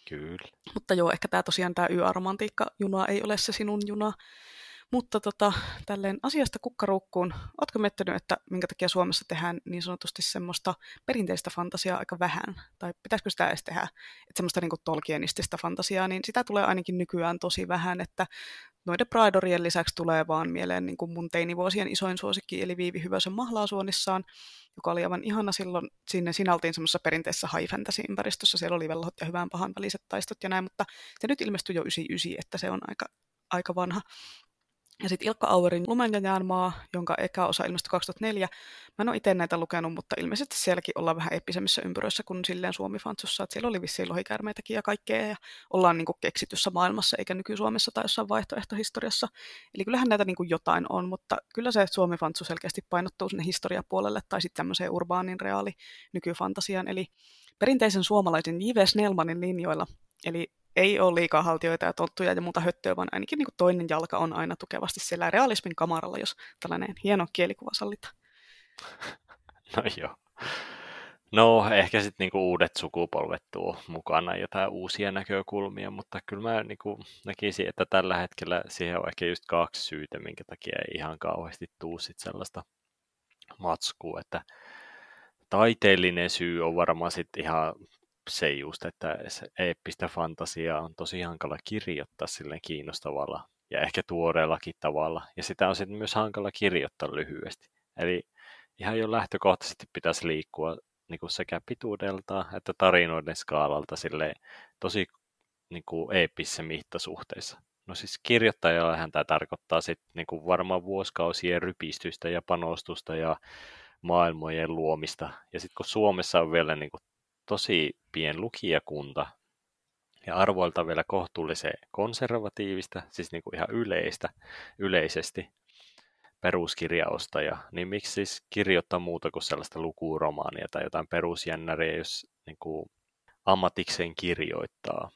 [0.09, 0.47] Kyllä.
[0.73, 4.13] Mutta joo, ehkä tämä tosiaan tämä YA-romantiikka-juna ei ole se sinun juna.
[4.91, 5.53] Mutta tota,
[5.85, 10.73] tälleen asiasta kukkaruukkuun, ootko miettinyt, että minkä takia Suomessa tehdään niin sanotusti semmoista
[11.05, 12.61] perinteistä fantasiaa aika vähän?
[12.79, 13.81] Tai pitäisikö sitä edes tehdä?
[13.81, 18.27] Että semmoista niin tolkienistista fantasiaa, niin sitä tulee ainakin nykyään tosi vähän, että
[18.85, 23.33] noiden Pridorien lisäksi tulee vaan mieleen niin kuin mun teinivuosien isoin suosikki, eli Viivi Hyvösen
[23.33, 24.23] mahlaasuonnissaan,
[24.75, 25.89] joka oli aivan ihana silloin.
[26.11, 30.37] Sinne siinä oltiin semmoisessa perinteisessä high fantasy-ympäristössä, siellä oli velhot ja hyvän pahan väliset taistot
[30.43, 30.85] ja näin, mutta
[31.19, 33.05] se nyt ilmestyi jo 99, että se on aika,
[33.51, 34.01] aika vanha.
[35.03, 38.47] Ja sitten Ilkka Auerin Lumen ja jäänmaa, jonka eka osa ilmestyi 2004.
[38.97, 42.73] Mä en ole itse näitä lukenut, mutta ilmeisesti sielläkin ollaan vähän eeppisemmissä ympyröissä kuin silleen
[42.73, 43.43] Suomi-fantsussa.
[43.43, 45.35] Että siellä oli vissiin lohikäärmeitäkin ja kaikkea ja
[45.73, 49.27] ollaan niin kuin keksityssä maailmassa eikä nyky-Suomessa tai jossain vaihtoehtohistoriassa.
[49.75, 54.19] Eli kyllähän näitä niin kuin jotain on, mutta kyllä se Suomi-fantsu selkeästi painottuu sinne historiapuolelle
[54.29, 55.71] tai sitten tämmöiseen urbaanin reaali
[56.13, 56.87] nykyfantasiaan.
[56.87, 57.05] Eli
[57.59, 58.85] perinteisen suomalaisen J.V.
[58.85, 59.87] Snellmanin linjoilla.
[60.25, 63.85] Eli ei ole liikaa haltioita ja tonttuja ja muuta höttöä, vaan ainakin niin kuin toinen
[63.89, 68.15] jalka on aina tukevasti siellä realismin kamaralla, jos tällainen hieno kielikuva sallitaan.
[69.77, 70.15] No joo.
[71.31, 76.99] No ehkä sitten niinku uudet sukupolvet tuo mukana jotain uusia näkökulmia, mutta kyllä mä niinku
[77.25, 81.65] näkisin, että tällä hetkellä siihen on ehkä just kaksi syytä, minkä takia ei ihan kauheasti
[81.79, 82.63] tuu sit sellaista
[83.57, 84.41] matskua, että
[85.49, 87.73] taiteellinen syy on varmaan sitten ihan
[88.29, 94.73] se just, että se eeppistä fantasiaa on tosi hankala kirjoittaa sille kiinnostavalla ja ehkä tuoreellakin
[94.79, 95.27] tavalla.
[95.37, 97.67] Ja sitä on sitten myös hankala kirjoittaa lyhyesti.
[97.97, 98.23] Eli
[98.79, 100.77] ihan jo lähtökohtaisesti pitäisi liikkua
[101.09, 104.33] niin kuin sekä pituudelta että tarinoiden skaalalta sille
[104.79, 105.07] tosi
[105.69, 107.59] niin kuin eeppissä mittasuhteissa.
[107.87, 113.37] No siis kirjoittajallahan tämä tarkoittaa sitten niin kuin varmaan vuosikausien rypistystä ja panostusta ja
[114.01, 115.29] maailmojen luomista.
[115.53, 117.01] Ja sitten kun Suomessa on vielä niin kuin
[117.45, 119.25] tosi pien lukijakunta
[120.27, 124.29] ja arvoilta vielä kohtuullisen konservatiivista, siis niin kuin ihan yleistä,
[124.79, 125.49] yleisesti
[126.41, 132.85] peruskirjaostaja, niin miksi siis kirjoittaa muuta kuin sellaista lukuromaania tai jotain perusjännäriä, jos niin kuin
[133.45, 135.09] ammatikseen kirjoittaa.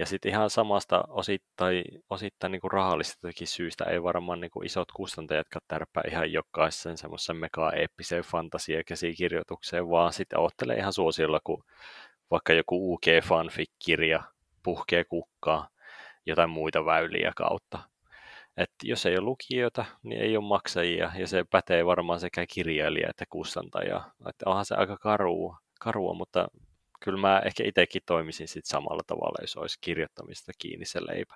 [0.00, 4.92] Ja sitten ihan samasta osittain, osittain niin kuin rahallistakin syystä ei varmaan niin kuin isot
[4.92, 11.64] kustantajat tärppää ihan jokaisen semmoisen mega-eeppiseen fantasiakäsikirjoitukseen, vaan sitten ottelee ihan suosiolla, kun
[12.30, 14.22] vaikka joku UK fanfic-kirja
[14.62, 15.68] puhkee kukkaa
[16.26, 17.78] jotain muita väyliä kautta.
[18.56, 23.10] Et jos ei ole lukijoita, niin ei ole maksajia, ja se pätee varmaan sekä kirjailija
[23.10, 24.10] että kustantaja.
[24.28, 26.48] Että onhan se aika karua, karua mutta
[27.00, 31.34] kyllä mä ehkä itsekin toimisin sit samalla tavalla, jos olisi kirjoittamista kiinni se leipä.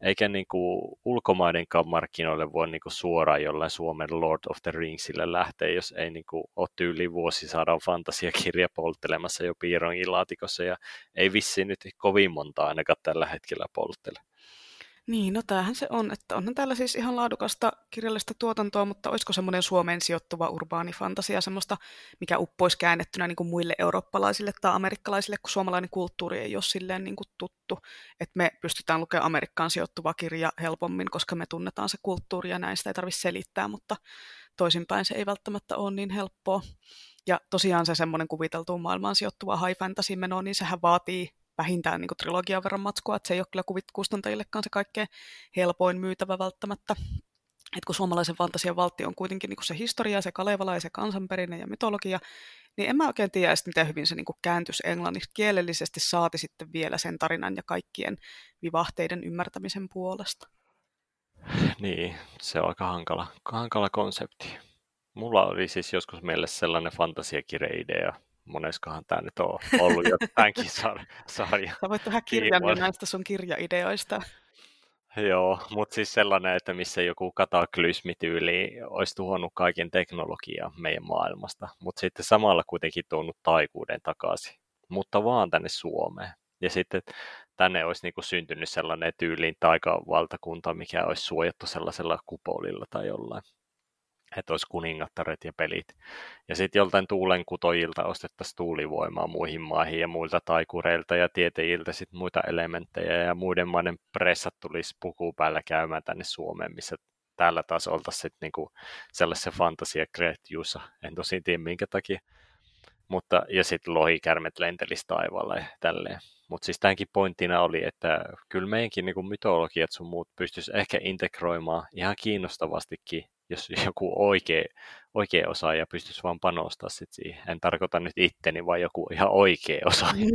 [0.00, 5.32] Eikä niin kuin ulkomaiden markkinoille voi niin kuin suoraan jollain Suomen Lord of the Ringsille
[5.32, 10.76] lähteä, jos ei niin kuin ole tyyli vuosisadan fantasiakirja polttelemassa jo piirongin laatikossa, ja
[11.14, 14.20] ei vissiin nyt kovin monta ainakaan tällä hetkellä polttele.
[15.06, 19.32] Niin, no tämähän se on, että onhan täällä siis ihan laadukasta kirjallista tuotantoa, mutta olisiko
[19.32, 21.76] semmoinen Suomeen sijoittuva urbaani fantasia semmoista,
[22.20, 27.04] mikä uppoisi käännettynä niin kuin muille eurooppalaisille tai amerikkalaisille, kun suomalainen kulttuuri ei ole silleen
[27.04, 27.78] niin kuin tuttu,
[28.20, 32.76] että me pystytään lukemaan Amerikkaan sijoittuva kirja helpommin, koska me tunnetaan se kulttuuri ja näin
[32.76, 33.96] sitä ei tarvitse selittää, mutta
[34.56, 36.60] toisinpäin se ei välttämättä ole niin helppoa.
[37.26, 42.08] Ja tosiaan se semmoinen kuviteltuun maailmaan sijoittuva high fantasy meno, niin sehän vaatii vähintään niin
[42.18, 45.08] trilogian verran matskua, että se ei ole kyllä kustantajillekaan se kaikkein
[45.56, 46.96] helpoin myytävä välttämättä.
[47.76, 51.58] Et kun suomalaisen fantasian valtio on kuitenkin niin se historia, se Kalevala ja se kansanperinne
[51.58, 52.18] ja mytologia,
[52.76, 56.98] niin en mä oikein tiedä, miten hyvin se niin kääntyisi englanniksi kielellisesti saati sitten vielä
[56.98, 58.16] sen tarinan ja kaikkien
[58.62, 60.48] vivahteiden ymmärtämisen puolesta.
[61.80, 64.58] Niin, se on aika hankala, hankala konsepti.
[65.14, 68.12] Mulla oli siis joskus mielessä sellainen fantasiakirja-idea,
[68.46, 71.72] moneskohan tämä nyt on ollut jo tämänkin sar- sarja.
[71.80, 74.22] Sä voit tehdä kirjan näistä sun kirjaideoista.
[75.16, 82.00] Joo, mutta siis sellainen, että missä joku kataklysmityyli olisi tuhonnut kaiken teknologiaa meidän maailmasta, mutta
[82.00, 84.56] sitten samalla kuitenkin tuonut taikuuden takaisin,
[84.88, 86.30] mutta vaan tänne Suomeen.
[86.60, 87.02] Ja sitten
[87.56, 93.42] tänne olisi niinku syntynyt sellainen tyyliin taikavaltakunta, mikä olisi suojattu sellaisella kupolilla tai jollain
[94.36, 95.86] että olisi kuningattaret ja pelit.
[96.48, 102.40] Ja sitten joltain tuulenkutojilta ostettaisiin tuulivoimaa muihin maihin ja muilta taikureilta ja tieteiltä sitten muita
[102.46, 106.96] elementtejä ja muiden maiden pressat tulisi puku päällä käymään tänne Suomeen, missä
[107.36, 108.72] täällä taas oltaisiin sitten niinku
[109.12, 110.80] sellaisessa fantasiakretjussa.
[111.02, 112.20] En tosin tiedä minkä takia.
[113.08, 116.18] Mutta, ja sitten lohikärmet lentelisi taivaalla ja tälleen.
[116.48, 121.86] Mutta siis tämänkin pointtina oli, että kyllä meidänkin niin mytologiat sun muut pystyisi ehkä integroimaan
[121.92, 124.64] ihan kiinnostavastikin, jos joku oikea,
[125.14, 127.50] oikea osaaja pystyisi vaan panostaa sit siihen.
[127.50, 130.26] En tarkoita nyt itteni, vaan joku ihan oikea osaaja.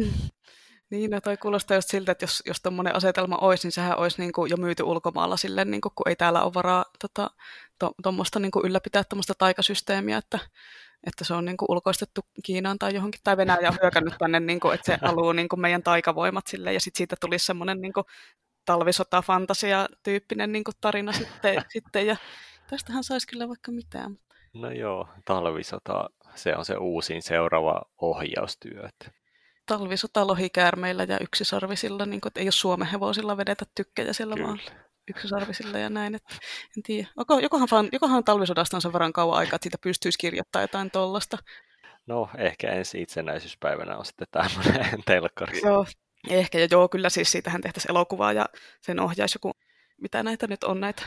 [0.91, 4.21] Niin, no toi kuulostaa just siltä, että jos, jos tuommoinen asetelma olisi, niin sehän olisi
[4.21, 7.31] niin kuin jo myyty ulkomailla silleen, niin kuin, kun ei täällä ole varaa tota,
[8.03, 10.39] tuommoista to, niin ylläpitää tuommoista taikasysteemiä, että,
[11.07, 14.59] että se on niin kuin ulkoistettu Kiinaan tai johonkin, tai Venäjä on hyökännyt tänne, niin
[14.59, 17.93] kuin, että se haluaa niin kuin meidän taikavoimat silleen, ja sitten siitä tulisi semmoinen niin
[18.65, 22.15] talvisota-fantasia-tyyppinen niin kuin tarina sitten, sitten, ja
[22.71, 24.17] tästähän saisi kyllä vaikka mitään.
[24.53, 28.89] No joo, talvisota, se on se uusin seuraava ohjaustyö.
[29.65, 34.47] Talvisota lohikäärmeillä ja yksisarvisilla, niin kuin, että ei ole Suomen hevosilla vedetä tykkejä siellä Kyllä.
[34.47, 34.59] vaan
[35.07, 36.15] yksisarvisilla ja näin.
[36.15, 36.35] Että
[36.77, 37.07] en tiedä.
[37.17, 40.91] Onko, jokohan, vaan, jokohan talvisodasta on sen verran kauan aikaa, että siitä pystyisi kirjoittamaan jotain
[40.91, 41.37] tollasta.
[42.07, 45.61] No, ehkä ensi itsenäisyyspäivänä on sitten tämmöinen telkkari.
[45.63, 45.85] Joo,
[46.29, 46.59] ehkä.
[46.59, 48.45] Ja joo, kyllä siis siitähän tehtäisiin elokuvaa ja
[48.81, 49.51] sen ohjaisi joku,
[50.01, 51.03] mitä näitä nyt on näitä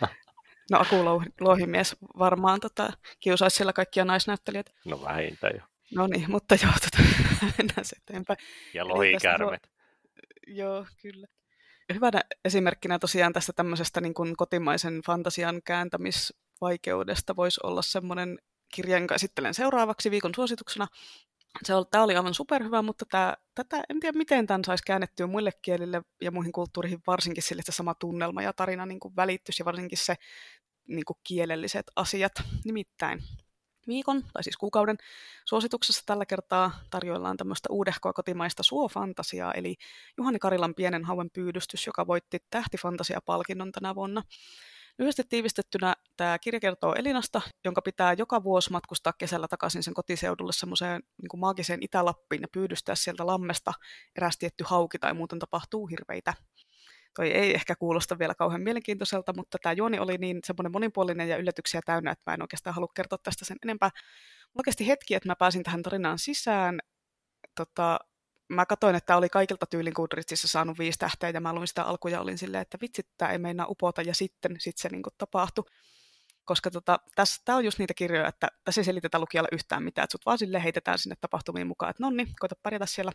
[0.70, 1.04] No Aku
[1.40, 4.74] Louhimies varmaan tota, kiusaisi siellä kaikkia naisnäyttelijät.
[4.84, 5.62] No vähintään jo.
[5.94, 7.08] No niin, mutta joo, tota,
[7.58, 8.38] mennään se eteenpäin.
[8.74, 9.70] Ja lohikärmet.
[10.46, 11.26] Joo, kyllä.
[11.94, 18.38] Hyvänä esimerkkinä tosiaan tästä tämmöisestä niin kuin kotimaisen fantasian kääntämisvaikeudesta voisi olla semmoinen
[18.74, 20.86] kirja, jonka esittelen seuraavaksi viikon suosituksena.
[21.62, 25.26] Se oli, tämä oli aivan superhyvä, mutta tämä, tätä, en tiedä miten tämän saisi käännettyä
[25.26, 29.62] muille kielille ja muihin kulttuuriin, varsinkin sille, että sama tunnelma ja tarina niin kuin välittyisi
[29.62, 30.14] ja varsinkin se
[30.88, 32.32] niin kuin kielelliset asiat.
[32.64, 33.22] Nimittäin
[33.86, 34.96] viikon, tai siis kuukauden
[35.44, 39.76] suosituksessa tällä kertaa tarjoillaan tämmöistä uudehkoa kotimaista suofantasiaa, eli
[40.18, 44.22] Juhani Karilan pienen hauen pyydystys, joka voitti Tähtifantasia-palkinnon tänä vuonna.
[44.98, 50.52] Lyhyesti tiivistettynä tämä kirja kertoo Elinasta, jonka pitää joka vuosi matkustaa kesällä takaisin sen kotiseudulle
[50.52, 53.72] semmoiseen niin maagiseen Itä-Lappiin ja pyydystää sieltä lammesta
[54.16, 56.34] eräs tietty hauki tai muuten tapahtuu hirveitä
[57.16, 61.36] toi ei ehkä kuulosta vielä kauhean mielenkiintoiselta, mutta tämä juoni oli niin semmoinen monipuolinen ja
[61.36, 63.90] yllätyksiä täynnä, että mä en oikeastaan halua kertoa tästä sen enempää.
[64.58, 66.78] Oikeasti hetki, että mä pääsin tähän tarinaan sisään.
[67.54, 67.98] Tota,
[68.54, 72.20] mä katsoin, että oli kaikilta tyylin Goodreadsissa saanut viisi tähteä, ja mä luin sitä alkuja
[72.20, 75.64] olin silleen, että vitsi, tämä ei meinaa upota, ja sitten sit se niin kuin, tapahtui.
[76.44, 76.98] Koska tota,
[77.44, 80.38] tämä on just niitä kirjoja, että tässä ei selitetä lukijalle yhtään mitään, että sut vaan
[80.38, 83.12] sille heitetään sinne tapahtumiin mukaan, että nonni, koita pärjätä siellä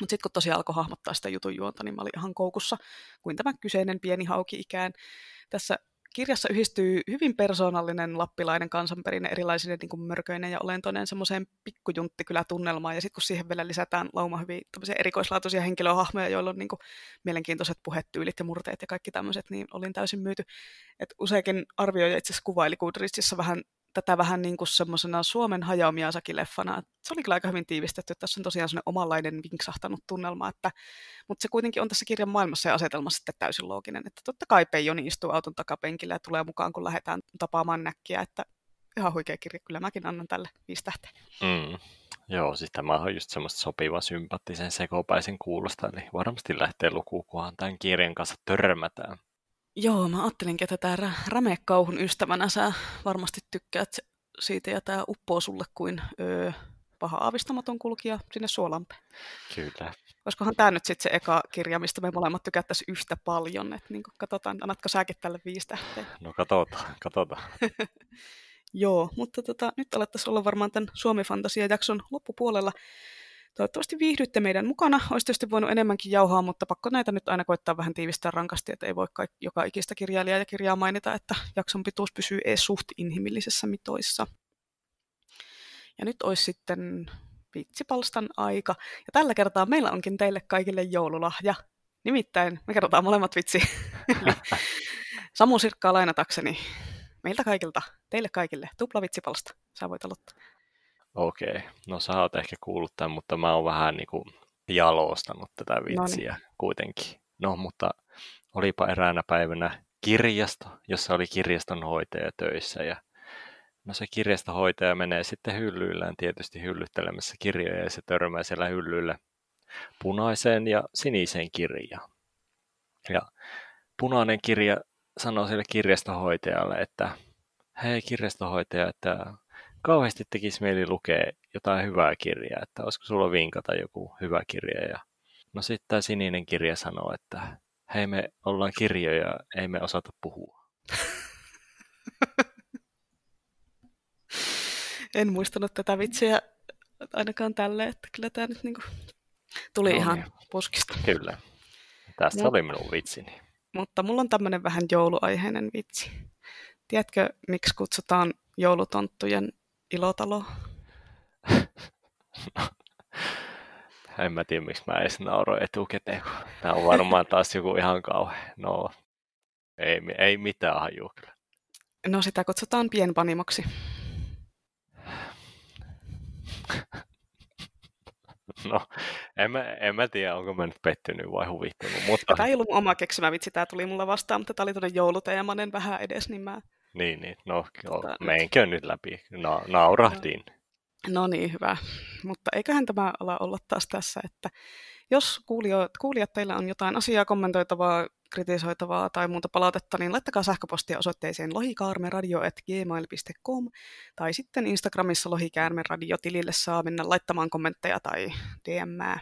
[0.00, 2.76] mutta sitten kun tosiaan alkoi hahmottaa sitä jutun juonta, niin mä olin ihan koukussa
[3.22, 4.92] kuin tämä kyseinen pieni hauki ikään.
[5.50, 5.78] Tässä
[6.18, 12.94] kirjassa yhdistyy hyvin persoonallinen lappilainen kansanperinne erilaisine niin kuin mörköinen ja olentoinen semmoiseen pikkujunttikylätunnelmaan.
[12.94, 14.60] Ja sitten kun siihen vielä lisätään lauma hyvin
[14.98, 16.78] erikoislaatuisia henkilöhahmoja, joilla on niin kuin
[17.24, 20.42] mielenkiintoiset puhetyylit ja murteet ja kaikki tämmöiset, niin olin täysin myyty.
[21.00, 23.62] Et useinkin arvioija itse asiassa kuvaili Goodreadsissa vähän
[24.02, 26.82] tätä vähän niin kuin semmoisena Suomen Hayao Miyazaki-leffana.
[27.02, 30.70] Se oli kyllä aika hyvin tiivistetty, tässä on tosiaan semmoinen omanlainen vinksahtanut tunnelma, että,
[31.28, 34.66] mutta se kuitenkin on tässä kirjan maailmassa ja asetelmassa sitten täysin looginen, että totta kai
[34.66, 38.44] Peijoni istuu auton takapenkillä ja tulee mukaan, kun lähdetään tapaamaan näkkiä, että
[38.96, 41.10] ihan huikea kirja, kyllä mäkin annan tälle viisi tähteä.
[41.40, 41.78] Mm.
[42.28, 47.56] Joo, siis tämä on just semmoista sopiva sympaattisen sekopäisen kuulosta, eli varmasti lähtee lukuun, kunhan
[47.56, 49.18] tämän kirjan kanssa törmätään.
[49.80, 52.72] Joo, mä ajattelinkin, että tämä rämekauhun ystävänä sä
[53.04, 53.98] varmasti tykkäät
[54.40, 56.52] siitä ja tämä uppoo sulle kuin öö,
[56.98, 59.00] paha aavistamaton kulkija sinne Suolampeen.
[59.54, 59.92] Kyllä.
[60.24, 64.02] Olisikohan tämä nyt sitten se eka kirja, mistä me molemmat tykättäisiin yhtä paljon, että niin
[64.18, 66.04] katsotaan, annatko säkin tälle viisi tähteä?
[66.20, 67.42] No katsotaan, katsotaan.
[68.72, 72.72] Joo, mutta tota, nyt alettaisiin olla varmaan tämän Suomi-fantasia-jakson loppupuolella.
[73.58, 75.00] Toivottavasti viihdytte meidän mukana.
[75.10, 78.86] Olisi tietysti voinut enemmänkin jauhaa, mutta pakko näitä nyt aina koittaa vähän tiivistää rankasti, että
[78.86, 82.84] ei voi kaik- joka ikistä kirjailijaa ja kirjaa mainita, että jakson pituus pysyy ees suht
[82.96, 84.26] inhimillisissä mitoissa.
[85.98, 87.10] Ja nyt olisi sitten
[87.54, 88.74] vitsipalstan aika.
[88.78, 91.54] Ja tällä kertaa meillä onkin teille kaikille joululahja.
[92.04, 93.62] Nimittäin me kerrotaan molemmat vitsi.
[95.38, 96.58] Samu Sirkkaa lainatakseni
[97.22, 99.54] meiltä kaikilta, teille kaikille, tupla vitsipalsta.
[99.78, 100.57] Sä voit aloittaa.
[101.18, 101.62] Okei, okay.
[101.88, 104.24] no sä oot ehkä kuullut tämän, mutta mä oon vähän niin kuin
[104.68, 106.46] jalostanut tätä vitsiä Noniin.
[106.58, 107.20] kuitenkin.
[107.38, 107.90] No, mutta
[108.54, 112.96] olipa eräänä päivänä kirjasto, jossa oli kirjastonhoitaja töissä ja
[113.84, 119.18] No se kirjastohoitaja menee sitten hyllyillään tietysti hyllyttelemässä kirjoja ja se törmää siellä hyllyllä
[120.02, 122.10] punaiseen ja siniseen kirjaan.
[123.08, 123.22] Ja
[124.00, 124.76] punainen kirja
[125.18, 127.10] sanoo sille kirjastohoitajalle, että
[127.82, 129.26] hei kirjastohoitaja, että
[129.82, 134.88] kauheasti tekisi mieli lukea jotain hyvää kirjaa, että olisiko sulla vinkata joku hyvä kirja.
[134.88, 134.98] Ja
[135.52, 137.56] no sitten tämä sininen kirja sanoo, että
[137.94, 140.58] hei me ollaan kirjoja, ei me osata puhua.
[145.14, 146.40] en muistanut tätä vitsiä
[147.12, 148.82] ainakaan tälle, että kyllä tämä nyt niinku...
[149.74, 150.32] Tuli No ihan niin.
[150.50, 150.94] puskista.
[151.04, 151.38] Kyllä.
[152.16, 153.40] Tässä Mut- oli minun vitsini.
[153.74, 156.10] Mutta mulla on tämmöinen vähän jouluaiheinen vitsi.
[156.88, 159.52] Tiedätkö, miksi kutsutaan joulutonttujen
[159.92, 160.44] ilotalo?
[164.18, 166.30] En mä tiedä, miksi mä edes nauroin etukäteen, kun
[166.62, 168.52] tää on varmaan taas joku ihan kauhean.
[168.56, 168.90] No,
[169.78, 171.34] ei, ei mitään hajua kyllä.
[172.06, 173.64] No sitä kutsutaan pienpanimoksi.
[178.64, 178.80] No,
[179.36, 182.68] en mä, en mä tiedä, onko mä nyt pettynyt vai huvittunut, mutta Tämä ei ollut
[182.70, 186.40] oma keksimä vitsi, tämä tuli mulla vastaan, mutta tämä oli tuonne jouluteemainen vähän edes, niin
[186.40, 186.60] mä...
[186.92, 189.20] niin, niin, no, Tota, meinkö nyt läpi.
[189.30, 190.44] Na, naurahdin.
[191.08, 191.76] No niin, hyvä.
[192.24, 194.48] Mutta eiköhän tämä ala olla taas tässä, että
[195.10, 200.98] jos kuulijat, kuulijat teillä on jotain asiaa kommentoitavaa, kritisoitavaa tai muuta palautetta, niin laittakaa sähköpostia
[200.98, 203.68] osoitteeseen lohikaarmeradio.gmail.com
[204.16, 208.28] tai sitten Instagramissa lohikäärmeradio-tilille saa mennä laittamaan kommentteja tai
[208.68, 209.20] DMää.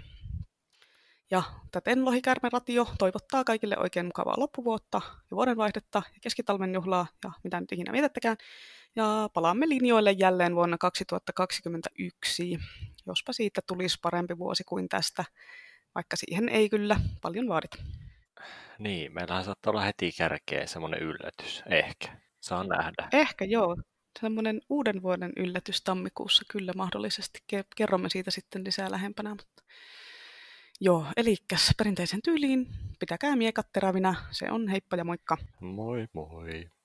[1.31, 1.43] Ja
[1.73, 7.73] täten Lohikäärmeradio toivottaa kaikille oikein mukavaa loppuvuotta ja vuodenvaihdetta ja keskitalven juhlaa ja mitä nyt
[7.73, 8.37] ikinä vietättekään.
[8.97, 12.59] Ja palaamme linjoille jälleen vuonna 2021,
[13.07, 15.25] jospa siitä tulisi parempi vuosi kuin tästä,
[15.95, 17.77] vaikka siihen ei kyllä paljon vaadita.
[18.79, 21.63] Niin, meillähän saattaa olla heti kärkeen semmoinen yllätys.
[21.67, 22.09] Ehkä.
[22.41, 23.09] Saa nähdä.
[23.13, 23.77] Ehkä joo,
[24.21, 27.39] semmoinen uuden vuoden yllätys tammikuussa kyllä mahdollisesti.
[27.53, 29.31] Ke- Kerromme siitä sitten lisää lähempänä.
[29.31, 29.63] Mutta...
[30.81, 31.37] Joo, eli
[31.77, 34.15] perinteisen tyyliin pitäkää miekat terävinä.
[34.31, 35.37] Se on heippa ja moikka.
[35.61, 36.71] Moi moi.